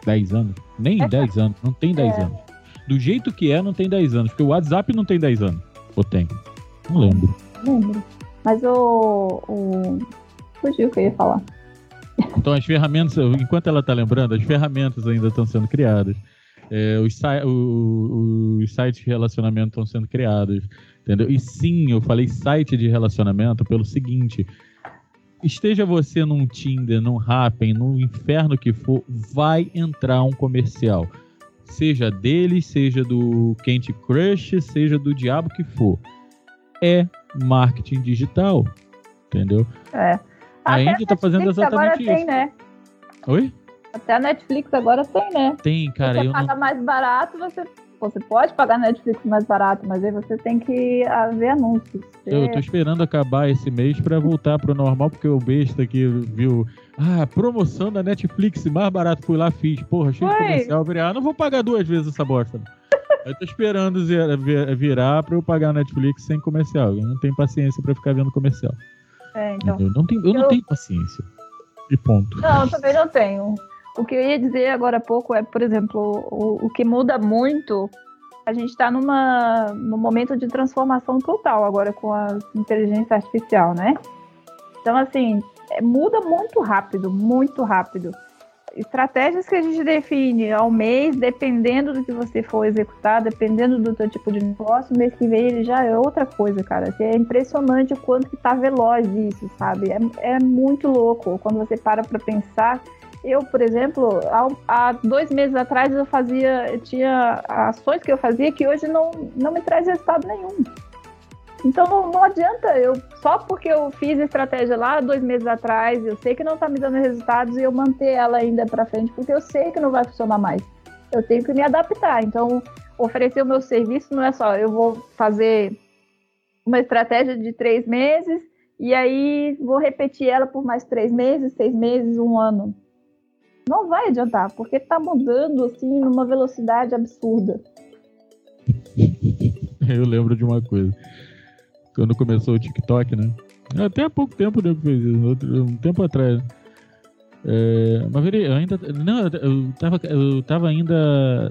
10 0.06 0.34
anos. 0.34 0.56
Nem 0.78 0.98
10 1.08 1.38
anos, 1.38 1.58
não 1.64 1.74
tem 1.74 1.94
10 1.94 2.18
é. 2.18 2.22
anos. 2.24 2.40
Do 2.88 3.00
jeito 3.00 3.32
que 3.32 3.52
é, 3.52 3.62
não 3.62 3.74
tem 3.74 3.88
10 3.88 4.16
anos. 4.16 4.32
Porque 4.32 4.44
o 4.44 4.48
WhatsApp 4.48 4.96
não 4.96 5.06
tem 5.06 5.20
10 5.20 5.44
anos. 5.44 5.62
Ou 5.96 6.04
tem? 6.04 6.28
Não 6.90 7.00
lembro. 7.00 7.36
Lembro. 7.64 8.04
Mas 8.44 8.64
o. 8.64 9.44
o... 9.48 10.00
Fugiu 10.62 10.88
o 10.88 10.92
que 10.92 11.00
eu 11.00 11.04
ia 11.04 11.12
falar. 11.12 11.42
Então 12.38 12.54
as 12.54 12.66
ferramentas, 12.66 13.18
enquanto 13.40 13.68
ela 13.68 13.80
está 13.80 13.94
lembrando, 13.94 14.34
as 14.34 14.44
ferramentas 14.44 15.08
ainda 15.08 15.28
estão 15.28 15.46
sendo 15.46 15.68
criadas. 15.68 16.18
É, 16.72 17.00
os, 17.00 17.20
o, 17.46 18.60
os 18.62 18.74
sites 18.74 19.02
de 19.02 19.08
relacionamento 19.08 19.70
estão 19.70 19.86
sendo 19.86 20.08
criados, 20.08 20.68
entendeu? 21.02 21.30
E 21.30 21.40
sim, 21.40 21.92
eu 21.92 22.02
falei 22.02 22.28
site 22.28 22.78
de 22.78 22.88
relacionamento 22.88 23.64
pelo 23.64 23.84
seguinte: 23.84 24.46
esteja 25.44 25.86
você 25.86 26.26
num 26.26 26.46
Tinder, 26.48 27.02
num 27.02 27.20
Happn, 27.20 27.74
num 27.74 28.00
inferno 28.00 28.58
que 28.58 28.74
for, 28.74 29.04
vai 29.08 29.72
entrar 29.74 30.24
um 30.24 30.32
comercial. 30.32 31.08
Seja 31.64 32.10
deles, 32.10 32.66
seja 32.66 33.04
do 33.04 33.56
Candy 33.64 33.94
Crush, 33.94 34.62
seja 34.62 34.98
do 34.98 35.14
diabo 35.14 35.50
que 35.50 35.64
for. 35.64 36.00
É 36.82 37.06
marketing 37.44 38.02
digital. 38.02 38.66
Entendeu? 39.28 39.66
É. 39.94 40.20
A 40.66 40.76
Andy 40.76 41.06
tá 41.06 41.16
fazendo 41.16 41.50
exatamente 41.50 42.04
isso. 42.04 42.14
Tem, 42.14 42.26
né? 42.26 42.52
Oi? 43.28 43.54
Até 43.94 44.16
a 44.16 44.20
Netflix 44.20 44.74
agora 44.74 45.06
tem, 45.06 45.30
né? 45.32 45.56
Tem, 45.62 45.92
cara. 45.92 46.22
Você 46.22 46.30
paga 46.30 46.54
não... 46.54 46.60
mais 46.60 46.84
barato, 46.84 47.38
você 47.38 47.64
você 48.00 48.20
pode 48.20 48.54
pagar 48.54 48.80
Netflix 48.80 49.20
mais 49.26 49.44
barato, 49.44 49.88
mas 49.88 50.04
aí 50.04 50.12
você 50.12 50.38
tem 50.38 50.60
que 50.60 51.04
ver 51.36 51.50
anúncios. 51.50 52.02
Eu 52.26 52.50
tô 52.52 52.60
esperando 52.60 53.04
acabar 53.04 53.50
esse 53.50 53.70
mês 53.70 54.00
para 54.00 54.20
voltar 54.20 54.58
pro 54.58 54.74
normal, 54.74 55.10
porque 55.10 55.28
o 55.28 55.38
besta 55.40 55.84
aqui 55.84 56.08
viu. 56.08 56.66
Ah, 56.98 57.26
promoção 57.28 57.92
da 57.92 58.04
Netflix 58.04 58.66
mais 58.66 58.90
barato. 58.90 59.26
Fui 59.26 59.38
lá, 59.38 59.52
fiz. 59.52 59.82
Porra, 59.84 60.12
cheio 60.12 60.30
de 60.30 60.38
comercial. 60.38 60.84
Virei, 60.84 61.02
ah, 61.02 61.14
não 61.14 61.22
vou 61.22 61.34
pagar 61.34 61.62
duas 61.62 61.88
vezes 61.88 62.08
essa 62.08 62.26
bosta. 62.26 62.60
eu 63.26 63.36
tô 63.36 63.46
esperando 63.46 64.06
virar 64.78 65.24
pra 65.24 65.36
eu 65.36 65.42
pagar 65.42 65.70
a 65.70 65.74
Netflix 65.74 66.24
sem 66.24 66.40
comercial. 66.42 66.90
Eu 66.90 67.08
não 67.08 67.20
tenho 67.20 67.36
paciência 67.36 67.82
para 67.84 67.96
ficar 67.96 68.14
vendo 68.14 68.32
comercial. 68.32 68.74
É, 69.36 69.56
então. 69.56 69.78
Eu 69.80 69.92
não 69.92 70.06
tenho, 70.06 70.22
eu, 70.22 70.34
eu... 70.34 70.42
não 70.42 70.48
tenho 70.48 70.64
paciência. 70.66 71.24
E 71.92 71.98
ponto. 71.98 72.40
Não, 72.40 72.64
eu 72.64 72.70
também 72.70 72.94
não 72.94 73.08
tenho. 73.08 73.56
O 73.98 74.06
que 74.06 74.16
eu 74.16 74.22
ia 74.22 74.40
dizer 74.40 74.70
agora 74.70 74.98
há 74.98 75.02
pouco 75.02 75.34
é, 75.34 75.44
por 75.44 75.62
exemplo, 75.62 76.28
o, 76.32 76.66
o 76.66 76.70
que 76.70 76.84
muda 76.84 77.18
muito. 77.18 77.90
A 78.46 78.54
gente 78.54 78.70
está 78.70 78.90
num 78.90 79.98
momento 79.98 80.36
de 80.36 80.48
transformação 80.48 81.20
total 81.20 81.64
agora 81.64 81.94
com 81.94 82.14
a 82.14 82.40
inteligência 82.56 83.16
artificial, 83.16 83.76
né? 83.76 83.94
Então, 84.82 84.98
assim, 84.98 85.40
é, 85.72 85.82
muda 85.82 86.22
muito 86.22 86.60
rápido, 86.62 87.12
muito 87.12 87.64
rápido. 87.64 88.12
Estratégias 88.76 89.48
que 89.48 89.56
a 89.56 89.62
gente 89.62 89.84
define 89.84 90.52
ao 90.52 90.70
mês, 90.70 91.16
dependendo 91.16 91.92
do 91.92 92.04
que 92.04 92.12
você 92.12 92.42
for 92.44 92.66
executar, 92.66 93.22
dependendo 93.22 93.80
do 93.80 93.94
teu 93.96 94.10
tipo 94.10 94.32
de 94.32 94.44
negócio, 94.44 94.98
mês 94.98 95.14
que 95.16 95.28
vem 95.28 95.48
ele 95.48 95.64
já 95.64 95.84
é 95.84 95.98
outra 95.98 96.26
coisa, 96.26 96.64
cara. 96.64 96.90
Assim, 96.90 97.04
é 97.04 97.16
impressionante 97.16 97.94
o 97.94 97.98
quanto 97.98 98.30
que 98.30 98.38
tá 98.38 98.54
veloz 98.54 99.08
isso, 99.08 99.50
sabe? 99.58 99.92
É, 99.92 100.36
é 100.36 100.40
muito 100.40 100.88
louco 100.88 101.38
quando 101.40 101.58
você 101.58 101.76
para 101.76 102.04
para 102.04 102.20
pensar 102.20 102.82
eu, 103.24 103.44
por 103.44 103.62
exemplo, 103.62 104.22
há, 104.68 104.94
dois 105.04 105.30
meses 105.30 105.56
atrás 105.56 105.92
eu 105.94 106.06
fazia, 106.06 106.72
eu 106.72 106.80
tinha 106.80 107.44
ações 107.48 108.02
que 108.02 108.12
eu 108.12 108.18
fazia 108.18 108.52
que 108.52 108.68
hoje 108.68 108.88
não, 108.88 109.12
não 109.36 109.52
me 109.52 109.62
traz 109.62 109.88
resultado 109.88 110.26
nenhum. 110.26 110.64
Então 111.66 111.86
não, 111.86 112.12
não 112.12 112.24
adianta 112.24 112.78
eu, 112.78 112.94
só 113.22 113.40
porque 113.40 113.68
eu 113.68 113.92
fiz 113.92 114.18
estratégia 114.18 114.78
lá 114.78 115.02
dois 115.02 115.22
meses 115.22 115.46
atrás, 115.46 116.04
eu 116.06 116.16
sei 116.18 116.34
que 116.34 116.44
não 116.44 116.54
está 116.54 116.70
me 116.70 116.80
dando 116.80 116.96
resultados 116.96 117.58
e 117.58 117.64
eu 117.64 117.72
manter 117.72 118.14
ela 118.14 118.38
ainda 118.38 118.66
para 118.66 118.86
frente, 118.86 119.12
porque 119.12 119.34
eu 119.34 119.42
sei 119.42 119.72
que 119.72 119.80
não 119.82 119.92
vai 119.92 120.06
funcionar 120.06 120.38
mais. 120.38 120.62
Eu 121.12 121.22
tenho 121.22 121.44
que 121.44 121.54
me 121.54 121.62
adaptar. 121.62 122.24
Então, 122.24 122.64
oferecer 122.98 123.42
o 123.42 123.46
meu 123.46 123.60
serviço 123.60 124.16
não 124.16 124.24
é 124.24 124.32
só 124.32 124.56
eu 124.56 124.70
vou 124.70 124.96
fazer 125.18 125.78
uma 126.66 126.80
estratégia 126.80 127.36
de 127.36 127.52
três 127.52 127.86
meses 127.86 128.42
e 128.80 128.94
aí 128.94 129.58
vou 129.60 129.78
repetir 129.78 130.30
ela 130.30 130.48
por 130.48 130.64
mais 130.64 130.86
três 130.86 131.12
meses, 131.12 131.52
seis 131.54 131.74
meses, 131.74 132.18
um 132.18 132.40
ano 132.40 132.74
não 133.70 133.88
vai 133.88 134.08
adiantar, 134.08 134.52
porque 134.54 134.78
está 134.78 135.00
mudando 135.00 135.66
assim 135.66 136.00
numa 136.00 136.26
velocidade 136.26 136.96
absurda. 136.96 137.62
Eu 139.88 140.06
lembro 140.06 140.36
de 140.36 140.44
uma 140.44 140.60
coisa. 140.60 140.92
Quando 141.96 142.16
começou 142.16 142.56
o 142.56 142.60
TikTok, 142.60 143.16
né? 143.16 143.32
Até 143.78 144.04
há 144.04 144.10
pouco 144.10 144.36
tempo 144.36 144.62
né, 144.62 144.76
fez 144.84 145.00
isso, 145.04 145.38
um 145.44 145.78
tempo 145.78 146.04
atrás. 146.04 146.42
É, 147.46 148.08
mas 148.12 148.26
eu 148.26 148.54
ainda. 148.54 148.80
Não, 148.94 149.28
eu 149.28 149.74
tava, 149.80 150.00
eu 150.04 150.44
tava 150.44 150.68
ainda. 150.68 150.94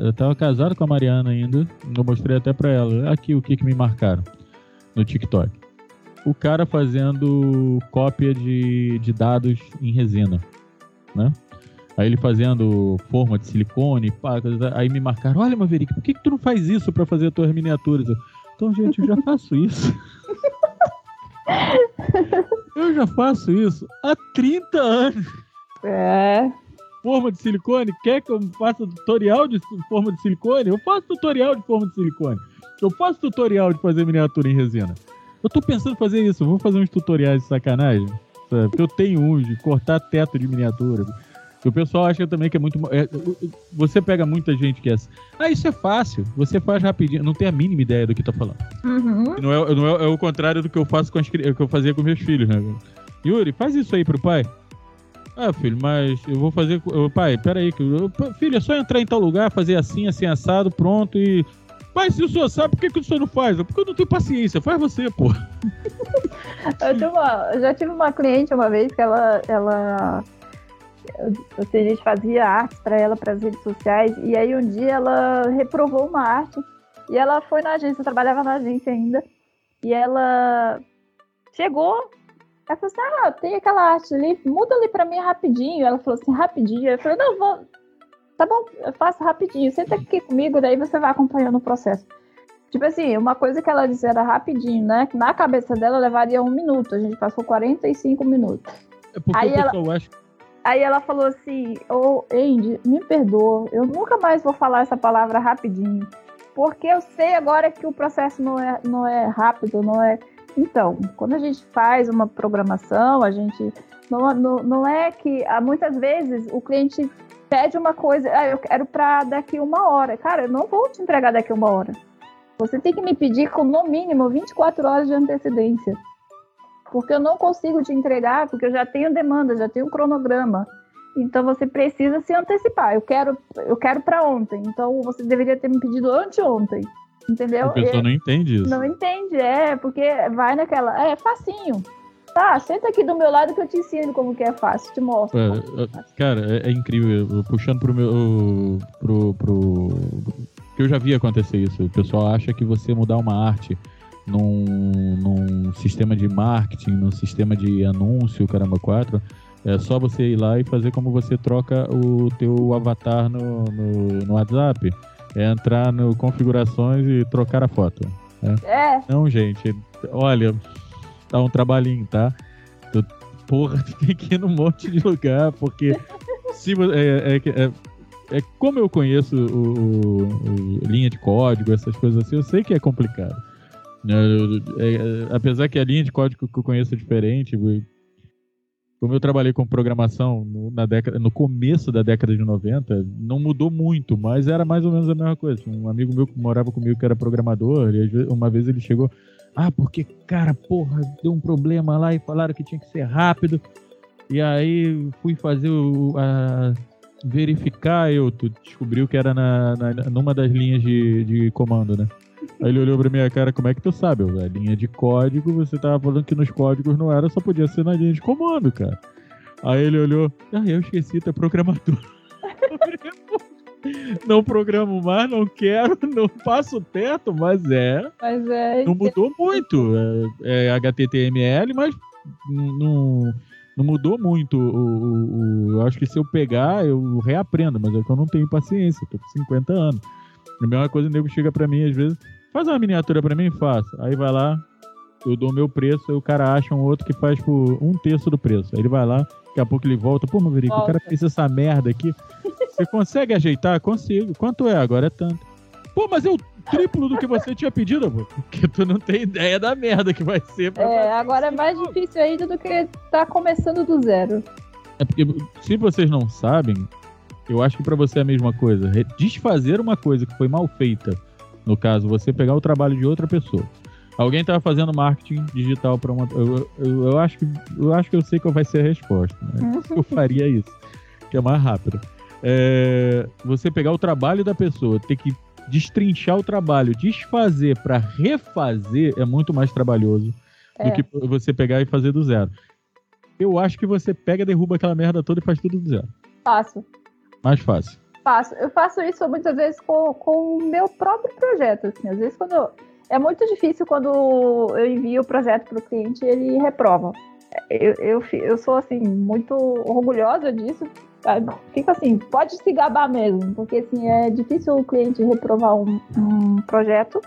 Eu 0.00 0.12
tava 0.12 0.34
casado 0.34 0.74
com 0.74 0.84
a 0.84 0.86
Mariana 0.86 1.30
ainda. 1.30 1.66
Eu 1.96 2.04
mostrei 2.04 2.36
até 2.36 2.52
pra 2.52 2.70
ela. 2.70 3.10
Aqui 3.12 3.34
o 3.34 3.42
que, 3.42 3.56
que 3.56 3.64
me 3.64 3.74
marcaram 3.74 4.22
no 4.94 5.04
TikTok. 5.04 5.50
O 6.24 6.34
cara 6.34 6.66
fazendo 6.66 7.78
cópia 7.90 8.34
de, 8.34 8.98
de 8.98 9.12
dados 9.12 9.58
em 9.80 9.92
resina. 9.92 10.40
Né? 11.14 11.32
Aí 11.98 12.06
ele 12.06 12.16
fazendo 12.16 12.96
forma 13.10 13.36
de 13.36 13.48
silicone, 13.48 14.12
pá, 14.12 14.40
aí 14.74 14.88
me 14.88 15.00
marcaram, 15.00 15.40
olha, 15.40 15.56
Maverick, 15.56 15.92
por 15.92 16.00
que, 16.00 16.14
que 16.14 16.22
tu 16.22 16.30
não 16.30 16.38
faz 16.38 16.68
isso 16.68 16.92
para 16.92 17.04
fazer 17.04 17.26
as 17.26 17.34
tuas 17.34 17.52
miniaturas? 17.52 18.06
então, 18.54 18.72
gente, 18.72 19.00
eu 19.00 19.06
já 19.08 19.16
faço 19.16 19.56
isso. 19.56 19.92
eu 22.76 22.94
já 22.94 23.04
faço 23.04 23.50
isso 23.50 23.84
há 24.04 24.14
30 24.32 24.78
anos. 24.78 25.26
É. 25.82 26.48
Forma 27.02 27.32
de 27.32 27.38
silicone? 27.38 27.92
Quer 28.04 28.22
que 28.22 28.30
eu 28.30 28.40
faça 28.56 28.86
tutorial 28.86 29.48
de 29.48 29.58
forma 29.88 30.12
de 30.12 30.22
silicone? 30.22 30.70
Eu 30.70 30.78
faço 30.78 31.02
tutorial 31.08 31.56
de 31.56 31.62
forma 31.62 31.88
de 31.88 31.94
silicone. 31.94 32.38
Eu 32.80 32.90
faço 32.90 33.18
tutorial 33.18 33.72
de 33.72 33.80
fazer 33.80 34.06
miniatura 34.06 34.48
em 34.48 34.54
resina. 34.54 34.94
Eu 35.42 35.50
tô 35.50 35.60
pensando 35.60 35.94
em 35.94 35.98
fazer 35.98 36.24
isso. 36.24 36.44
Eu 36.44 36.48
vou 36.48 36.60
fazer 36.60 36.78
uns 36.78 36.90
tutoriais 36.90 37.42
de 37.42 37.48
sacanagem. 37.48 38.06
Sabe? 38.48 38.68
Porque 38.68 38.82
eu 38.82 38.88
tenho 38.88 39.20
uns 39.20 39.44
de 39.44 39.56
cortar 39.56 39.98
teto 39.98 40.38
de 40.38 40.46
miniatura 40.46 41.04
o 41.68 41.72
pessoal 41.72 42.06
acha 42.06 42.26
também 42.26 42.50
que 42.50 42.56
é 42.56 42.60
muito. 42.60 42.78
É, 42.90 43.08
você 43.72 44.00
pega 44.00 44.24
muita 44.24 44.56
gente 44.56 44.80
que 44.80 44.90
é 44.90 44.94
assim. 44.94 45.08
Ah, 45.38 45.50
isso 45.50 45.66
é 45.66 45.72
fácil. 45.72 46.24
Você 46.36 46.60
faz 46.60 46.82
rapidinho. 46.82 47.22
Não 47.22 47.32
tem 47.32 47.48
a 47.48 47.52
mínima 47.52 47.82
ideia 47.82 48.06
do 48.06 48.14
que 48.14 48.22
tá 48.22 48.32
falando. 48.32 48.58
Uhum. 48.84 49.36
Não, 49.40 49.52
é, 49.52 49.74
não 49.74 49.88
é, 49.88 50.04
é, 50.04 50.06
o 50.06 50.18
contrário 50.18 50.62
do 50.62 50.68
que 50.68 50.78
eu 50.78 50.84
faço 50.84 51.12
com 51.12 51.18
as, 51.18 51.28
que 51.28 51.54
eu 51.58 51.68
fazia 51.68 51.94
com 51.94 52.02
meus 52.02 52.20
filhos, 52.20 52.48
né? 52.48 52.62
Yuri, 53.24 53.52
faz 53.52 53.74
isso 53.74 53.94
aí 53.94 54.04
pro 54.04 54.20
pai. 54.20 54.44
Ah, 55.36 55.52
filho, 55.52 55.78
mas 55.80 56.20
eu 56.26 56.34
vou 56.34 56.50
fazer. 56.50 56.82
Eu, 56.92 57.08
pai, 57.08 57.38
peraí. 57.38 57.72
Eu, 57.78 58.34
filho, 58.34 58.56
é 58.56 58.60
só 58.60 58.74
entrar 58.74 59.00
em 59.00 59.06
tal 59.06 59.20
lugar, 59.20 59.52
fazer 59.52 59.76
assim, 59.76 60.08
assim, 60.08 60.26
assado, 60.26 60.70
pronto 60.70 61.16
e. 61.16 61.46
Pai, 61.94 62.10
se 62.10 62.22
o 62.22 62.28
senhor 62.28 62.48
sabe, 62.48 62.70
por 62.76 62.80
que, 62.80 62.90
que 62.90 63.00
o 63.00 63.04
senhor 63.04 63.20
não 63.20 63.26
faz? 63.26 63.56
Porque 63.56 63.80
eu 63.80 63.84
não 63.84 63.94
tenho 63.94 64.08
paciência. 64.08 64.60
Faz 64.60 64.78
você, 64.78 65.10
pô. 65.10 65.32
eu, 67.00 67.10
uma, 67.10 67.50
eu, 67.52 67.60
já 67.60 67.74
tive 67.74 67.90
uma 67.90 68.12
cliente 68.12 68.52
uma 68.52 68.68
vez 68.68 68.92
que 68.92 69.00
ela, 69.00 69.40
ela 69.48 70.24
a 71.16 71.76
gente 71.76 72.02
fazia 72.02 72.44
arte 72.44 72.76
para 72.82 72.96
ela 72.96 73.16
para 73.16 73.32
as 73.32 73.42
redes 73.42 73.62
sociais 73.62 74.16
e 74.18 74.36
aí 74.36 74.54
um 74.54 74.68
dia 74.68 74.92
ela 74.92 75.42
reprovou 75.50 76.06
uma 76.06 76.22
arte 76.22 76.60
e 77.10 77.16
ela 77.16 77.40
foi 77.40 77.62
na 77.62 77.72
agência, 77.72 78.04
trabalhava 78.04 78.42
na 78.42 78.54
agência 78.54 78.92
ainda 78.92 79.22
e 79.82 79.94
ela 79.94 80.80
chegou, 81.52 82.10
ela 82.68 82.76
falou 82.76 82.92
assim, 82.92 83.16
ah, 83.22 83.32
tem 83.32 83.54
aquela 83.54 83.92
arte 83.92 84.14
ali, 84.14 84.38
muda 84.44 84.74
ali 84.74 84.88
para 84.88 85.04
mim 85.04 85.18
rapidinho. 85.18 85.86
Ela 85.86 85.98
falou 85.98 86.20
assim, 86.20 86.32
rapidinho. 86.32 86.90
Eu 86.90 86.98
falei, 86.98 87.16
não, 87.16 87.38
vou, 87.38 87.66
tá 88.36 88.46
bom, 88.46 88.64
eu 88.84 88.92
faço 88.92 89.22
rapidinho, 89.22 89.72
senta 89.72 89.94
aqui 89.94 90.20
comigo, 90.20 90.60
daí 90.60 90.76
você 90.76 90.98
vai 90.98 91.10
acompanhando 91.10 91.58
o 91.58 91.60
processo. 91.60 92.06
Tipo 92.70 92.84
assim, 92.84 93.16
uma 93.16 93.34
coisa 93.34 93.62
que 93.62 93.70
ela 93.70 93.86
disse 93.86 94.06
era 94.06 94.22
rapidinho, 94.22 94.86
né? 94.86 95.06
Que 95.06 95.16
na 95.16 95.32
cabeça 95.32 95.74
dela 95.74 95.98
levaria 95.98 96.42
um 96.42 96.50
minuto. 96.50 96.94
A 96.94 96.98
gente 96.98 97.16
passou 97.16 97.42
45 97.42 98.22
minutos. 98.26 98.70
É 99.14 99.20
porque 99.20 99.38
aí 99.38 99.52
o 99.52 99.54
pessoal 99.54 99.84
ela, 99.84 99.96
acha. 99.96 100.10
Aí 100.68 100.82
ela 100.82 101.00
falou 101.00 101.24
assim: 101.24 101.76
Ô, 101.88 101.94
oh, 101.96 102.24
Andy, 102.30 102.78
me 102.84 103.02
perdoa, 103.02 103.70
eu 103.72 103.86
nunca 103.86 104.18
mais 104.18 104.42
vou 104.42 104.52
falar 104.52 104.82
essa 104.82 104.98
palavra 104.98 105.38
rapidinho. 105.38 106.06
Porque 106.54 106.86
eu 106.86 107.00
sei 107.00 107.34
agora 107.34 107.70
que 107.70 107.86
o 107.86 107.92
processo 107.92 108.42
não 108.42 108.58
é, 108.58 108.78
não 108.84 109.06
é 109.06 109.24
rápido, 109.28 109.80
não 109.80 110.02
é. 110.02 110.18
Então, 110.58 110.98
quando 111.16 111.32
a 111.36 111.38
gente 111.38 111.64
faz 111.72 112.10
uma 112.10 112.26
programação, 112.26 113.22
a 113.22 113.30
gente. 113.30 113.72
Não, 114.10 114.18
não, 114.34 114.56
não 114.56 114.86
é 114.86 115.10
que. 115.10 115.42
Muitas 115.62 115.96
vezes 115.96 116.46
o 116.52 116.60
cliente 116.60 117.10
pede 117.48 117.78
uma 117.78 117.94
coisa, 117.94 118.30
ah, 118.30 118.48
eu 118.48 118.58
quero 118.58 118.84
para 118.84 119.24
daqui 119.24 119.58
uma 119.58 119.88
hora. 119.88 120.18
Cara, 120.18 120.42
eu 120.42 120.48
não 120.50 120.66
vou 120.66 120.86
te 120.90 121.00
entregar 121.00 121.32
daqui 121.32 121.50
uma 121.50 121.70
hora. 121.70 121.92
Você 122.58 122.78
tem 122.78 122.92
que 122.92 123.00
me 123.00 123.14
pedir 123.14 123.50
com 123.50 123.64
no 123.64 123.84
mínimo 123.84 124.28
24 124.28 124.86
horas 124.86 125.08
de 125.08 125.14
antecedência. 125.14 125.94
Porque 126.92 127.12
eu 127.12 127.20
não 127.20 127.36
consigo 127.36 127.82
te 127.82 127.92
entregar, 127.92 128.48
porque 128.48 128.66
eu 128.66 128.72
já 128.72 128.86
tenho 128.86 129.12
demanda, 129.12 129.56
já 129.56 129.68
tenho 129.68 129.90
cronograma. 129.90 130.66
Então 131.16 131.44
você 131.44 131.66
precisa 131.66 132.20
se 132.20 132.34
antecipar. 132.34 132.94
Eu 132.94 133.00
quero, 133.00 133.36
eu 133.56 133.76
quero 133.76 134.00
para 134.02 134.22
ontem. 134.22 134.62
Então 134.66 135.02
você 135.02 135.22
deveria 135.22 135.56
ter 135.56 135.68
me 135.68 135.80
pedido 135.80 136.10
anteontem. 136.10 136.82
Entendeu? 137.28 137.66
A 137.66 137.70
pessoa 137.70 138.02
não 138.02 138.10
entende 138.10 138.54
isso. 138.54 138.70
Não 138.70 138.82
entende, 138.84 139.36
é, 139.36 139.76
porque 139.76 140.02
vai 140.34 140.56
naquela. 140.56 141.06
É 141.06 141.14
facinho. 141.16 141.82
Tá, 142.32 142.58
senta 142.60 142.88
aqui 142.88 143.04
do 143.04 143.16
meu 143.16 143.30
lado 143.30 143.54
que 143.54 143.60
eu 143.60 143.66
te 143.66 143.78
ensino 143.78 144.12
como 144.12 144.34
que 144.34 144.44
é 144.44 144.52
fácil, 144.52 144.92
te 144.94 145.00
mostro. 145.00 145.38
É, 145.38 145.48
é, 145.48 145.88
cara, 146.16 146.40
é, 146.54 146.68
é, 146.68 146.70
incrível. 146.70 147.42
Puxando 147.44 147.80
pro 147.80 147.92
meu. 147.92 148.78
pro, 149.00 149.34
pro, 149.34 149.88
que 150.76 150.82
eu 150.82 150.88
já 150.88 150.98
vi 150.98 151.14
acontecer 151.14 151.58
isso. 151.58 151.84
O 151.84 151.90
pessoal 151.90 152.28
acha 152.28 152.52
que 152.54 152.64
você 152.64 152.94
mudar 152.94 153.16
uma 153.16 153.48
arte 153.48 153.76
num, 154.28 154.64
num 155.16 155.72
sistema 155.74 156.14
de 156.14 156.28
marketing, 156.28 156.92
num 156.92 157.10
sistema 157.10 157.56
de 157.56 157.84
anúncio, 157.84 158.46
caramba, 158.46 158.78
quatro, 158.78 159.20
é 159.64 159.78
só 159.78 159.98
você 159.98 160.32
ir 160.32 160.36
lá 160.36 160.58
e 160.58 160.64
fazer 160.64 160.92
como 160.92 161.10
você 161.10 161.36
troca 161.36 161.88
o 161.92 162.28
teu 162.38 162.72
avatar 162.74 163.28
no, 163.28 163.64
no, 163.64 164.24
no 164.24 164.34
WhatsApp. 164.34 164.90
É 165.36 165.50
entrar 165.50 165.92
no 165.92 166.16
configurações 166.16 167.06
e 167.06 167.24
trocar 167.30 167.62
a 167.62 167.68
foto. 167.68 168.08
Né? 168.42 168.54
É. 168.64 169.00
Não, 169.08 169.28
gente, 169.28 169.74
olha, 170.10 170.54
dá 171.30 171.40
um 171.40 171.50
trabalhinho, 171.50 172.06
tá? 172.06 172.32
Tu, 172.92 173.04
porra, 173.46 173.84
tem 174.00 174.16
que 174.16 174.34
ir 174.34 174.38
num 174.38 174.48
monte 174.48 174.90
de 174.90 175.00
lugar, 175.00 175.52
porque 175.52 175.98
se 176.54 176.72
é, 176.72 177.36
é, 177.36 177.64
é, 177.64 178.38
é 178.38 178.40
como 178.58 178.78
eu 178.78 178.88
conheço 178.88 179.36
o, 179.36 179.78
o, 179.78 180.22
o, 180.26 180.78
linha 180.86 181.10
de 181.10 181.18
código, 181.18 181.72
essas 181.72 181.94
coisas 181.96 182.24
assim, 182.24 182.36
eu 182.36 182.42
sei 182.42 182.62
que 182.62 182.74
é 182.74 182.78
complicado. 182.78 183.36
É, 184.08 184.84
é, 184.84 185.28
apesar 185.30 185.68
que 185.68 185.78
a 185.78 185.84
linha 185.84 186.02
de 186.02 186.10
código 186.10 186.48
que 186.48 186.58
eu 186.58 186.62
conheço 186.62 186.94
é 186.94 186.96
diferente, 186.96 187.58
como 188.98 189.12
eu 189.12 189.20
trabalhei 189.20 189.52
com 189.52 189.66
programação 189.66 190.44
no, 190.44 190.70
na 190.70 190.86
década, 190.86 191.18
no 191.18 191.30
começo 191.30 191.92
da 191.92 192.02
década 192.02 192.36
de 192.36 192.42
90, 192.42 193.06
não 193.18 193.38
mudou 193.38 193.70
muito, 193.70 194.16
mas 194.16 194.48
era 194.48 194.64
mais 194.64 194.84
ou 194.84 194.92
menos 194.92 195.08
a 195.08 195.14
mesma 195.14 195.36
coisa. 195.36 195.62
Um 195.66 195.88
amigo 195.88 196.14
meu 196.14 196.26
que 196.26 196.38
morava 196.38 196.72
comigo 196.72 196.98
que 196.98 197.04
era 197.04 197.14
programador, 197.14 197.94
e 197.94 198.24
uma 198.24 198.48
vez 198.48 198.66
ele 198.66 198.80
chegou, 198.80 199.10
ah, 199.54 199.70
porque, 199.70 200.04
cara, 200.26 200.54
porra, 200.54 201.00
deu 201.22 201.32
um 201.32 201.40
problema 201.40 201.98
lá 201.98 202.14
e 202.14 202.18
falaram 202.18 202.54
que 202.54 202.64
tinha 202.64 202.80
que 202.80 202.88
ser 202.88 203.02
rápido. 203.02 203.60
E 204.30 204.40
aí 204.40 205.10
fui 205.22 205.34
fazer 205.34 205.70
o, 205.70 206.14
a, 206.16 206.74
verificar, 207.24 208.12
eu 208.12 208.30
tu 208.30 208.48
descobriu 208.64 209.08
que 209.08 209.16
era 209.16 209.34
na, 209.34 209.74
na, 209.76 209.92
numa 210.10 210.34
das 210.34 210.50
linhas 210.50 210.82
de, 210.82 211.24
de 211.24 211.50
comando, 211.50 211.96
né? 211.96 212.06
Aí 212.60 212.68
ele 212.70 212.80
olhou 212.80 212.98
pra 212.98 213.10
minha 213.10 213.30
cara, 213.30 213.52
como 213.52 213.68
é 213.68 213.74
que 213.74 213.82
tu 213.82 213.92
sabe? 213.92 214.24
A 214.24 214.48
linha 214.48 214.76
de 214.76 214.88
código, 214.88 215.52
você 215.52 215.78
tava 215.78 216.00
falando 216.00 216.24
que 216.24 216.34
nos 216.34 216.50
códigos 216.50 216.98
não 216.98 217.12
era, 217.12 217.28
só 217.28 217.40
podia 217.40 217.68
ser 217.68 217.84
na 217.84 217.92
linha 217.92 218.12
de 218.12 218.20
comando, 218.20 218.72
cara. 218.72 218.98
Aí 219.62 219.84
ele 219.84 219.98
olhou, 219.98 220.32
ah, 220.52 220.62
eu 220.66 220.80
esqueci, 220.80 221.20
tu 221.20 221.30
é 221.30 221.32
programador. 221.32 221.98
não 224.26 224.42
programo 224.42 225.02
mais, 225.02 225.30
não 225.30 225.46
quero, 225.46 225.96
não 226.14 226.28
passo 226.28 226.80
perto, 226.80 227.32
mas 227.34 227.64
é. 227.70 228.10
Mas 228.20 228.48
é. 228.48 228.84
Não 228.84 228.94
mudou 228.94 229.32
muito. 229.38 229.94
É, 230.42 230.66
é 230.66 230.70
HTTML, 230.70 231.72
mas 231.74 231.94
não 232.50 233.32
não 233.78 233.84
mudou 233.84 234.18
muito. 234.18 234.58
O, 234.58 234.76
o, 234.76 235.68
o, 235.68 235.72
eu 235.74 235.86
acho 235.86 235.98
que 236.00 236.06
se 236.06 236.18
eu 236.18 236.24
pegar, 236.24 236.84
eu 236.84 237.20
reaprendo, 237.20 237.78
mas 237.78 237.94
é 237.94 238.02
que 238.02 238.10
eu 238.10 238.16
não 238.16 238.26
tenho 238.26 238.50
paciência, 238.50 239.06
tô 239.08 239.16
com 239.16 239.28
50 239.28 239.72
anos. 239.72 240.00
A 240.60 240.66
mesma 240.66 240.88
coisa, 240.88 241.08
o 241.08 241.12
nego 241.12 241.28
chega 241.28 241.52
pra 241.52 241.68
mim, 241.68 241.88
às 241.88 241.94
vezes, 241.94 242.18
faz 242.52 242.68
uma 242.68 242.78
miniatura 242.78 243.22
pra 243.22 243.34
mim, 243.34 243.50
faça. 243.50 243.96
Aí 244.00 244.16
vai 244.16 244.30
lá, 244.30 244.58
eu 245.26 245.36
dou 245.36 245.50
o 245.50 245.54
meu 245.54 245.68
preço, 245.68 246.04
aí 246.08 246.16
o 246.16 246.22
cara 246.22 246.52
acha 246.54 246.74
um 246.74 246.80
outro 246.80 247.06
que 247.06 247.12
faz 247.12 247.40
por 247.42 247.78
um 247.82 247.92
terço 248.02 248.30
do 248.30 248.38
preço. 248.38 248.70
Aí 248.74 248.80
ele 248.80 248.88
vai 248.88 249.04
lá, 249.04 249.18
daqui 249.46 249.60
a 249.60 249.66
pouco 249.66 249.86
ele 249.86 249.96
volta, 249.96 250.26
pô, 250.26 250.40
Maverick, 250.40 250.72
o 250.72 250.86
cara 250.86 251.00
fez 251.00 251.22
essa 251.22 251.48
merda 251.48 251.90
aqui. 251.90 252.14
Você 252.70 252.86
consegue 252.86 253.34
ajeitar? 253.34 253.80
Consigo. 253.80 254.32
Quanto 254.38 254.68
é? 254.68 254.76
Agora 254.76 255.08
é 255.08 255.10
tanto. 255.10 255.38
Pô, 255.94 256.06
mas 256.08 256.24
eu 256.24 256.36
triplo 256.70 257.08
do 257.08 257.18
que 257.18 257.26
você 257.26 257.52
tinha 257.52 257.72
pedido, 257.72 258.08
pô. 258.08 258.24
Porque 258.24 258.68
tu 258.68 258.86
não 258.86 259.00
tem 259.00 259.22
ideia 259.22 259.58
da 259.58 259.74
merda 259.74 260.14
que 260.14 260.22
vai 260.22 260.40
ser. 260.54 260.72
É, 260.78 261.12
agora 261.12 261.48
é 261.48 261.50
mais 261.50 261.76
difícil 261.76 262.22
ainda 262.22 262.46
do 262.46 262.56
que 262.56 262.86
tá 263.10 263.26
começando 263.26 263.84
do 263.84 264.00
zero. 264.00 264.44
É 265.00 265.04
porque, 265.04 265.26
se 265.60 265.76
vocês 265.76 266.08
não 266.08 266.28
sabem, 266.28 266.76
eu 267.48 267.62
acho 267.62 267.76
que 267.76 267.82
para 267.82 267.96
você 267.96 268.20
é 268.20 268.22
a 268.22 268.24
mesma 268.24 268.52
coisa. 268.52 268.92
Desfazer 269.18 269.80
uma 269.80 269.96
coisa 269.96 270.24
que 270.24 270.36
foi 270.36 270.46
mal 270.46 270.68
feita, 270.68 271.18
no 271.68 271.76
caso, 271.76 272.08
você 272.08 272.32
pegar 272.32 272.54
o 272.54 272.62
trabalho 272.62 272.96
de 272.96 273.04
outra 273.04 273.26
pessoa. 273.26 273.62
Alguém 274.16 274.42
tava 274.42 274.58
fazendo 274.58 274.90
marketing 274.92 275.44
digital 275.52 275.98
para 275.98 276.10
uma. 276.10 276.26
Eu, 276.32 276.70
eu, 276.78 277.04
eu, 277.10 277.18
acho 277.18 277.38
que, 277.38 277.46
eu 277.78 277.92
acho 277.92 278.08
que 278.08 278.16
eu 278.16 278.22
sei 278.22 278.40
qual 278.40 278.54
vai 278.54 278.64
ser 278.64 278.80
a 278.80 278.82
resposta. 278.82 279.36
Né? 279.42 279.82
Eu 279.94 280.02
faria 280.02 280.48
isso, 280.48 280.74
que 281.30 281.36
é 281.36 281.40
mais 281.42 281.62
rápido. 281.62 282.00
É, 282.42 283.28
você 283.44 283.70
pegar 283.70 283.92
o 283.92 283.98
trabalho 283.98 284.42
da 284.42 284.54
pessoa, 284.54 284.98
ter 284.98 285.16
que 285.16 285.30
destrinchar 285.68 286.38
o 286.38 286.42
trabalho, 286.42 286.96
desfazer 286.96 287.78
para 287.82 287.98
refazer 287.98 289.12
é 289.18 289.24
muito 289.26 289.52
mais 289.52 289.70
trabalhoso 289.70 290.32
é. 290.78 290.88
do 290.88 290.92
que 290.94 291.04
você 291.26 291.52
pegar 291.52 291.82
e 291.82 291.86
fazer 291.86 292.12
do 292.12 292.22
zero. 292.24 292.50
Eu 293.38 293.58
acho 293.58 293.78
que 293.78 293.86
você 293.86 294.14
pega, 294.14 294.46
derruba 294.46 294.76
aquela 294.76 294.94
merda 294.94 295.22
toda 295.22 295.40
e 295.40 295.44
faz 295.44 295.60
tudo 295.60 295.78
do 295.78 295.86
zero. 295.86 296.08
Fácil. 296.42 296.84
Mais 297.44 297.60
fácil. 297.60 298.00
Faço. 298.28 298.54
Eu 298.56 298.68
faço 298.68 299.00
isso 299.00 299.26
muitas 299.26 299.56
vezes 299.56 299.80
com, 299.80 300.12
com 300.12 300.58
o 300.58 300.62
meu 300.62 300.86
próprio 300.86 301.34
projeto. 301.34 301.86
Assim. 301.86 302.10
Às 302.10 302.18
vezes, 302.18 302.36
quando. 302.36 302.52
Eu... 302.52 302.70
É 303.08 303.18
muito 303.18 303.42
difícil 303.46 303.86
quando 303.86 304.12
eu 304.76 304.84
envio 304.84 305.22
o 305.22 305.26
projeto 305.26 305.70
para 305.70 305.78
o 305.78 305.82
cliente 305.82 306.22
e 306.22 306.28
ele 306.28 306.58
reprova. 306.58 307.10
Eu, 307.70 307.94
eu, 307.94 308.22
eu 308.32 308.58
sou, 308.58 308.74
assim, 308.74 308.98
muito 308.98 309.54
orgulhosa 309.54 310.52
disso, 310.52 310.84
Fica 311.72 311.92
assim, 311.92 312.16
pode 312.18 312.56
se 312.56 312.72
gabar 312.72 313.08
mesmo, 313.10 313.54
porque 313.54 313.78
assim, 313.78 314.08
é 314.08 314.30
difícil 314.30 314.76
o 314.76 314.84
cliente 314.84 315.22
reprovar 315.24 315.74
um, 315.74 316.00
um 316.16 316.56
projeto, 316.62 317.20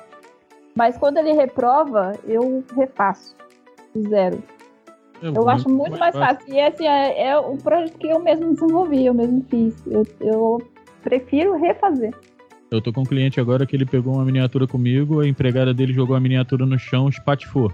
mas 0.75 0.97
quando 0.97 1.17
ele 1.17 1.33
reprova, 1.33 2.13
eu 2.25 2.63
refaço. 2.75 3.35
Zero. 4.07 4.41
É 5.21 5.27
eu 5.37 5.49
acho 5.49 5.69
muito 5.69 5.99
mais 5.99 6.15
fácil. 6.15 6.53
E 6.53 6.59
assim, 6.59 6.87
é, 6.87 7.27
é 7.27 7.39
um 7.39 7.57
projeto 7.57 7.97
que 7.97 8.07
eu 8.07 8.19
mesmo 8.19 8.53
desenvolvi, 8.53 9.05
eu 9.05 9.13
mesmo 9.13 9.43
fiz. 9.49 9.75
Eu, 9.85 10.03
eu 10.21 10.61
prefiro 11.03 11.57
refazer. 11.57 12.13
Eu 12.69 12.81
tô 12.81 12.93
com 12.93 13.01
um 13.01 13.05
cliente 13.05 13.39
agora 13.39 13.65
que 13.65 13.75
ele 13.75 13.85
pegou 13.85 14.13
uma 14.13 14.25
miniatura 14.25 14.65
comigo, 14.65 15.19
a 15.19 15.27
empregada 15.27 15.73
dele 15.73 15.93
jogou 15.93 16.15
a 16.15 16.19
miniatura 16.19 16.65
no 16.65 16.79
chão, 16.79 17.09
espatifou. 17.09 17.71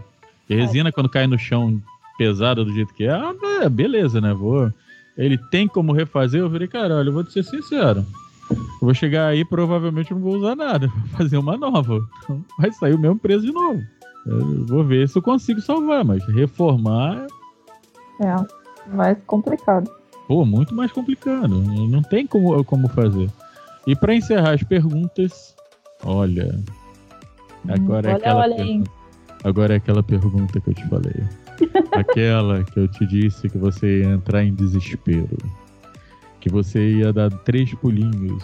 E 0.50 0.56
a 0.56 0.58
resina, 0.58 0.92
quando 0.92 1.10
cai 1.10 1.28
no 1.28 1.38
chão 1.38 1.82
pesada 2.18 2.66
do 2.66 2.74
jeito 2.74 2.94
que 2.94 3.04
é, 3.04 3.12
ah, 3.12 3.70
beleza, 3.70 4.20
né? 4.20 4.34
Vou 4.34 4.72
ele 5.18 5.38
tem 5.50 5.68
como 5.68 5.92
refazer, 5.92 6.42
eu 6.42 6.50
falei, 6.50 6.68
caralho, 6.68 7.10
eu 7.10 7.14
vou 7.14 7.24
te 7.24 7.34
ser 7.34 7.44
sincero. 7.44 8.06
Eu 8.50 8.58
vou 8.80 8.94
chegar 8.94 9.28
aí 9.28 9.44
provavelmente 9.44 10.14
não 10.14 10.22
vou 10.22 10.36
usar 10.36 10.56
nada. 10.56 10.88
Vou 10.96 11.08
fazer 11.18 11.38
uma 11.38 11.58
nova. 11.58 12.00
Então 12.24 12.46
vai 12.58 12.72
sair 12.72 12.94
o 12.94 13.00
mesmo 13.00 13.18
preço 13.20 13.46
de 13.46 13.52
novo. 13.52 13.82
Eu 14.26 14.66
vou 14.68 14.84
ver 14.84 15.10
se 15.10 15.18
eu 15.18 15.22
consigo 15.22 15.60
salvar, 15.60 16.06
mas 16.06 16.26
reformar. 16.28 17.28
É, 18.22 18.36
mais 18.94 19.18
complicado. 19.26 19.90
Pô, 20.28 20.46
muito 20.46 20.76
mais 20.76 20.92
complicado. 20.92 21.48
Não 21.48 22.02
tem 22.02 22.28
como, 22.28 22.64
como 22.66 22.90
fazer. 22.90 23.30
E 23.86 23.96
para 23.96 24.14
encerrar 24.14 24.54
as 24.54 24.64
perguntas, 24.64 25.56
olha. 26.04 26.60
Agora, 27.70 28.12
é 28.12 28.14
olha, 28.14 28.16
é 28.16 28.16
aquela 28.16 28.42
olha 28.42 28.84
agora 29.44 29.74
é 29.74 29.78
aquela 29.78 30.04
pergunta 30.04 30.60
que 30.60 30.70
eu 30.70 30.74
te 30.74 30.86
falei. 30.88 31.24
Aquela 31.92 32.64
que 32.64 32.80
eu 32.82 32.88
te 32.88 33.04
disse 33.08 33.50
que 33.50 33.58
você 33.58 34.02
ia 34.02 34.12
entrar 34.12 34.44
em 34.44 34.54
desespero. 34.54 35.38
Que 36.40 36.50
você 36.50 36.98
ia 36.98 37.12
dar 37.12 37.32
três 37.40 37.74
pulinhos 37.76 38.44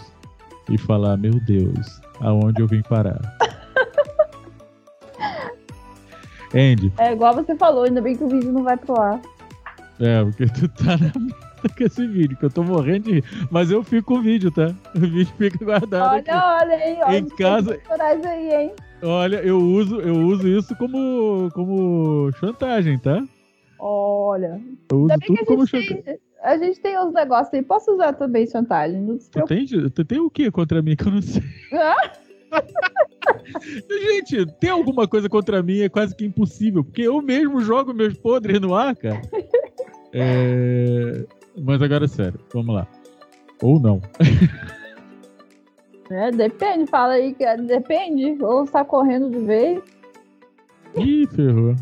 e 0.70 0.78
falar: 0.80 1.16
Meu 1.18 1.40
Deus, 1.42 2.02
aonde 2.22 2.60
eu 2.60 2.68
vim 2.68 2.82
parar? 2.82 3.22
Andy. 6.56 6.92
É 6.98 7.14
igual 7.14 7.36
você 7.36 7.56
falou, 7.56 7.84
ainda 7.84 8.02
bem 8.02 8.16
que 8.16 8.24
o 8.24 8.30
vídeo 8.30 8.52
não 8.52 8.64
vai 8.64 8.78
pro 8.78 9.00
ar. 9.00 9.22
É, 10.00 10.24
porque 10.24 10.48
tu 10.48 10.68
tá 10.70 10.98
na 10.98 11.12
com 11.70 11.84
esse 11.84 12.05
vídeo, 12.07 12.38
que 12.38 12.45
eu 12.45 12.49
tô 12.49 12.64
morrendo 12.64 13.05
de 13.05 13.11
rir. 13.16 13.24
Mas 13.51 13.72
eu 13.72 13.84
fico 13.84 14.14
com 14.14 14.20
o 14.20 14.22
vídeo, 14.22 14.51
tá? 14.51 14.74
O 14.95 14.99
vídeo 14.99 15.34
fica 15.38 15.64
guardado. 15.64 16.11
Olha, 16.11 16.20
aqui. 16.20 16.32
olha 16.32 16.76
aí, 16.76 16.97
olha. 17.03 17.18
Em 17.18 17.30
casa- 17.30 17.80
Aí, 17.99 18.53
hein? 18.53 18.72
Olha, 19.01 19.38
eu 19.38 19.57
uso, 19.59 19.99
eu 19.99 20.16
uso 20.16 20.47
isso 20.47 20.76
como, 20.78 21.49
como 21.53 22.32
chantagem, 22.39 22.97
tá? 22.99 23.24
Olha. 23.80 24.61
Eu 24.91 25.01
uso 25.01 25.16
tudo 25.26 25.45
como 25.45 25.68
chantagem. 25.68 26.01
tem, 26.03 26.20
a 26.41 26.57
gente 26.57 26.80
tem 26.80 26.97
uns 26.99 27.14
negócios 27.14 27.53
aí. 27.53 27.61
Posso 27.61 27.91
usar 27.93 28.14
também 28.14 28.47
chantagem? 28.47 29.01
Não 29.01 29.20
se 29.20 29.30
Tu 29.30 29.43
tem, 29.45 29.66
tu 29.66 30.05
tem 30.05 30.20
o 30.20 30.30
que 30.30 30.49
contra 30.51 30.82
mim 30.82 30.95
que 30.95 31.05
eu 31.07 31.11
não 31.11 31.22
sei? 31.22 31.41
Gente, 33.89 34.45
tem 34.59 34.70
alguma 34.70 35.07
coisa 35.07 35.28
contra 35.30 35.61
mim 35.64 35.80
é 35.80 35.89
quase 35.89 36.16
que 36.16 36.26
impossível, 36.26 36.84
porque 36.84 37.01
eu 37.01 37.22
mesmo 37.22 37.61
jogo 37.61 37.93
meus 37.93 38.14
podres 38.16 38.59
no 38.59 38.76
ar, 38.76 38.95
cara. 38.95 39.22
É, 40.14 41.26
Mas 41.58 41.82
agora, 41.82 42.08
sério, 42.08 42.39
vamos 42.54 42.76
lá. 42.76 42.88
Ou 43.62 43.80
não. 43.80 44.01
É, 46.12 46.30
depende, 46.30 46.86
fala 46.88 47.14
aí 47.14 47.34
que 47.34 47.43
é- 47.43 47.58
depende. 47.58 48.38
Ou 48.43 48.66
está 48.66 48.84
correndo 48.86 49.32
de 49.32 49.39
vez. 49.39 49.82
Ih, 50.95 51.26
ferrou. 51.28 51.76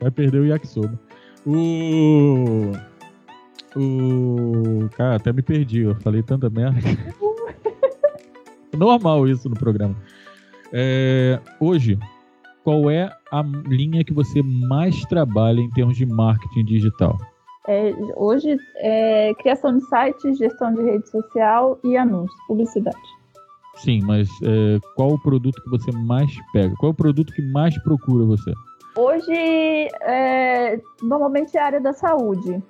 Vai 0.00 0.10
perder 0.10 0.40
o 0.40 0.46
yakisoba. 0.46 0.98
O. 1.46 2.72
O. 3.76 4.88
Cara, 4.96 5.16
até 5.16 5.32
me 5.32 5.42
perdi. 5.42 5.82
Eu 5.82 5.94
falei 5.96 6.22
tanta 6.22 6.48
merda. 6.50 6.80
Normal 8.76 9.28
isso 9.28 9.48
no 9.48 9.54
programa. 9.54 9.94
É, 10.72 11.38
Hoje, 11.60 11.96
qual 12.64 12.90
é 12.90 13.14
a 13.30 13.42
linha 13.68 14.02
que 14.02 14.12
você 14.12 14.42
mais 14.42 15.00
trabalha 15.02 15.60
em 15.60 15.70
termos 15.70 15.96
de 15.96 16.06
marketing 16.06 16.64
digital? 16.64 17.16
É, 17.66 17.94
hoje 18.16 18.58
é 18.76 19.32
criação 19.38 19.76
de 19.78 19.84
sites, 19.86 20.38
gestão 20.38 20.74
de 20.74 20.82
rede 20.82 21.08
social 21.08 21.78
e 21.82 21.96
anúncios, 21.96 22.38
publicidade. 22.46 22.96
Sim, 23.76 24.00
mas 24.04 24.28
é, 24.42 24.78
qual 24.94 25.10
o 25.12 25.18
produto 25.22 25.60
que 25.62 25.70
você 25.70 25.90
mais 25.92 26.30
pega? 26.52 26.74
Qual 26.76 26.90
é 26.90 26.92
o 26.92 26.96
produto 26.96 27.32
que 27.32 27.42
mais 27.42 27.76
procura 27.82 28.24
você? 28.24 28.52
Hoje, 28.96 29.32
é, 30.02 30.78
normalmente 31.02 31.56
é 31.56 31.60
a 31.60 31.66
área 31.66 31.80
da 31.80 31.92
saúde. 31.92 32.62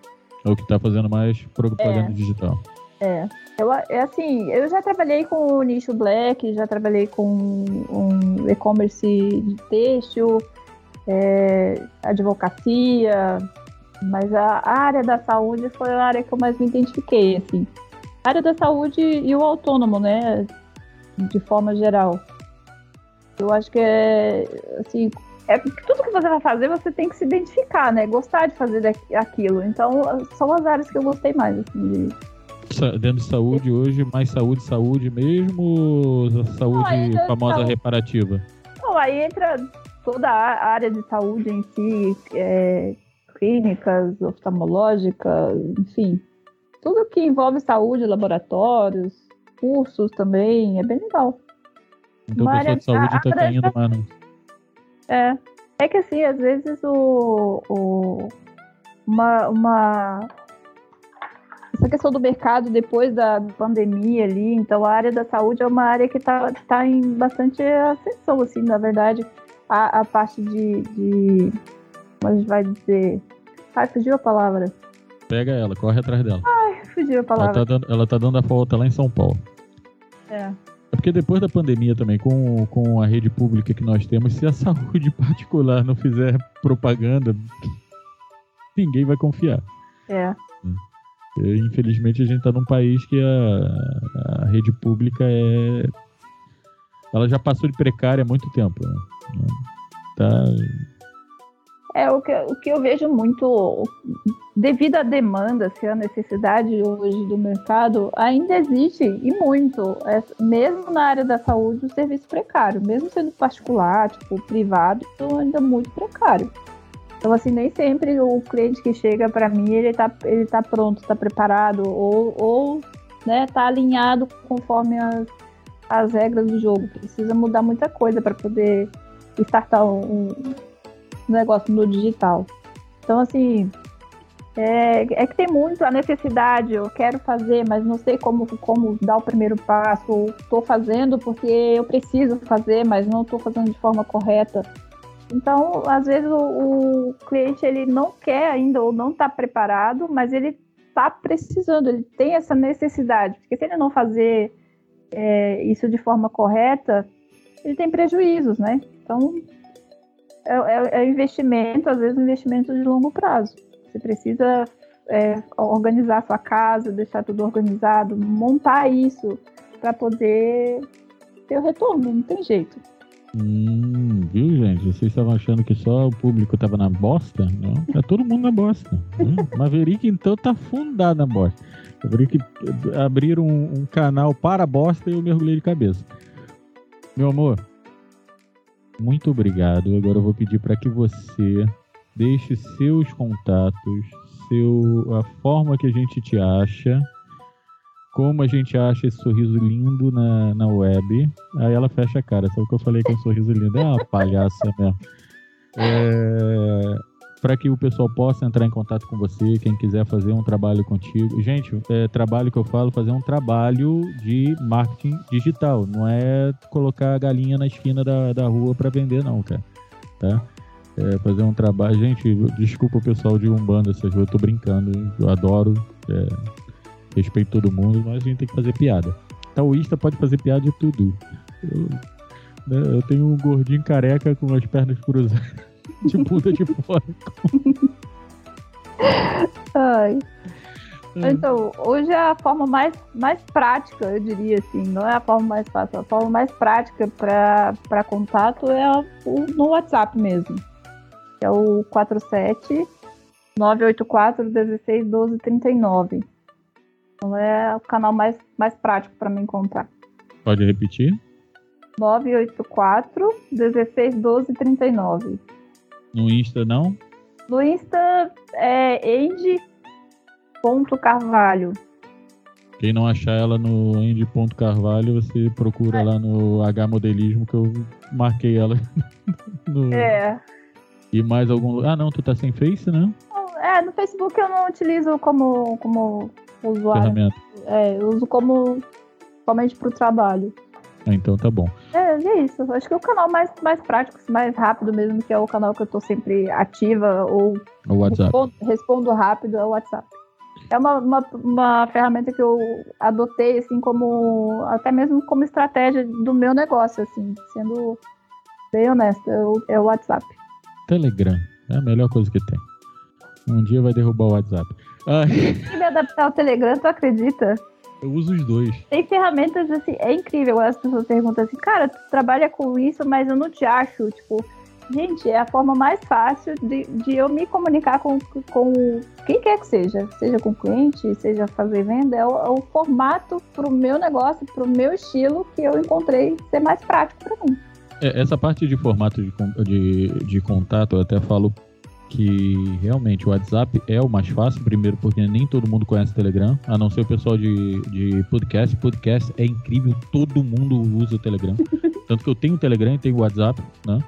É 0.44 0.50
o 0.50 0.56
que 0.56 0.62
está 0.62 0.78
fazendo 0.78 1.10
mais 1.10 1.42
propaganda 1.54 2.10
É. 2.10 2.12
digital. 2.12 2.58
É. 3.00 3.28
Eu, 3.58 3.72
é 3.72 4.00
assim, 4.00 4.50
eu 4.50 4.68
já 4.68 4.80
trabalhei 4.80 5.24
com 5.24 5.52
o 5.52 5.62
nicho 5.62 5.92
black, 5.92 6.54
já 6.54 6.66
trabalhei 6.66 7.06
com 7.06 7.64
um 7.90 8.48
e-commerce 8.48 9.06
de 9.06 9.56
têxtil, 9.68 10.38
é, 11.06 11.82
advocacia, 12.02 13.38
mas 14.10 14.32
a 14.32 14.62
área 14.64 15.02
da 15.02 15.18
saúde 15.18 15.68
foi 15.70 15.90
a 15.90 16.04
área 16.04 16.22
que 16.22 16.32
eu 16.32 16.38
mais 16.40 16.58
me 16.58 16.66
identifiquei, 16.66 17.36
assim. 17.36 17.66
A 18.24 18.30
área 18.30 18.42
da 18.42 18.54
saúde 18.54 19.00
e 19.00 19.34
o 19.34 19.42
autônomo, 19.42 19.98
né, 19.98 20.46
de 21.18 21.40
forma 21.40 21.74
geral. 21.76 22.18
Eu 23.38 23.52
acho 23.52 23.70
que 23.70 23.78
é, 23.78 24.44
assim, 24.80 25.10
é, 25.48 25.58
tudo 25.58 26.02
que 26.02 26.10
você 26.10 26.28
vai 26.28 26.40
fazer, 26.40 26.68
você 26.68 26.90
tem 26.90 27.08
que 27.08 27.16
se 27.16 27.24
identificar, 27.24 27.92
né, 27.92 28.06
gostar 28.06 28.46
de 28.46 28.54
fazer 28.54 28.96
aquilo. 29.14 29.62
Então, 29.62 30.02
são 30.36 30.52
as 30.52 30.64
áreas 30.64 30.90
que 30.90 30.98
eu 30.98 31.02
gostei 31.02 31.32
mais, 31.34 31.58
assim, 31.58 31.92
de, 31.92 32.34
Dentro 32.98 33.16
de 33.16 33.24
saúde 33.24 33.70
hoje, 33.70 34.04
mais 34.12 34.30
saúde, 34.30 34.62
saúde 34.62 35.10
mesmo 35.10 35.62
ou 35.62 36.44
saúde 36.58 37.10
Não, 37.10 37.26
famosa 37.26 37.56
saúde. 37.56 37.68
reparativa? 37.68 38.40
Bom, 38.80 38.96
aí 38.96 39.22
entra 39.22 39.56
toda 40.04 40.28
a 40.28 40.66
área 40.66 40.90
de 40.90 41.02
saúde 41.08 41.50
em 41.50 41.62
si, 41.62 42.16
é, 42.34 42.94
clínicas, 43.44 44.20
oftalmológicas, 44.22 45.58
enfim. 45.78 46.20
Tudo 46.82 47.04
que 47.06 47.20
envolve 47.20 47.60
saúde, 47.60 48.06
laboratórios, 48.06 49.28
cursos 49.60 50.10
também, 50.12 50.78
é 50.80 50.82
bem 50.82 50.98
legal. 50.98 51.38
Então 52.30 52.46
pessoal 52.46 52.56
área- 52.58 52.76
de 52.76 52.84
saúde 52.84 53.16
está 53.16 53.30
caindo 53.30 53.72
mais 53.74 53.90
no... 53.90 54.06
É. 55.08 55.38
É 55.78 55.88
que 55.88 55.96
assim, 55.98 56.22
às 56.22 56.38
vezes 56.38 56.82
o. 56.84 57.62
o- 57.68 58.28
uma, 59.06 59.48
uma. 59.48 60.28
Essa 61.74 61.88
questão 61.88 62.10
do 62.10 62.20
mercado 62.20 62.70
depois 62.70 63.12
da 63.14 63.40
pandemia 63.58 64.24
ali, 64.24 64.54
então 64.54 64.84
a 64.84 64.90
área 64.90 65.12
da 65.12 65.24
saúde 65.24 65.62
é 65.62 65.66
uma 65.66 65.82
área 65.82 66.08
que 66.08 66.16
está 66.16 66.50
tá 66.68 66.86
em 66.86 67.02
bastante 67.14 67.62
ascensão, 67.62 68.40
assim, 68.40 68.62
na 68.62 68.78
verdade. 68.78 69.26
A, 69.68 70.00
a 70.00 70.04
parte 70.04 70.40
de, 70.40 70.82
de. 70.82 71.52
Como 72.20 72.32
a 72.32 72.36
gente 72.36 72.46
vai 72.48 72.62
dizer? 72.62 73.20
Ai, 73.76 73.86
fugiu 73.88 74.14
a 74.14 74.18
palavra. 74.18 74.72
Pega 75.28 75.52
ela, 75.52 75.74
corre 75.74 76.00
atrás 76.00 76.22
dela. 76.22 76.42
Fugiu 76.94 77.14
a 77.14 77.16
Ela 77.16 77.24
palavra. 77.24 77.52
tá, 77.52 77.64
dando, 77.64 77.86
ela 77.90 78.06
tá 78.06 78.18
dando 78.18 78.38
a 78.38 78.40
volta 78.40 78.76
lá 78.76 78.86
em 78.86 78.90
São 78.90 79.10
Paulo. 79.10 79.38
É. 80.30 80.52
É 80.92 80.96
porque 80.96 81.10
depois 81.10 81.40
da 81.40 81.48
pandemia 81.48 81.94
também, 81.96 82.18
com, 82.18 82.64
com 82.66 83.02
a 83.02 83.06
rede 83.06 83.28
pública 83.28 83.74
que 83.74 83.82
nós 83.82 84.06
temos, 84.06 84.34
se 84.34 84.46
a 84.46 84.52
saúde 84.54 85.10
particular 85.10 85.82
não 85.82 85.96
fizer 85.96 86.36
propaganda, 86.62 87.34
ninguém 88.76 89.04
vai 89.04 89.16
confiar. 89.16 89.60
É. 90.08 90.34
E, 91.38 91.56
Infelizmente 91.66 92.22
a 92.22 92.26
gente 92.26 92.38
está 92.38 92.52
num 92.52 92.64
país 92.64 93.04
que 93.06 93.20
a, 93.20 94.42
a 94.42 94.46
rede 94.46 94.70
pública 94.80 95.24
é. 95.24 95.86
Ela 97.12 97.28
já 97.28 97.38
passou 97.38 97.68
de 97.68 97.76
precária 97.76 98.22
há 98.22 98.26
muito 98.26 98.48
tempo. 98.52 98.74
Né? 98.86 98.94
Tá, 100.16 100.44
É 101.94 102.10
o 102.10 102.20
que, 102.20 102.34
o 102.34 102.56
que 102.56 102.70
eu 102.70 102.80
vejo 102.80 103.08
muito, 103.08 103.84
devido 104.56 104.96
à 104.96 105.04
demanda, 105.04 105.70
se 105.78 105.86
a 105.86 105.94
necessidade 105.94 106.82
hoje 106.82 107.24
do 107.26 107.38
mercado, 107.38 108.10
ainda 108.16 108.56
existe 108.58 109.04
e 109.04 109.32
muito, 109.38 109.96
é, 110.04 110.20
mesmo 110.42 110.90
na 110.90 111.04
área 111.04 111.24
da 111.24 111.38
saúde, 111.38 111.86
o 111.86 111.94
serviço 111.94 112.26
precário, 112.26 112.84
mesmo 112.84 113.08
sendo 113.08 113.30
particular, 113.30 114.10
tipo 114.10 114.42
privado, 114.42 115.06
isso 115.06 115.38
ainda 115.38 115.58
é 115.58 115.60
muito 115.60 115.88
precário. 115.90 116.50
Então, 117.18 117.32
assim, 117.32 117.52
nem 117.52 117.70
sempre 117.70 118.20
o 118.20 118.40
cliente 118.40 118.82
que 118.82 118.92
chega 118.92 119.28
para 119.28 119.48
mim, 119.48 119.72
ele 119.72 119.92
tá, 119.92 120.10
ele 120.24 120.46
tá 120.46 120.62
pronto, 120.62 121.00
está 121.00 121.14
preparado, 121.14 121.88
ou, 121.88 122.34
ou 122.38 122.80
né, 123.24 123.46
tá 123.46 123.68
alinhado 123.68 124.26
conforme 124.48 124.98
as, 124.98 125.26
as 125.88 126.12
regras 126.12 126.46
do 126.46 126.58
jogo. 126.58 126.88
Precisa 126.88 127.32
mudar 127.32 127.62
muita 127.62 127.88
coisa 127.88 128.20
para 128.20 128.34
poder 128.34 128.90
startar 129.38 129.84
um, 129.86 130.28
um 130.32 130.54
negócio 131.30 131.72
no 131.72 131.86
digital. 131.86 132.46
Então, 133.02 133.20
assim, 133.20 133.70
é, 134.56 135.02
é 135.02 135.26
que 135.26 135.34
tem 135.34 135.48
muito 135.48 135.84
a 135.84 135.90
necessidade, 135.90 136.74
eu 136.74 136.88
quero 136.88 137.18
fazer, 137.18 137.64
mas 137.68 137.84
não 137.84 137.98
sei 137.98 138.16
como, 138.16 138.46
como 138.58 138.96
dar 139.02 139.16
o 139.16 139.22
primeiro 139.22 139.56
passo, 139.56 140.04
ou 140.10 140.26
estou 140.26 140.62
fazendo 140.62 141.18
porque 141.18 141.46
eu 141.46 141.84
preciso 141.84 142.38
fazer, 142.40 142.86
mas 142.86 143.06
não 143.06 143.22
estou 143.22 143.38
fazendo 143.38 143.70
de 143.70 143.78
forma 143.78 144.04
correta. 144.04 144.62
Então, 145.32 145.82
às 145.86 146.06
vezes 146.06 146.30
o, 146.30 147.08
o 147.08 147.14
cliente 147.26 147.66
ele 147.66 147.84
não 147.86 148.12
quer 148.12 148.50
ainda 148.50 148.80
ou 148.80 148.92
não 148.92 149.10
está 149.10 149.28
preparado, 149.28 150.06
mas 150.08 150.32
ele 150.32 150.56
está 150.88 151.10
precisando, 151.10 151.88
ele 151.88 152.04
tem 152.16 152.36
essa 152.36 152.54
necessidade, 152.54 153.36
porque 153.40 153.56
se 153.56 153.64
ele 153.64 153.76
não 153.76 153.90
fazer 153.90 154.52
é, 155.10 155.64
isso 155.64 155.88
de 155.88 155.98
forma 155.98 156.28
correta, 156.28 157.04
ele 157.64 157.74
tem 157.74 157.90
prejuízos, 157.90 158.58
né? 158.58 158.80
Então, 159.02 159.34
é, 160.46 160.54
é, 160.54 161.02
é 161.02 161.08
investimento, 161.08 161.88
às 161.88 161.98
vezes 161.98 162.16
um 162.16 162.22
investimento 162.22 162.72
de 162.72 162.82
longo 162.82 163.10
prazo. 163.10 163.54
Você 163.90 163.98
precisa 163.98 164.64
é, 165.08 165.42
organizar 165.56 166.18
a 166.18 166.26
sua 166.26 166.38
casa, 166.38 166.92
deixar 166.92 167.22
tudo 167.22 167.44
organizado, 167.44 168.16
montar 168.16 168.88
isso 168.88 169.38
para 169.80 169.92
poder 169.92 170.80
ter 171.46 171.58
o 171.58 171.62
retorno, 171.62 172.12
não 172.12 172.22
tem 172.22 172.42
jeito. 172.42 172.78
Hum, 173.36 174.20
viu, 174.32 174.56
gente? 174.58 174.84
Vocês 174.84 175.10
estavam 175.10 175.34
achando 175.34 175.64
que 175.64 175.74
só 175.74 176.06
o 176.06 176.10
público 176.10 176.56
tava 176.56 176.76
na 176.76 176.88
bosta? 176.88 177.48
Não, 177.60 177.74
tá 177.86 178.00
todo 178.06 178.24
mundo 178.24 178.42
na 178.42 178.52
bosta. 178.52 178.90
Hum, 179.18 179.36
Maverick, 179.58 180.06
então, 180.06 180.36
tá 180.36 180.54
fundado 180.54 181.18
na 181.18 181.26
bosta. 181.26 181.60
Maverick 182.02 182.38
abriram 183.04 183.46
um, 183.46 183.80
um 183.80 183.86
canal 183.86 184.34
para 184.34 184.62
a 184.62 184.66
bosta 184.66 185.10
e 185.10 185.14
eu 185.14 185.22
mergulhei 185.22 185.56
de 185.56 185.62
cabeça. 185.62 186.04
Meu 187.16 187.30
amor, 187.30 187.58
muito 188.98 189.30
obrigado. 189.30 189.96
Agora 189.96 190.18
eu 190.18 190.22
vou 190.22 190.34
pedir 190.34 190.58
para 190.58 190.76
que 190.76 190.88
você 190.88 191.66
deixe 192.16 192.56
seus 192.56 193.12
contatos, 193.14 194.04
seu, 194.48 195.14
a 195.16 195.22
forma 195.40 195.76
que 195.76 195.86
a 195.86 195.90
gente 195.90 196.20
te 196.20 196.38
acha, 196.38 197.00
como 198.14 198.42
a 198.42 198.46
gente 198.46 198.78
acha 198.78 199.06
esse 199.06 199.18
sorriso 199.18 199.58
lindo 199.58 200.10
na, 200.12 200.54
na 200.54 200.66
web. 200.68 201.30
Aí 201.58 201.72
ela 201.72 201.88
fecha 201.88 202.20
a 202.20 202.22
cara. 202.22 202.46
Sabe 202.48 202.62
o 202.62 202.68
que 202.68 202.74
eu 202.74 202.78
falei 202.78 203.02
que 203.02 203.10
é 203.10 203.14
um 203.14 203.18
sorriso 203.18 203.52
lindo? 203.52 203.76
É 203.76 203.84
uma 203.84 204.04
palhaça 204.04 204.72
mesmo. 204.78 204.96
É, 205.76 206.98
para 207.44 207.58
que 207.58 207.68
o 207.68 207.76
pessoal 207.76 208.08
possa 208.08 208.46
entrar 208.46 208.64
em 208.64 208.70
contato 208.70 209.06
com 209.06 209.18
você, 209.18 209.58
quem 209.58 209.76
quiser 209.76 210.06
fazer 210.06 210.32
um 210.32 210.42
trabalho 210.42 210.82
contigo. 210.82 211.42
Gente, 211.42 211.78
é, 211.90 212.08
trabalho 212.08 212.50
que 212.50 212.56
eu 212.56 212.64
falo, 212.64 212.90
fazer 212.90 213.10
um 213.10 213.20
trabalho 213.20 214.00
de 214.22 214.56
marketing 214.62 215.18
digital. 215.30 215.86
Não 215.86 216.08
é 216.08 216.54
colocar 216.70 217.14
a 217.14 217.18
galinha 217.18 217.58
na 217.58 217.66
esquina 217.66 218.02
da, 218.02 218.32
da 218.32 218.48
rua 218.48 218.74
para 218.74 218.88
vender, 218.88 219.22
não, 219.22 219.42
cara. 219.42 219.62
Tá? 220.18 220.42
É, 220.96 221.18
fazer 221.18 221.42
um 221.42 221.52
trabalho. 221.52 221.98
Gente, 221.98 222.34
desculpa 222.56 222.96
o 222.96 223.02
pessoal 223.02 223.38
de 223.38 223.46
Umbanda, 223.46 223.90
essas 223.90 224.14
eu 224.14 224.24
tô 224.24 224.38
brincando, 224.38 225.12
eu 225.20 225.28
adoro, 225.28 225.74
é, 226.08 226.26
respeito 227.14 227.60
todo 227.60 227.70
mundo, 227.70 228.02
mas 228.06 228.22
a 228.22 228.26
gente 228.26 228.38
tem 228.38 228.48
que 228.48 228.54
fazer 228.54 228.72
piada. 228.72 229.14
Taoísta 229.54 229.98
pode 229.98 230.16
fazer 230.16 230.40
piada 230.40 230.62
de 230.62 230.72
tudo. 230.78 231.14
Eu, 231.62 231.90
né, 232.66 232.96
eu 232.96 233.02
tenho 233.02 233.26
um 233.26 233.36
gordinho 233.36 233.82
careca 233.82 234.34
com 234.34 234.54
as 234.54 234.64
pernas 234.64 234.98
cruzadas, 235.00 235.73
de 236.04 236.18
bunda 236.18 236.52
de 236.52 236.64
fora. 236.64 237.02
Ai. 239.74 240.18
Então, 241.16 241.70
hoje 241.78 242.10
é 242.10 242.16
a 242.16 242.34
forma 242.34 242.66
mais, 242.66 242.92
mais 243.14 243.40
prática, 243.52 244.06
eu 244.06 244.18
diria 244.18 244.58
assim, 244.58 244.82
não 244.82 245.08
é 245.08 245.14
a 245.14 245.20
forma 245.20 245.46
mais 245.46 245.68
fácil, 245.68 246.00
a 246.00 246.04
forma 246.04 246.28
mais 246.28 246.50
prática 246.50 247.06
para 247.08 248.02
contato 248.04 248.68
é 248.68 248.90
o, 249.24 249.46
no 249.54 249.68
WhatsApp 249.68 250.18
mesmo 250.18 250.56
que 251.44 251.46
é 251.46 251.50
o 251.50 251.84
47 251.90 252.86
984 253.58 254.50
16 254.50 255.06
12 255.06 255.38
39. 255.38 256.24
Então 257.14 257.36
é 257.36 257.76
o 257.76 257.80
canal 257.80 258.12
mais, 258.12 258.38
mais 258.58 258.74
prático 258.74 259.14
para 259.16 259.28
me 259.28 259.42
encontrar. 259.42 259.88
Pode 260.42 260.64
repetir? 260.64 261.12
984 261.98 263.28
16 263.52 264.14
12 264.16 264.54
39. 264.54 265.38
No 266.14 266.30
Insta 266.30 266.64
não? 266.64 266.96
No 267.48 267.60
Insta 267.60 268.30
é 268.54 269.00
Andy.carvalho. 270.62 271.72
Quem 272.78 272.92
não 272.92 273.06
achar 273.06 273.32
ela 273.32 273.58
no 273.58 273.98
Andy.carvalho, 273.98 275.14
você 275.14 275.50
procura 275.54 276.00
é. 276.00 276.04
lá 276.04 276.18
no 276.18 276.62
H 276.62 276.86
Modelismo 276.86 277.44
que 277.46 277.54
eu 277.54 277.72
marquei 278.12 278.58
ela. 278.58 278.76
no... 279.66 279.92
É. 279.92 280.40
E 281.12 281.22
mais 281.22 281.50
algum. 281.50 281.86
Ah, 281.86 281.96
não, 281.96 282.10
tu 282.10 282.22
tá 282.22 282.34
sem 282.34 282.52
Face, 282.52 282.90
né? 282.90 283.12
É, 283.60 283.80
no 283.80 283.92
Facebook 283.92 284.38
eu 284.38 284.48
não 284.48 284.68
utilizo 284.68 285.18
como, 285.18 285.78
como 285.78 286.30
usuário. 286.62 287.02
Ferramenta. 287.02 287.36
É, 287.66 287.96
eu 287.96 288.08
uso 288.10 288.26
como 288.26 288.82
somente 289.44 289.74
pro 289.76 289.90
trabalho. 289.90 290.54
Então 291.06 291.36
tá 291.36 291.50
bom. 291.50 291.68
É, 291.92 292.14
é 292.14 292.42
isso. 292.42 292.62
Acho 292.72 292.88
que 292.88 292.94
é 292.94 292.96
o 292.96 293.00
canal 293.00 293.30
mais, 293.30 293.50
mais 293.62 293.80
prático, 293.82 294.18
mais 294.30 294.56
rápido 294.56 294.92
mesmo, 294.94 295.22
que 295.22 295.32
é 295.32 295.38
o 295.38 295.46
canal 295.46 295.74
que 295.74 295.82
eu 295.82 295.86
tô 295.86 296.00
sempre 296.00 296.50
ativa 296.50 297.26
ou 297.28 297.54
o 297.88 297.96
WhatsApp. 297.96 298.24
Respondo, 298.24 298.52
respondo 298.62 299.12
rápido, 299.12 299.56
é 299.56 299.64
o 299.64 299.68
WhatsApp. 299.70 300.06
É 300.70 300.78
uma, 300.78 300.98
uma, 300.98 301.26
uma, 301.34 301.86
ferramenta 301.88 302.32
que 302.32 302.40
eu 302.40 302.58
adotei, 303.00 303.58
assim, 303.58 303.80
como. 303.80 304.62
até 304.68 304.90
mesmo 304.90 305.24
como 305.26 305.44
estratégia 305.44 306.06
do 306.06 306.32
meu 306.32 306.54
negócio, 306.54 307.02
assim, 307.02 307.34
sendo 307.52 307.98
bem 308.72 308.90
honesta, 308.90 309.30
é 309.68 309.78
o 309.78 309.84
WhatsApp. 309.84 310.24
Telegram. 310.88 311.36
É 311.70 311.76
a 311.76 311.80
melhor 311.80 312.08
coisa 312.08 312.30
que 312.30 312.38
tem. 312.46 312.58
Um 313.48 313.62
dia 313.64 313.82
vai 313.82 313.92
derrubar 313.92 314.24
o 314.24 314.32
WhatsApp. 314.32 314.66
Ai. 315.06 315.54
Se 315.54 315.76
me 315.76 315.84
adaptar 315.84 316.24
ao 316.24 316.32
Telegram, 316.32 316.74
tu 316.78 316.86
acredita? 316.86 317.54
Eu 318.04 318.12
uso 318.12 318.34
os 318.34 318.44
dois. 318.44 318.70
Tem 318.90 319.06
ferramentas 319.06 319.70
assim, 319.70 319.96
é 319.98 320.12
incrível. 320.12 320.60
As 320.60 320.76
pessoas 320.76 321.06
perguntam 321.06 321.42
assim, 321.42 321.56
cara, 321.56 321.88
tu 321.88 321.98
trabalha 322.10 322.50
com 322.50 322.78
isso, 322.78 323.02
mas 323.08 323.26
eu 323.26 323.34
não 323.34 323.48
te 323.48 323.64
acho. 323.64 324.10
Tipo, 324.10 324.44
gente, 324.92 325.30
é 325.30 325.38
a 325.38 325.46
forma 325.46 325.74
mais 325.74 325.98
fácil 326.04 326.54
de, 326.62 326.84
de 326.84 327.16
eu 327.16 327.30
me 327.30 327.46
comunicar 327.46 327.98
com, 328.00 328.18
com 328.52 329.00
quem 329.24 329.40
quer 329.40 329.58
que 329.58 329.66
seja. 329.66 330.06
Seja 330.18 330.38
com 330.38 330.54
cliente, 330.54 331.14
seja 331.14 331.46
fazer 331.46 331.82
venda. 331.82 332.14
É 332.14 332.26
o, 332.26 332.38
é 332.38 332.50
o 332.50 332.60
formato 332.70 333.42
pro 333.54 333.70
meu 333.70 333.98
negócio, 333.98 334.44
pro 334.54 334.68
meu 334.68 334.92
estilo 334.92 335.46
que 335.56 335.62
eu 335.62 335.78
encontrei 335.78 336.36
ser 336.50 336.60
mais 336.60 336.84
prático 336.84 337.24
para 337.24 337.36
mim. 337.42 337.56
É, 338.02 338.20
essa 338.20 338.36
parte 338.36 338.66
de 338.66 338.76
formato 338.76 339.22
de, 339.22 339.32
de, 339.64 340.08
de 340.26 340.40
contato, 340.42 340.96
eu 340.96 341.00
até 341.00 341.18
falo 341.20 341.54
que 342.14 342.78
realmente 342.80 343.26
o 343.26 343.30
WhatsApp 343.30 343.82
é 343.88 344.00
o 344.00 344.08
mais 344.08 344.28
fácil, 344.28 344.62
primeiro 344.62 344.96
porque 344.96 345.26
nem 345.26 345.46
todo 345.46 345.68
mundo 345.68 345.84
conhece 345.84 346.12
o 346.12 346.14
Telegram, 346.14 346.58
a 346.66 346.78
não 346.78 346.88
ser 346.88 347.00
o 347.00 347.06
pessoal 347.06 347.36
de, 347.36 347.80
de 347.90 348.22
podcast. 348.30 348.76
Podcast 348.76 349.32
é 349.36 349.44
incrível, 349.44 349.94
todo 350.12 350.42
mundo 350.44 350.80
usa 350.96 351.16
o 351.16 351.18
Telegram. 351.18 351.56
Tanto 352.06 352.22
que 352.22 352.30
eu 352.30 352.34
tenho 352.34 352.54
o 352.54 352.58
Telegram 352.58 352.94
e 352.94 352.98
tenho 352.98 353.16
o 353.16 353.20
WhatsApp, 353.20 353.60
né? 353.86 353.98